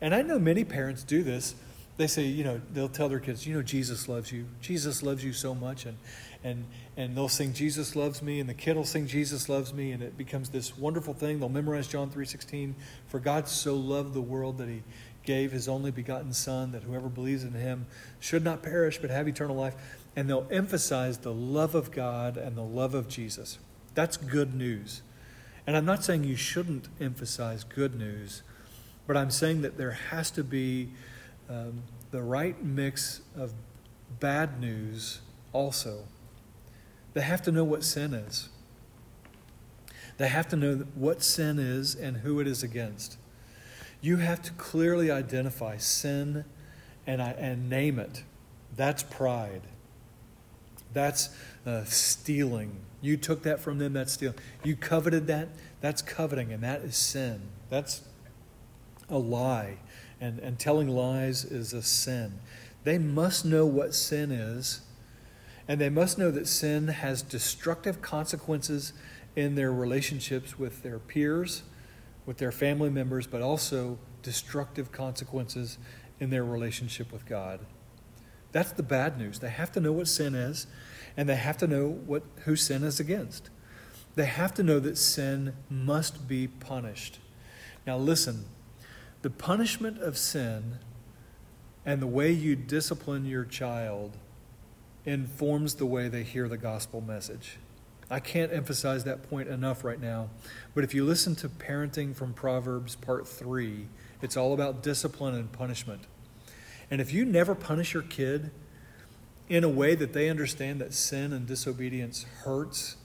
And 0.00 0.14
I 0.14 0.22
know 0.22 0.38
many 0.38 0.64
parents 0.64 1.02
do 1.02 1.22
this. 1.22 1.54
They 1.96 2.06
say, 2.06 2.24
you 2.24 2.44
know, 2.44 2.60
they'll 2.72 2.88
tell 2.88 3.08
their 3.08 3.20
kids, 3.20 3.46
you 3.46 3.54
know, 3.54 3.62
Jesus 3.62 4.08
loves 4.08 4.30
you. 4.30 4.46
Jesus 4.60 5.02
loves 5.02 5.24
you 5.24 5.32
so 5.32 5.54
much. 5.54 5.86
And, 5.86 5.98
and, 6.44 6.64
and 6.96 7.16
they'll 7.16 7.28
sing, 7.28 7.52
Jesus 7.52 7.96
loves 7.96 8.22
me. 8.22 8.40
And 8.40 8.48
the 8.48 8.54
kid 8.54 8.76
will 8.76 8.84
sing, 8.84 9.06
Jesus 9.06 9.48
loves 9.48 9.74
me. 9.74 9.92
And 9.92 10.02
it 10.02 10.16
becomes 10.16 10.50
this 10.50 10.76
wonderful 10.78 11.12
thing. 11.12 11.40
They'll 11.40 11.48
memorize 11.48 11.88
John 11.88 12.10
3.16. 12.10 12.74
For 13.08 13.18
God 13.18 13.48
so 13.48 13.74
loved 13.74 14.14
the 14.14 14.20
world 14.20 14.58
that 14.58 14.68
he 14.68 14.82
gave 15.24 15.52
his 15.52 15.68
only 15.68 15.90
begotten 15.90 16.32
Son, 16.32 16.72
that 16.72 16.82
whoever 16.82 17.08
believes 17.08 17.44
in 17.44 17.52
him 17.52 17.86
should 18.18 18.44
not 18.44 18.62
perish 18.62 18.98
but 18.98 19.10
have 19.10 19.28
eternal 19.28 19.56
life. 19.56 19.74
And 20.16 20.28
they'll 20.28 20.48
emphasize 20.50 21.18
the 21.18 21.34
love 21.34 21.74
of 21.74 21.90
God 21.90 22.36
and 22.36 22.56
the 22.56 22.62
love 22.62 22.94
of 22.94 23.08
Jesus. 23.08 23.58
That's 23.94 24.16
good 24.16 24.54
news. 24.54 25.02
And 25.66 25.76
I'm 25.76 25.84
not 25.84 26.04
saying 26.04 26.24
you 26.24 26.36
shouldn't 26.36 26.88
emphasize 27.00 27.64
good 27.64 27.94
news, 27.94 28.42
but 29.06 29.16
I'm 29.16 29.30
saying 29.30 29.62
that 29.62 29.76
there 29.76 29.92
has 29.92 30.30
to 30.32 30.44
be 30.44 30.90
um, 31.48 31.82
the 32.10 32.22
right 32.22 32.62
mix 32.64 33.20
of 33.36 33.52
bad 34.18 34.60
news 34.60 35.20
also. 35.52 36.04
They 37.12 37.22
have 37.22 37.42
to 37.42 37.52
know 37.52 37.64
what 37.64 37.84
sin 37.84 38.14
is. 38.14 38.48
They 40.16 40.28
have 40.28 40.48
to 40.48 40.56
know 40.56 40.86
what 40.94 41.22
sin 41.22 41.58
is 41.58 41.94
and 41.94 42.18
who 42.18 42.40
it 42.40 42.46
is 42.46 42.62
against. 42.62 43.16
You 44.00 44.16
have 44.18 44.42
to 44.42 44.52
clearly 44.52 45.10
identify 45.10 45.76
sin 45.76 46.44
and, 47.06 47.20
and 47.20 47.68
name 47.68 47.98
it. 47.98 48.24
That's 48.76 49.02
pride. 49.02 49.62
That's 50.92 51.30
uh, 51.66 51.84
stealing. 51.84 52.76
You 53.00 53.16
took 53.16 53.42
that 53.42 53.60
from 53.60 53.78
them, 53.78 53.92
that's 53.92 54.12
stealing. 54.12 54.36
You 54.64 54.76
coveted 54.76 55.26
that, 55.28 55.48
that's 55.80 56.02
coveting, 56.02 56.52
and 56.52 56.62
that 56.62 56.82
is 56.82 56.96
sin. 56.96 57.42
That's 57.68 58.02
a 59.08 59.18
lie. 59.18 59.78
And, 60.20 60.38
and 60.38 60.58
telling 60.58 60.88
lies 60.88 61.44
is 61.44 61.72
a 61.72 61.82
sin. 61.82 62.40
They 62.84 62.98
must 62.98 63.44
know 63.44 63.66
what 63.66 63.94
sin 63.94 64.30
is, 64.30 64.82
and 65.66 65.80
they 65.80 65.88
must 65.88 66.18
know 66.18 66.30
that 66.30 66.46
sin 66.46 66.88
has 66.88 67.22
destructive 67.22 68.02
consequences 68.02 68.92
in 69.36 69.54
their 69.54 69.72
relationships 69.72 70.58
with 70.58 70.82
their 70.82 70.98
peers, 70.98 71.62
with 72.26 72.38
their 72.38 72.52
family 72.52 72.90
members, 72.90 73.26
but 73.26 73.40
also 73.40 73.98
destructive 74.22 74.92
consequences 74.92 75.78
in 76.18 76.30
their 76.30 76.44
relationship 76.44 77.12
with 77.12 77.26
God. 77.26 77.60
That's 78.52 78.72
the 78.72 78.82
bad 78.82 79.18
news. 79.18 79.38
They 79.38 79.48
have 79.48 79.72
to 79.72 79.80
know 79.80 79.92
what 79.92 80.08
sin 80.08 80.34
is, 80.34 80.66
and 81.20 81.28
they 81.28 81.36
have 81.36 81.58
to 81.58 81.66
know 81.66 81.86
what, 81.86 82.22
who 82.46 82.56
sin 82.56 82.82
is 82.82 82.98
against. 82.98 83.50
They 84.14 84.24
have 84.24 84.54
to 84.54 84.62
know 84.62 84.80
that 84.80 84.96
sin 84.96 85.52
must 85.68 86.26
be 86.26 86.48
punished. 86.48 87.18
Now, 87.86 87.98
listen 87.98 88.46
the 89.20 89.28
punishment 89.28 89.98
of 89.98 90.16
sin 90.16 90.78
and 91.84 92.00
the 92.00 92.06
way 92.06 92.32
you 92.32 92.56
discipline 92.56 93.26
your 93.26 93.44
child 93.44 94.16
informs 95.04 95.74
the 95.74 95.84
way 95.84 96.08
they 96.08 96.22
hear 96.22 96.48
the 96.48 96.56
gospel 96.56 97.02
message. 97.02 97.58
I 98.10 98.18
can't 98.18 98.50
emphasize 98.50 99.04
that 99.04 99.28
point 99.28 99.50
enough 99.50 99.84
right 99.84 100.00
now. 100.00 100.30
But 100.74 100.84
if 100.84 100.94
you 100.94 101.04
listen 101.04 101.36
to 101.36 101.50
Parenting 101.50 102.16
from 102.16 102.32
Proverbs, 102.32 102.96
part 102.96 103.28
three, 103.28 103.88
it's 104.22 104.38
all 104.38 104.54
about 104.54 104.82
discipline 104.82 105.34
and 105.34 105.52
punishment. 105.52 106.00
And 106.90 106.98
if 106.98 107.12
you 107.12 107.26
never 107.26 107.54
punish 107.54 107.92
your 107.92 108.04
kid 108.04 108.52
in 109.50 109.64
a 109.64 109.68
way 109.68 109.96
that 109.96 110.12
they 110.12 110.30
understand 110.30 110.80
that 110.80 110.94
sin 110.94 111.32
and 111.32 111.44
disobedience 111.44 112.24
hurts, 112.44 112.96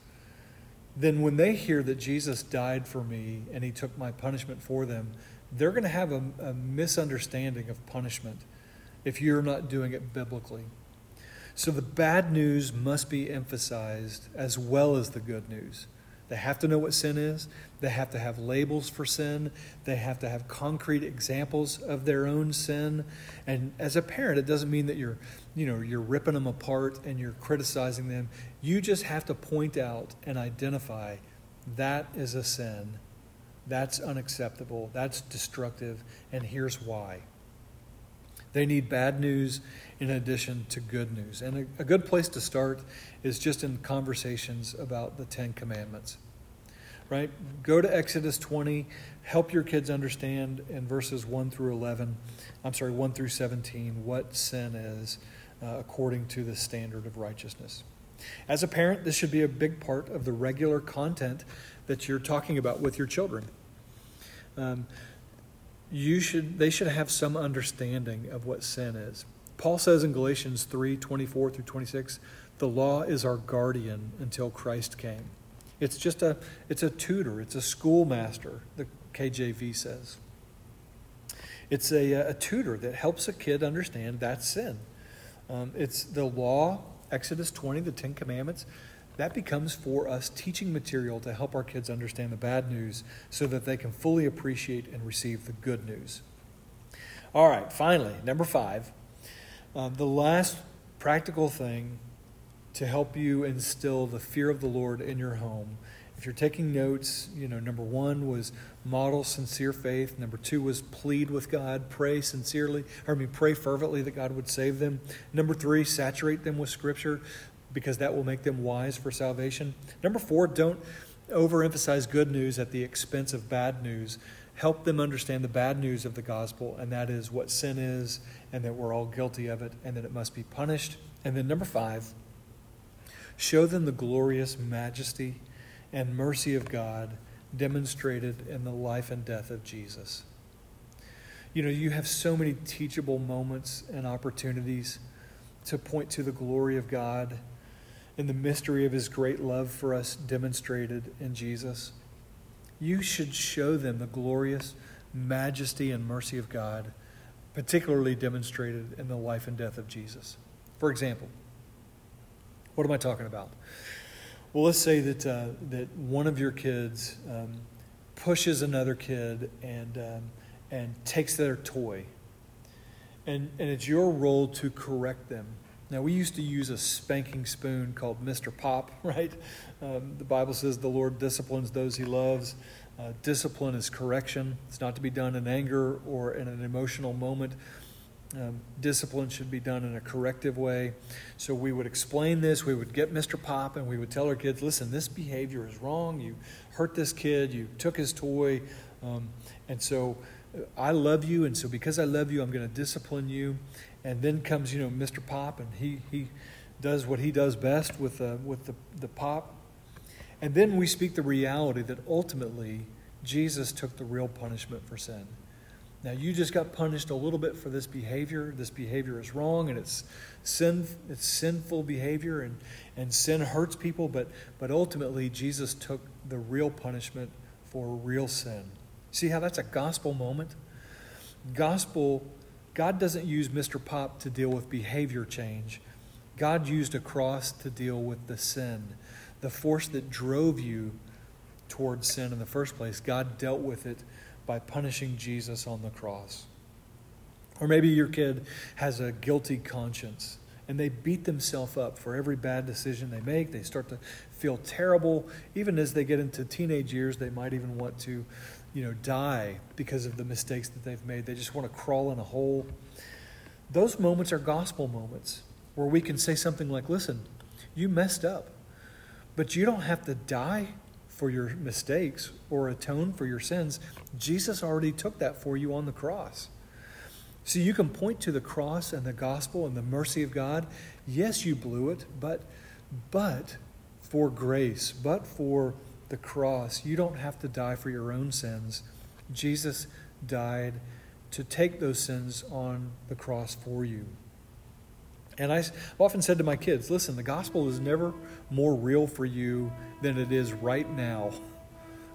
then 0.96 1.20
when 1.20 1.36
they 1.36 1.56
hear 1.56 1.82
that 1.82 1.96
Jesus 1.96 2.44
died 2.44 2.86
for 2.86 3.02
me 3.02 3.42
and 3.52 3.64
he 3.64 3.72
took 3.72 3.98
my 3.98 4.12
punishment 4.12 4.62
for 4.62 4.86
them, 4.86 5.10
they're 5.50 5.72
going 5.72 5.82
to 5.82 5.88
have 5.88 6.12
a, 6.12 6.22
a 6.40 6.54
misunderstanding 6.54 7.68
of 7.68 7.84
punishment 7.86 8.42
if 9.04 9.20
you're 9.20 9.42
not 9.42 9.68
doing 9.68 9.92
it 9.92 10.12
biblically. 10.12 10.64
So 11.56 11.72
the 11.72 11.82
bad 11.82 12.30
news 12.32 12.72
must 12.72 13.10
be 13.10 13.28
emphasized 13.30 14.28
as 14.34 14.56
well 14.56 14.94
as 14.94 15.10
the 15.10 15.20
good 15.20 15.48
news. 15.48 15.88
They 16.28 16.36
have 16.36 16.58
to 16.60 16.68
know 16.68 16.78
what 16.78 16.92
sin 16.92 17.18
is. 17.18 17.46
They 17.80 17.88
have 17.88 18.10
to 18.10 18.18
have 18.18 18.38
labels 18.38 18.88
for 18.88 19.04
sin. 19.04 19.52
They 19.84 19.96
have 19.96 20.18
to 20.20 20.28
have 20.28 20.48
concrete 20.48 21.04
examples 21.04 21.80
of 21.80 22.04
their 22.04 22.26
own 22.26 22.52
sin. 22.52 23.04
And 23.46 23.72
as 23.78 23.94
a 23.94 24.02
parent, 24.02 24.38
it 24.38 24.46
doesn't 24.46 24.70
mean 24.70 24.86
that 24.86 24.96
you're, 24.96 25.18
you 25.54 25.66
know, 25.66 25.80
you're 25.80 26.00
ripping 26.00 26.34
them 26.34 26.46
apart 26.46 26.98
and 27.04 27.20
you're 27.20 27.36
criticizing 27.40 28.08
them. 28.08 28.28
You 28.60 28.80
just 28.80 29.04
have 29.04 29.24
to 29.26 29.34
point 29.34 29.76
out 29.76 30.14
and 30.24 30.36
identify 30.36 31.18
that 31.76 32.08
is 32.14 32.34
a 32.34 32.44
sin. 32.44 32.98
That's 33.66 34.00
unacceptable. 34.00 34.90
That's 34.92 35.20
destructive. 35.20 36.02
And 36.32 36.44
here's 36.44 36.80
why. 36.80 37.20
They 38.56 38.64
need 38.64 38.88
bad 38.88 39.20
news 39.20 39.60
in 40.00 40.08
addition 40.08 40.64
to 40.70 40.80
good 40.80 41.14
news. 41.14 41.42
And 41.42 41.68
a, 41.78 41.82
a, 41.82 41.84
good 41.84 42.06
place 42.06 42.26
to 42.30 42.40
start 42.40 42.80
is 43.22 43.38
just 43.38 43.62
in 43.62 43.76
conversations 43.76 44.72
about 44.72 45.18
the 45.18 45.26
Ten 45.26 45.52
Commandments. 45.52 46.16
Right? 47.10 47.28
Go 47.62 47.82
to 47.82 47.94
Exodus 47.94 48.38
20, 48.38 48.86
help 49.24 49.52
your 49.52 49.62
kids 49.62 49.90
understand 49.90 50.64
in 50.70 50.88
verses 50.88 51.26
1 51.26 51.50
through 51.50 51.74
11, 51.74 52.16
I'm 52.64 52.72
sorry, 52.72 52.92
1 52.92 53.12
through 53.12 53.28
17, 53.28 54.06
what 54.06 54.34
sin 54.34 54.74
is 54.74 55.18
uh, 55.62 55.76
according 55.78 56.24
to 56.28 56.42
the 56.42 56.56
standard 56.56 57.04
of 57.04 57.18
righteousness. 57.18 57.84
As 58.48 58.62
a 58.62 58.68
parent, 58.68 59.04
this 59.04 59.14
should 59.14 59.30
be 59.30 59.42
a 59.42 59.48
big 59.48 59.80
part 59.80 60.08
of 60.08 60.24
the 60.24 60.32
regular 60.32 60.80
content 60.80 61.44
that 61.88 62.08
you're 62.08 62.18
talking 62.18 62.56
about 62.56 62.80
with 62.80 62.96
your 62.96 63.06
children. 63.06 63.50
Um, 64.56 64.86
you 65.90 66.20
should, 66.20 66.58
they 66.58 66.70
should 66.70 66.88
have 66.88 67.10
some 67.10 67.36
understanding 67.36 68.28
of 68.30 68.46
what 68.46 68.62
sin 68.64 68.96
is. 68.96 69.24
Paul 69.56 69.78
says 69.78 70.04
in 70.04 70.12
Galatians 70.12 70.64
3 70.64 70.96
24 70.96 71.50
through 71.50 71.64
26, 71.64 72.20
the 72.58 72.68
law 72.68 73.02
is 73.02 73.24
our 73.24 73.36
guardian 73.36 74.12
until 74.18 74.50
Christ 74.50 74.98
came. 74.98 75.24
It's 75.80 75.98
just 75.98 76.22
a, 76.22 76.36
it's 76.68 76.82
a 76.82 76.90
tutor, 76.90 77.40
it's 77.40 77.54
a 77.54 77.60
schoolmaster, 77.60 78.62
the 78.76 78.86
KJV 79.14 79.76
says. 79.76 80.16
It's 81.68 81.92
a, 81.92 82.12
a 82.12 82.34
tutor 82.34 82.76
that 82.78 82.94
helps 82.94 83.28
a 83.28 83.32
kid 83.32 83.62
understand 83.62 84.20
that 84.20 84.42
sin. 84.42 84.78
Um, 85.50 85.72
it's 85.76 86.04
the 86.04 86.24
law, 86.24 86.82
Exodus 87.10 87.50
20, 87.50 87.80
the 87.80 87.92
Ten 87.92 88.14
Commandments, 88.14 88.66
that 89.16 89.32
becomes 89.32 89.74
for 89.74 90.08
us 90.08 90.28
teaching 90.28 90.72
material 90.72 91.20
to 91.20 91.32
help 91.32 91.54
our 91.54 91.64
kids 91.64 91.88
understand 91.88 92.32
the 92.32 92.36
bad 92.36 92.70
news 92.70 93.02
so 93.30 93.46
that 93.46 93.64
they 93.64 93.76
can 93.76 93.92
fully 93.92 94.26
appreciate 94.26 94.88
and 94.88 95.04
receive 95.06 95.46
the 95.46 95.52
good 95.52 95.86
news. 95.86 96.22
All 97.34 97.48
right, 97.48 97.72
finally, 97.72 98.14
number 98.24 98.44
five, 98.44 98.92
uh, 99.74 99.88
the 99.88 100.06
last 100.06 100.58
practical 100.98 101.48
thing 101.48 101.98
to 102.74 102.86
help 102.86 103.16
you 103.16 103.44
instill 103.44 104.06
the 104.06 104.20
fear 104.20 104.50
of 104.50 104.60
the 104.60 104.66
Lord 104.66 105.00
in 105.00 105.18
your 105.18 105.36
home. 105.36 105.78
If 106.18 106.24
you're 106.24 106.34
taking 106.34 106.72
notes, 106.72 107.28
you 107.34 107.46
know, 107.46 107.60
number 107.60 107.82
one 107.82 108.26
was 108.26 108.52
model 108.84 109.22
sincere 109.22 109.72
faith. 109.72 110.18
Number 110.18 110.38
two 110.38 110.62
was 110.62 110.80
plead 110.80 111.30
with 111.30 111.50
God, 111.50 111.90
pray 111.90 112.22
sincerely, 112.22 112.84
or 113.06 113.14
I 113.14 113.18
mean, 113.18 113.28
pray 113.28 113.52
fervently 113.52 114.00
that 114.02 114.12
God 114.12 114.32
would 114.32 114.48
save 114.48 114.78
them. 114.78 115.00
Number 115.32 115.52
three, 115.52 115.84
saturate 115.84 116.44
them 116.44 116.56
with 116.56 116.70
Scripture 116.70 117.20
because 117.76 117.98
that 117.98 118.16
will 118.16 118.24
make 118.24 118.42
them 118.42 118.62
wise 118.62 118.96
for 118.96 119.10
salvation. 119.10 119.74
Number 120.02 120.18
four, 120.18 120.46
don't 120.46 120.80
overemphasize 121.28 122.10
good 122.10 122.30
news 122.30 122.58
at 122.58 122.70
the 122.70 122.82
expense 122.82 123.34
of 123.34 123.50
bad 123.50 123.82
news. 123.82 124.16
Help 124.54 124.84
them 124.84 124.98
understand 124.98 125.44
the 125.44 125.48
bad 125.48 125.78
news 125.78 126.06
of 126.06 126.14
the 126.14 126.22
gospel, 126.22 126.74
and 126.78 126.90
that 126.90 127.10
is 127.10 127.30
what 127.30 127.50
sin 127.50 127.76
is, 127.76 128.20
and 128.50 128.64
that 128.64 128.72
we're 128.72 128.94
all 128.94 129.04
guilty 129.04 129.46
of 129.46 129.60
it, 129.60 129.74
and 129.84 129.94
that 129.94 130.06
it 130.06 130.10
must 130.10 130.34
be 130.34 130.42
punished. 130.42 130.96
And 131.22 131.36
then 131.36 131.46
number 131.46 131.66
five, 131.66 132.14
show 133.36 133.66
them 133.66 133.84
the 133.84 133.92
glorious 133.92 134.56
majesty 134.56 135.42
and 135.92 136.16
mercy 136.16 136.54
of 136.54 136.70
God 136.70 137.18
demonstrated 137.54 138.48
in 138.48 138.64
the 138.64 138.72
life 138.72 139.10
and 139.10 139.22
death 139.22 139.50
of 139.50 139.62
Jesus. 139.62 140.22
You 141.52 141.62
know, 141.62 141.68
you 141.68 141.90
have 141.90 142.08
so 142.08 142.38
many 142.38 142.54
teachable 142.54 143.18
moments 143.18 143.82
and 143.92 144.06
opportunities 144.06 144.98
to 145.66 145.76
point 145.76 146.08
to 146.12 146.22
the 146.22 146.32
glory 146.32 146.78
of 146.78 146.88
God 146.88 147.38
in 148.16 148.26
the 148.26 148.34
mystery 148.34 148.86
of 148.86 148.92
his 148.92 149.08
great 149.08 149.40
love 149.40 149.70
for 149.70 149.94
us 149.94 150.16
demonstrated 150.16 151.14
in 151.20 151.34
Jesus. 151.34 151.92
You 152.80 153.02
should 153.02 153.34
show 153.34 153.76
them 153.76 153.98
the 153.98 154.06
glorious 154.06 154.74
majesty 155.12 155.90
and 155.90 156.06
mercy 156.06 156.38
of 156.38 156.48
God, 156.48 156.92
particularly 157.54 158.14
demonstrated 158.14 158.98
in 158.98 159.08
the 159.08 159.16
life 159.16 159.46
and 159.46 159.56
death 159.56 159.78
of 159.78 159.86
Jesus. 159.88 160.36
For 160.78 160.90
example, 160.90 161.28
what 162.74 162.84
am 162.84 162.92
I 162.92 162.98
talking 162.98 163.26
about? 163.26 163.50
Well, 164.52 164.64
let's 164.64 164.78
say 164.78 165.00
that, 165.00 165.26
uh, 165.26 165.48
that 165.70 165.94
one 165.96 166.26
of 166.26 166.38
your 166.38 166.50
kids 166.50 167.16
um, 167.28 167.52
pushes 168.14 168.62
another 168.62 168.94
kid 168.94 169.50
and, 169.62 169.98
um, 169.98 170.22
and 170.70 170.94
takes 171.04 171.36
their 171.36 171.56
toy. 171.56 172.06
And, 173.26 173.50
and 173.58 173.68
it's 173.68 173.88
your 173.88 174.10
role 174.10 174.48
to 174.48 174.70
correct 174.70 175.28
them 175.28 175.46
now, 175.88 176.02
we 176.02 176.12
used 176.12 176.34
to 176.34 176.42
use 176.42 176.70
a 176.70 176.78
spanking 176.78 177.46
spoon 177.46 177.92
called 177.94 178.24
Mr. 178.24 178.54
Pop, 178.54 178.90
right? 179.04 179.32
Um, 179.80 180.16
the 180.18 180.24
Bible 180.24 180.52
says 180.52 180.78
the 180.78 180.88
Lord 180.88 181.18
disciplines 181.18 181.70
those 181.70 181.96
he 181.96 182.04
loves. 182.04 182.56
Uh, 182.98 183.12
discipline 183.22 183.74
is 183.74 183.88
correction. 183.88 184.58
It's 184.68 184.80
not 184.80 184.96
to 184.96 185.00
be 185.00 185.10
done 185.10 185.36
in 185.36 185.46
anger 185.46 186.00
or 186.06 186.32
in 186.32 186.48
an 186.48 186.64
emotional 186.64 187.12
moment. 187.12 187.52
Um, 188.34 188.60
discipline 188.80 189.28
should 189.28 189.50
be 189.50 189.60
done 189.60 189.84
in 189.84 189.94
a 189.94 190.00
corrective 190.00 190.58
way. 190.58 190.92
So 191.36 191.54
we 191.54 191.70
would 191.70 191.86
explain 191.86 192.40
this. 192.40 192.66
We 192.66 192.74
would 192.74 192.92
get 192.92 193.14
Mr. 193.14 193.40
Pop 193.40 193.76
and 193.76 193.86
we 193.86 193.96
would 193.96 194.10
tell 194.10 194.26
our 194.26 194.34
kids, 194.34 194.62
listen, 194.62 194.90
this 194.90 195.06
behavior 195.06 195.66
is 195.66 195.76
wrong. 195.76 196.20
You 196.20 196.34
hurt 196.70 196.96
this 196.96 197.12
kid. 197.12 197.54
You 197.54 197.68
took 197.78 197.96
his 197.96 198.12
toy. 198.12 198.62
Um, 199.02 199.28
and 199.68 199.80
so 199.80 200.16
uh, 200.56 200.62
I 200.76 200.90
love 200.90 201.24
you. 201.24 201.44
And 201.44 201.56
so 201.56 201.68
because 201.68 202.00
I 202.00 202.04
love 202.04 202.32
you, 202.32 202.42
I'm 202.42 202.50
going 202.50 202.68
to 202.68 202.74
discipline 202.74 203.28
you. 203.28 203.58
And 204.06 204.22
then 204.22 204.40
comes, 204.40 204.72
you 204.72 204.80
know, 204.80 204.88
Mr. 204.88 205.18
Pop 205.18 205.58
and 205.58 205.66
he, 205.80 205.98
he 206.12 206.28
does 206.80 207.06
what 207.06 207.18
he 207.18 207.32
does 207.32 207.56
best 207.56 207.98
with, 207.98 208.20
uh, 208.20 208.36
with 208.44 208.66
the, 208.66 208.74
the 209.00 209.08
pop. 209.08 209.52
And 210.40 210.54
then 210.54 210.76
we 210.76 210.86
speak 210.86 211.16
the 211.16 211.22
reality 211.22 211.82
that 211.82 211.98
ultimately 212.06 212.82
Jesus 213.24 213.72
took 213.72 213.96
the 213.96 214.04
real 214.04 214.28
punishment 214.28 214.88
for 214.88 214.96
sin. 214.96 215.26
Now, 216.04 216.12
you 216.12 216.32
just 216.32 216.52
got 216.52 216.72
punished 216.72 217.10
a 217.10 217.16
little 217.16 217.40
bit 217.40 217.56
for 217.56 217.68
this 217.68 217.88
behavior. 217.88 218.54
This 218.56 218.70
behavior 218.70 219.18
is 219.18 219.34
wrong 219.34 219.70
and 219.70 219.76
it's, 219.76 220.04
sin, 220.44 220.86
it's 221.08 221.26
sinful 221.26 221.82
behavior 221.82 222.42
and, 222.42 222.58
and 222.96 223.12
sin 223.12 223.40
hurts 223.40 223.74
people, 223.74 224.06
but, 224.06 224.28
but 224.60 224.70
ultimately, 224.70 225.28
Jesus 225.28 225.74
took 225.74 226.00
the 226.28 226.38
real 226.38 226.70
punishment 226.70 227.32
for 227.64 227.88
real 227.88 228.28
sin. 228.28 228.70
See 229.10 229.30
how 229.30 229.40
that's 229.40 229.58
a 229.58 229.64
gospel 229.64 230.14
moment? 230.14 230.54
Gospel, 231.54 232.24
God 232.76 232.98
doesn't 232.98 233.24
use 233.24 233.48
Mr. 233.48 233.82
Pop 233.82 234.20
to 234.20 234.28
deal 234.28 234.50
with 234.50 234.68
behavior 234.68 235.24
change. 235.24 235.80
God 236.36 236.68
used 236.68 236.94
a 236.94 237.00
cross 237.00 237.50
to 237.52 237.70
deal 237.70 238.02
with 238.02 238.26
the 238.26 238.36
sin, 238.36 238.96
the 239.40 239.48
force 239.48 239.88
that 239.88 240.10
drove 240.10 240.60
you 240.60 240.92
towards 241.70 242.06
sin 242.06 242.34
in 242.34 242.38
the 242.38 242.44
first 242.44 242.76
place. 242.76 243.00
God 243.00 243.38
dealt 243.38 243.60
with 243.60 243.86
it 243.86 244.00
by 244.44 244.58
punishing 244.58 245.16
Jesus 245.16 245.66
on 245.66 245.80
the 245.80 245.88
cross. 245.88 246.44
Or 247.60 247.66
maybe 247.66 247.88
your 247.88 248.08
kid 248.08 248.44
has 248.74 249.00
a 249.00 249.10
guilty 249.10 249.56
conscience 249.56 250.36
and 250.68 250.78
they 250.78 250.90
beat 250.90 251.24
themselves 251.24 251.78
up 251.78 251.98
for 251.98 252.14
every 252.14 252.36
bad 252.36 252.66
decision 252.66 253.10
they 253.10 253.22
make. 253.22 253.52
They 253.52 253.62
start 253.62 253.88
to 253.88 253.98
feel 254.32 254.58
terrible. 254.58 255.26
Even 255.54 255.78
as 255.78 255.94
they 255.94 256.04
get 256.04 256.20
into 256.20 256.44
teenage 256.44 256.92
years, 256.92 257.16
they 257.16 257.30
might 257.30 257.54
even 257.54 257.78
want 257.78 257.98
to, 258.00 258.26
you 258.76 258.84
know, 258.84 258.92
die 258.92 259.58
because 259.74 260.04
of 260.04 260.18
the 260.18 260.24
mistakes 260.24 260.68
that 260.68 260.84
they've 260.84 261.02
made. 261.06 261.24
They 261.24 261.32
just 261.34 261.54
want 261.54 261.66
to 261.66 261.74
crawl 261.74 262.12
in 262.12 262.18
a 262.18 262.22
hole. 262.22 262.66
Those 263.70 263.98
moments 263.98 264.34
are 264.34 264.38
gospel 264.38 264.86
moments 264.86 265.40
where 265.76 265.86
we 265.86 266.02
can 266.02 266.18
say 266.18 266.34
something 266.34 266.68
like, 266.68 266.90
listen, 266.90 267.22
you 267.74 267.88
messed 267.88 268.22
up, 268.22 268.48
but 269.34 269.56
you 269.56 269.64
don't 269.64 269.80
have 269.80 270.04
to 270.04 270.14
die 270.14 270.74
for 271.08 271.30
your 271.30 271.56
mistakes 271.56 272.32
or 272.50 272.68
atone 272.68 273.14
for 273.14 273.24
your 273.24 273.40
sins. 273.40 273.80
Jesus 274.18 274.62
already 274.62 274.92
took 274.92 275.18
that 275.20 275.40
for 275.40 275.56
you 275.56 275.74
on 275.74 275.86
the 275.86 275.92
cross. 275.92 276.48
So 277.44 277.58
you 277.58 277.72
can 277.72 277.88
point 277.88 278.20
to 278.20 278.32
the 278.32 278.42
cross 278.42 278.92
and 278.92 279.06
the 279.06 279.14
gospel 279.14 279.64
and 279.64 279.74
the 279.74 279.80
mercy 279.80 280.22
of 280.22 280.32
God. 280.32 280.66
Yes, 281.08 281.46
you 281.46 281.56
blew 281.56 281.88
it, 281.88 282.04
but 282.20 282.42
but 283.10 283.56
for 284.02 284.28
grace, 284.28 284.92
but 284.92 285.26
for 285.26 285.72
the 286.08 286.16
cross, 286.16 286.84
you 286.84 286.96
don't 286.96 287.18
have 287.18 287.38
to 287.40 287.48
die 287.48 287.76
for 287.76 287.90
your 287.90 288.12
own 288.12 288.32
sins. 288.32 288.82
Jesus 289.32 289.86
died 290.24 290.74
to 291.32 291.44
take 291.44 291.80
those 291.80 291.98
sins 291.98 292.44
on 292.50 292.92
the 293.08 293.14
cross 293.14 293.54
for 293.54 293.84
you. 293.84 294.06
And 295.38 295.52
I've 295.52 295.70
often 295.98 296.22
said 296.22 296.38
to 296.38 296.44
my 296.44 296.56
kids, 296.56 296.90
listen, 296.90 297.16
the 297.16 297.22
gospel 297.22 297.68
is 297.68 297.78
never 297.78 298.14
more 298.50 298.74
real 298.74 299.06
for 299.06 299.24
you 299.24 299.70
than 300.00 300.16
it 300.16 300.32
is 300.32 300.52
right 300.52 300.88
now. 300.88 301.32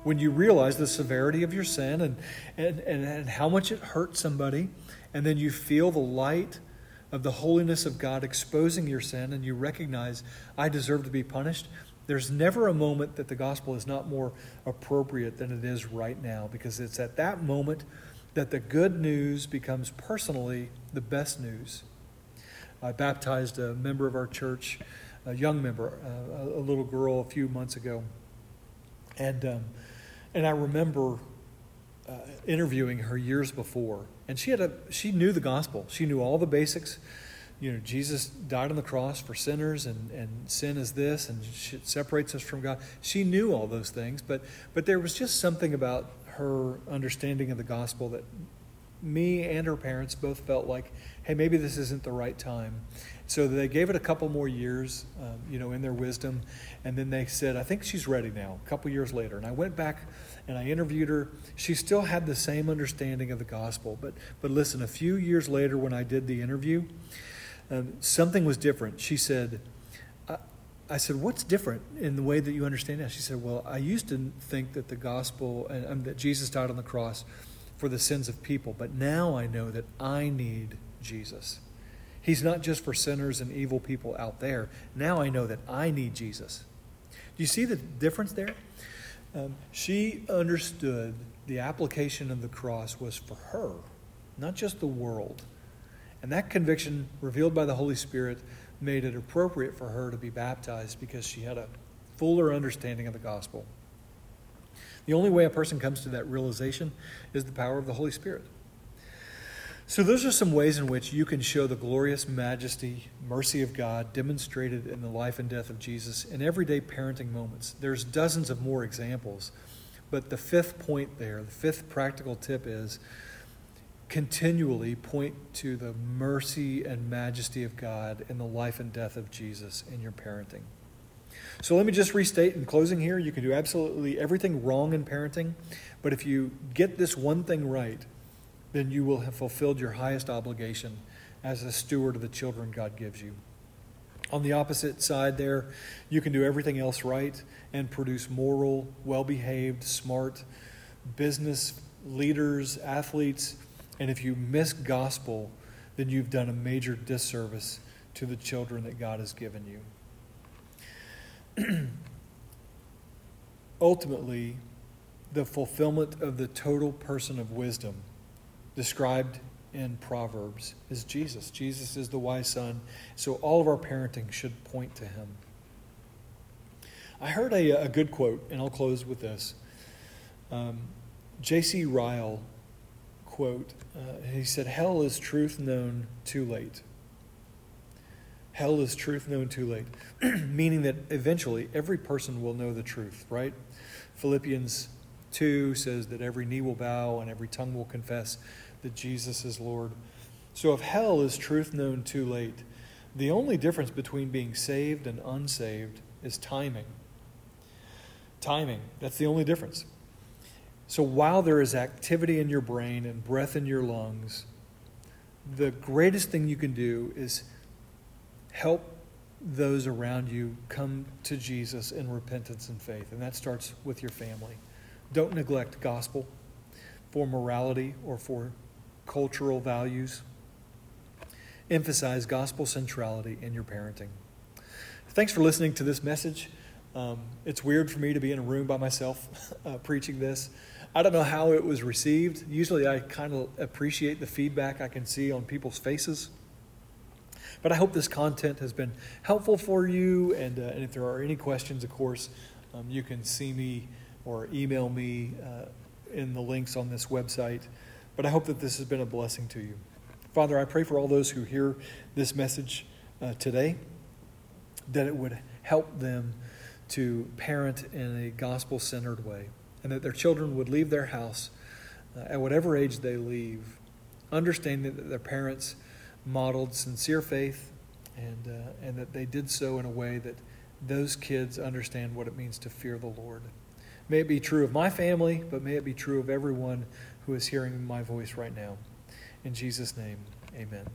When 0.04 0.18
you 0.18 0.32
realize 0.32 0.78
the 0.78 0.88
severity 0.88 1.44
of 1.44 1.54
your 1.54 1.64
sin 1.64 2.02
and, 2.02 2.18
and, 2.58 2.80
and, 2.80 3.06
and 3.06 3.30
how 3.30 3.48
much 3.48 3.72
it 3.72 3.80
hurts 3.80 4.20
somebody, 4.20 4.70
and 5.14 5.24
then 5.24 5.38
you 5.38 5.52
feel 5.52 5.92
the 5.92 6.00
light 6.00 6.60
of 7.12 7.22
the 7.22 7.32
holiness 7.32 7.86
of 7.86 8.00
God 8.00 8.24
exposing 8.24 8.88
your 8.88 9.02
sin, 9.02 9.34
and 9.34 9.46
you 9.46 9.54
recognize, 9.54 10.24
I 10.58 10.70
deserve 10.70 11.04
to 11.04 11.12
be 11.12 11.22
punished, 11.22 11.68
there's 12.08 12.32
never 12.32 12.68
a 12.68 12.74
moment 12.74 13.16
that 13.16 13.28
the 13.28 13.36
gospel 13.36 13.76
is 13.76 13.88
not 13.88 14.08
more 14.08 14.34
appropriate 14.66 15.38
than 15.38 15.58
it 15.58 15.64
is 15.64 15.86
right 15.86 16.22
now, 16.22 16.50
because 16.52 16.80
it's 16.80 17.00
at 17.00 17.16
that 17.18 17.44
moment 17.44 17.84
that 18.34 18.52
the 18.52 18.60
good 18.60 19.00
news 19.00 19.46
becomes 19.46 19.92
personally 19.92 20.70
the 20.94 21.02
best 21.02 21.40
news. 21.40 21.84
I 22.82 22.92
baptized 22.92 23.60
a 23.60 23.76
member 23.76 24.08
of 24.08 24.16
our 24.16 24.28
church, 24.28 24.80
a 25.26 25.36
young 25.36 25.62
member, 25.62 25.94
uh, 26.04 26.58
a, 26.58 26.62
little 26.62 26.84
girl, 26.84 27.20
a 27.20 27.26
few 27.26 27.48
months 27.48 27.76
ago. 27.76 28.04
And, 29.18 29.46
um, 29.46 29.64
and 30.34 30.48
I 30.48 30.52
remember 30.52 31.20
uh, 32.10 32.14
interviewing 32.48 33.00
her 33.00 33.18
years 33.18 33.52
before. 33.52 34.06
And 34.28 34.40
she, 34.40 34.52
had 34.52 34.60
a, 34.60 34.72
she 34.90 35.12
knew 35.12 35.32
the 35.32 35.42
gospel, 35.42 35.86
she 35.90 36.06
knew 36.06 36.22
all 36.22 36.38
the 36.38 36.48
basics. 36.48 37.00
You 37.62 37.74
know, 37.74 37.80
Jesus 37.80 38.26
died 38.26 38.72
on 38.72 38.76
the 38.76 38.82
cross 38.82 39.22
for 39.22 39.36
sinners, 39.36 39.86
and, 39.86 40.10
and 40.10 40.50
sin 40.50 40.78
is 40.78 40.94
this, 40.94 41.30
and 41.30 41.44
it 41.72 41.88
separates 41.88 42.34
us 42.34 42.42
from 42.42 42.60
God. 42.62 42.80
She 43.02 43.24
knew 43.24 43.54
all 43.54 43.68
those 43.68 43.92
things, 43.92 44.24
but, 44.24 44.42
but 44.74 44.88
there 44.88 45.00
was 45.00 45.14
just 45.14 45.40
something 45.40 45.74
about 45.76 46.10
her 46.26 46.80
understanding 46.90 47.52
of 47.52 47.58
the 47.58 47.64
gospel 47.64 48.10
that 48.10 48.24
me 49.04 49.44
and 49.44 49.68
her 49.68 49.76
parents 49.76 50.16
both 50.16 50.40
felt 50.42 50.66
like, 50.66 50.92
hey, 51.24 51.36
maybe 51.36 51.56
this 51.56 51.78
isn't 51.78 52.02
the 52.04 52.12
right 52.12 52.38
time. 52.38 52.82
So 53.28 53.48
they 53.48 53.68
gave 53.68 53.92
it 53.92 53.96
a 53.96 54.00
couple 54.00 54.28
more 54.28 54.48
years, 54.48 55.06
um, 55.22 55.40
you 55.50 55.60
know, 55.60 55.72
in 55.72 55.84
their 55.84 55.94
wisdom, 55.94 56.42
and 56.84 56.98
then 56.98 57.12
they 57.12 57.28
said, 57.28 57.56
I 57.56 57.64
think 57.64 57.84
she's 57.84 58.08
ready 58.08 58.32
now. 58.32 58.60
A 58.66 58.68
couple 58.68 58.90
years 58.90 59.14
later, 59.14 59.38
and 59.38 59.46
I 59.46 59.52
went 59.52 59.76
back 59.76 60.00
and 60.48 60.58
I 60.58 60.66
interviewed 60.66 61.10
her. 61.10 61.30
She 61.56 61.76
still 61.76 62.02
had 62.02 62.26
the 62.26 62.36
same 62.36 62.70
understanding 62.70 63.32
of 63.32 63.38
the 63.38 63.46
gospel, 63.46 63.98
but 64.02 64.14
but 64.42 64.50
listen, 64.50 64.82
a 64.82 64.88
few 64.88 65.16
years 65.16 65.48
later, 65.48 65.78
when 65.78 65.94
I 65.94 66.04
did 66.04 66.28
the 66.28 66.42
interview, 66.42 66.84
um, 67.72 67.94
something 68.00 68.46
was 68.46 68.58
different. 68.58 69.00
She 69.00 69.18
said. 69.18 69.62
I 70.90 70.98
said, 70.98 71.16
"What's 71.16 71.46
different 71.46 71.84
in 71.98 72.18
the 72.18 72.22
way 72.22 72.42
that 72.42 72.52
you 72.52 72.66
understand 72.66 73.00
it?" 73.00 73.10
She 73.12 73.22
said, 73.22 73.42
"Well, 73.42 73.64
I 73.66 73.78
used 73.78 74.10
to 74.10 74.34
think 74.42 74.74
that 74.74 74.90
the 74.90 74.98
gospel 74.98 75.66
and 75.70 75.86
um, 75.88 76.04
that 76.04 76.18
Jesus 76.18 76.50
died 76.50 76.70
on 76.70 76.76
the 76.76 76.84
cross 76.84 77.24
for 77.82 77.90
the 77.90 77.98
sins 77.98 78.30
of 78.30 78.44
people. 78.44 78.76
But 78.78 78.94
now 78.94 79.36
I 79.36 79.48
know 79.48 79.72
that 79.72 79.86
I 80.00 80.30
need 80.30 80.78
Jesus. 81.02 81.60
He's 82.22 82.44
not 82.44 82.62
just 82.62 82.84
for 82.86 82.94
sinners 82.94 83.42
and 83.42 83.52
evil 83.52 83.80
people 83.80 84.16
out 84.20 84.40
there. 84.40 84.70
Now 84.96 85.20
I 85.20 85.30
know 85.30 85.48
that 85.48 85.58
I 85.68 85.90
need 85.90 86.14
Jesus. 86.14 86.64
Do 87.10 87.42
you 87.42 87.48
see 87.48 87.66
the 87.66 87.78
difference 87.78 88.34
there? 88.34 88.54
Um, 89.34 89.56
she 89.72 90.24
understood 90.30 91.16
the 91.48 91.58
application 91.58 92.30
of 92.30 92.44
the 92.44 92.48
cross 92.48 93.00
was 93.00 93.18
for 93.18 93.34
her, 93.34 93.72
not 94.38 94.54
just 94.54 94.80
the 94.80 94.86
world. 94.86 95.42
And 96.22 96.32
that 96.32 96.50
conviction, 96.50 97.08
revealed 97.20 97.54
by 97.54 97.66
the 97.66 97.76
Holy 97.76 97.96
Spirit, 97.96 98.40
made 98.80 99.04
it 99.04 99.16
appropriate 99.16 99.78
for 99.78 99.90
her 99.90 100.12
to 100.12 100.18
be 100.18 100.30
baptized 100.30 101.00
because 101.00 101.26
she 101.26 101.42
had 101.42 101.58
a 101.58 101.68
fuller 102.18 102.54
understanding 102.54 103.08
of 103.08 103.14
the 103.14 103.20
gospel. 103.20 103.66
The 105.06 105.14
only 105.14 105.30
way 105.30 105.46
a 105.46 105.50
person 105.50 105.80
comes 105.80 106.02
to 106.02 106.10
that 106.10 106.28
realization 106.28 106.92
is 107.34 107.46
the 107.46 107.52
power 107.52 107.78
of 107.78 107.86
the 107.86 107.94
Holy 107.94 108.12
Spirit. 108.12 108.44
So, 109.88 110.04
those 110.04 110.24
are 110.24 110.32
some 110.32 110.54
ways 110.54 110.78
in 110.78 110.88
which 110.88 111.12
you 111.12 111.26
can 111.26 111.42
show 111.42 111.68
the 111.68 111.76
glorious 111.76 112.26
majesty, 112.26 113.10
mercy 113.28 113.62
of 113.62 113.74
God 113.74 114.14
demonstrated 114.14 114.88
in 114.88 115.02
the 115.02 115.10
life 115.10 115.38
and 115.38 115.50
death 115.50 115.70
of 115.70 115.80
Jesus 115.80 116.24
in 116.24 116.42
everyday 116.42 116.80
parenting 116.80 117.34
moments. 117.34 117.76
There's 117.78 118.06
dozens 118.06 118.50
of 118.50 118.62
more 118.62 118.86
examples, 118.86 119.52
but 120.10 120.30
the 120.30 120.38
fifth 120.38 120.80
point 120.80 121.20
there, 121.20 121.44
the 121.44 121.52
fifth 121.52 121.90
practical 121.90 122.38
tip 122.38 122.66
is 122.66 123.00
continually 124.12 124.94
point 124.94 125.34
to 125.54 125.78
the 125.78 125.94
mercy 125.94 126.84
and 126.84 127.10
majesty 127.10 127.64
of 127.64 127.78
God 127.78 128.26
in 128.28 128.38
the 128.38 128.46
life 128.46 128.82
and 128.82 128.92
death 128.92 129.16
of 129.16 129.32
Jesus 129.32 129.86
in 129.90 130.02
your 130.02 130.12
parenting. 130.12 130.64
So 131.62 131.78
let 131.78 131.86
me 131.86 131.94
just 131.94 132.14
restate 132.14 132.56
in 132.56 132.66
closing 132.66 133.00
here 133.00 133.18
you 133.18 133.32
can 133.32 133.42
do 133.42 133.54
absolutely 133.54 134.20
everything 134.20 134.66
wrong 134.66 134.92
in 134.92 135.06
parenting, 135.06 135.54
but 136.02 136.12
if 136.12 136.26
you 136.26 136.52
get 136.74 136.98
this 136.98 137.16
one 137.16 137.46
thing 137.46 137.66
right, 137.66 138.06
then 138.74 138.92
you 138.92 139.06
will 139.06 139.22
have 139.22 139.34
fulfilled 139.34 139.80
your 139.80 139.92
highest 139.92 140.30
obligation 140.30 141.00
as 141.42 141.64
a 141.64 141.72
steward 141.72 142.18
of 142.18 142.22
the 142.22 142.28
children 142.28 142.70
God 142.70 142.98
gives 142.98 143.22
you. 143.22 143.34
On 144.30 144.44
the 144.44 144.52
opposite 144.52 145.02
side, 145.02 145.38
there, 145.38 145.70
you 146.10 146.20
can 146.20 146.34
do 146.34 146.44
everything 146.44 146.80
else 146.80 147.06
right 147.06 147.42
and 147.72 147.90
produce 147.90 148.30
moral, 148.30 148.90
well 149.06 149.24
behaved, 149.24 149.86
smart 149.86 150.44
business 151.16 151.80
leaders, 152.06 152.78
athletes. 152.80 153.56
And 154.02 154.10
if 154.10 154.24
you 154.24 154.36
miss 154.36 154.74
gospel, 154.74 155.52
then 155.96 156.10
you've 156.10 156.32
done 156.32 156.50
a 156.50 156.54
major 156.54 156.96
disservice 156.96 157.80
to 158.16 158.26
the 158.26 158.36
children 158.36 158.84
that 158.86 158.98
God 158.98 159.20
has 159.20 159.32
given 159.32 159.80
you. 161.56 161.88
ultimately, 163.80 164.58
the 165.34 165.46
fulfillment 165.46 166.20
of 166.20 166.38
the 166.38 166.48
total 166.48 166.94
person 166.94 167.38
of 167.40 167.52
wisdom 167.52 167.94
described 168.76 169.40
in 169.72 169.98
Proverbs 169.98 170.74
is 170.90 171.04
Jesus. 171.04 171.52
Jesus 171.52 171.96
is 171.96 172.10
the 172.10 172.18
wise 172.18 172.48
son. 172.48 172.82
So 173.16 173.36
all 173.36 173.62
of 173.62 173.68
our 173.68 173.78
parenting 173.78 174.32
should 174.32 174.64
point 174.64 174.96
to 174.96 175.06
him. 175.06 175.28
I 177.22 177.30
heard 177.30 177.54
a, 177.54 177.84
a 177.84 177.88
good 177.88 178.10
quote, 178.10 178.44
and 178.50 178.60
I'll 178.60 178.72
close 178.72 179.06
with 179.06 179.20
this. 179.20 179.54
Um, 180.52 180.80
J.C. 181.40 181.86
Ryle, 181.86 182.42
quote, 183.28 183.76
uh, 183.96 184.22
he 184.34 184.44
said, 184.44 184.68
Hell 184.68 185.02
is 185.02 185.20
truth 185.20 185.60
known 185.60 186.08
too 186.26 186.46
late. 186.46 186.82
Hell 188.54 188.80
is 188.82 188.96
truth 188.96 189.28
known 189.28 189.48
too 189.48 189.66
late, 189.66 189.86
meaning 190.48 190.82
that 190.82 190.96
eventually 191.10 191.70
every 191.74 191.98
person 191.98 192.44
will 192.44 192.54
know 192.54 192.74
the 192.74 192.84
truth, 192.84 193.26
right? 193.30 193.54
Philippians 194.16 194.90
2 195.32 195.74
says 195.76 196.08
that 196.08 196.22
every 196.22 196.46
knee 196.46 196.62
will 196.62 196.76
bow 196.76 197.20
and 197.20 197.30
every 197.32 197.48
tongue 197.48 197.74
will 197.74 197.86
confess 197.86 198.38
that 198.82 198.96
Jesus 198.96 199.46
is 199.46 199.60
Lord. 199.60 199.92
So 200.54 200.74
if 200.74 200.82
hell 200.82 201.22
is 201.22 201.38
truth 201.38 201.74
known 201.74 202.04
too 202.04 202.26
late, 202.26 202.64
the 203.16 203.32
only 203.32 203.58
difference 203.58 203.90
between 203.90 204.30
being 204.30 204.54
saved 204.54 205.08
and 205.08 205.20
unsaved 205.26 206.02
is 206.24 206.38
timing. 206.38 206.86
Timing, 208.42 208.82
that's 209.00 209.18
the 209.18 209.26
only 209.26 209.44
difference. 209.44 209.86
So 210.92 211.04
while 211.04 211.42
there 211.42 211.62
is 211.62 211.74
activity 211.74 212.42
in 212.42 212.50
your 212.50 212.60
brain 212.60 213.06
and 213.06 213.24
breath 213.24 213.56
in 213.56 213.66
your 213.66 213.82
lungs, 213.82 214.44
the 215.56 215.72
greatest 215.72 216.32
thing 216.32 216.50
you 216.50 216.58
can 216.58 216.74
do 216.74 217.14
is 217.16 217.44
help 218.52 218.84
those 219.40 219.88
around 219.88 220.28
you 220.28 220.58
come 220.68 221.06
to 221.24 221.38
Jesus 221.38 221.94
in 221.94 222.12
repentance 222.12 222.68
and 222.68 222.82
faith. 222.82 223.14
And 223.14 223.22
that 223.22 223.38
starts 223.38 223.74
with 223.86 224.04
your 224.04 224.10
family. 224.10 224.58
Don't 225.14 225.34
neglect 225.34 225.80
gospel 225.80 226.28
for 227.10 227.26
morality 227.26 227.96
or 228.06 228.18
for 228.18 228.52
cultural 229.08 229.62
values. 229.62 230.24
Emphasize 231.70 232.26
gospel 232.26 232.66
centrality 232.66 233.38
in 233.42 233.54
your 233.54 233.64
parenting. 233.64 234.10
Thanks 235.08 235.32
for 235.32 235.40
listening 235.40 235.74
to 235.76 235.86
this 235.86 236.04
message. 236.04 236.50
Um, 236.94 237.22
it's 237.46 237.64
weird 237.64 237.90
for 237.90 238.00
me 238.00 238.12
to 238.12 238.20
be 238.20 238.34
in 238.34 238.40
a 238.40 238.42
room 238.42 238.68
by 238.68 238.76
myself 238.76 239.54
uh, 239.66 239.78
preaching 239.78 240.20
this. 240.20 240.50
I 240.94 241.04
don't 241.04 241.14
know 241.14 241.24
how 241.24 241.54
it 241.54 241.64
was 241.64 241.84
received. 241.84 242.50
Usually, 242.50 242.86
I 242.86 243.00
kind 243.00 243.34
of 243.34 243.50
appreciate 243.58 244.20
the 244.20 244.28
feedback 244.28 244.82
I 244.82 244.90
can 244.90 245.06
see 245.06 245.32
on 245.32 245.44
people's 245.44 245.80
faces. 245.80 246.30
But 247.62 247.72
I 247.72 247.76
hope 247.76 247.94
this 247.94 248.10
content 248.10 248.60
has 248.60 248.74
been 248.74 248.92
helpful 249.22 249.58
for 249.58 249.88
you. 249.88 250.36
And, 250.36 250.60
uh, 250.60 250.64
and 250.64 250.84
if 250.84 250.92
there 250.92 251.06
are 251.06 251.22
any 251.22 251.38
questions, 251.38 251.86
of 251.86 251.92
course, 251.92 252.30
um, 252.74 252.86
you 252.90 253.04
can 253.04 253.24
see 253.24 253.54
me 253.54 253.88
or 254.26 254.50
email 254.52 254.90
me 254.90 255.32
uh, 255.42 255.66
in 256.14 256.34
the 256.34 256.42
links 256.42 256.76
on 256.76 256.90
this 256.90 257.06
website. 257.06 257.62
But 258.18 258.26
I 258.26 258.30
hope 258.30 258.44
that 258.46 258.60
this 258.60 258.78
has 258.78 258.86
been 258.86 259.02
a 259.02 259.06
blessing 259.06 259.48
to 259.50 259.62
you. 259.62 259.76
Father, 260.34 260.60
I 260.60 260.66
pray 260.66 260.84
for 260.84 261.00
all 261.00 261.08
those 261.08 261.30
who 261.30 261.44
hear 261.44 261.78
this 262.16 262.36
message 262.36 262.86
uh, 263.22 263.34
today 263.36 263.78
that 264.92 265.08
it 265.08 265.16
would 265.16 265.40
help 265.62 266.00
them 266.00 266.34
to 266.90 267.30
parent 267.38 267.86
in 267.94 268.26
a 268.26 268.30
gospel 268.30 268.78
centered 268.78 269.26
way 269.26 269.48
and 269.84 269.92
that 269.92 270.02
their 270.02 270.12
children 270.12 270.56
would 270.56 270.70
leave 270.70 270.90
their 270.90 271.08
house 271.08 271.50
uh, 272.16 272.22
at 272.28 272.42
whatever 272.42 272.76
age 272.76 273.00
they 273.00 273.18
leave, 273.18 273.78
understanding 274.32 274.96
that 274.96 275.10
their 275.10 275.20
parents 275.20 275.76
modeled 276.26 276.74
sincere 276.74 277.22
faith 277.22 277.72
and, 278.18 278.48
uh, 278.48 278.72
and 278.86 278.98
that 278.98 279.14
they 279.14 279.26
did 279.26 279.50
so 279.50 279.80
in 279.80 279.86
a 279.86 279.90
way 279.90 280.18
that 280.18 280.36
those 280.86 281.16
kids 281.16 281.60
understand 281.60 282.16
what 282.16 282.28
it 282.28 282.36
means 282.36 282.58
to 282.60 282.70
fear 282.70 282.98
the 282.98 283.08
Lord. 283.08 283.44
May 284.10 284.20
it 284.20 284.28
be 284.28 284.40
true 284.40 284.64
of 284.64 284.72
my 284.72 284.90
family, 284.90 285.44
but 285.50 285.62
may 285.62 285.76
it 285.76 285.86
be 285.86 285.94
true 285.94 286.20
of 286.20 286.30
everyone 286.30 286.86
who 287.26 287.34
is 287.34 287.48
hearing 287.48 287.86
my 287.86 288.04
voice 288.04 288.36
right 288.36 288.56
now. 288.56 288.78
In 289.44 289.54
Jesus' 289.54 289.96
name, 289.96 290.18
amen. 290.56 290.86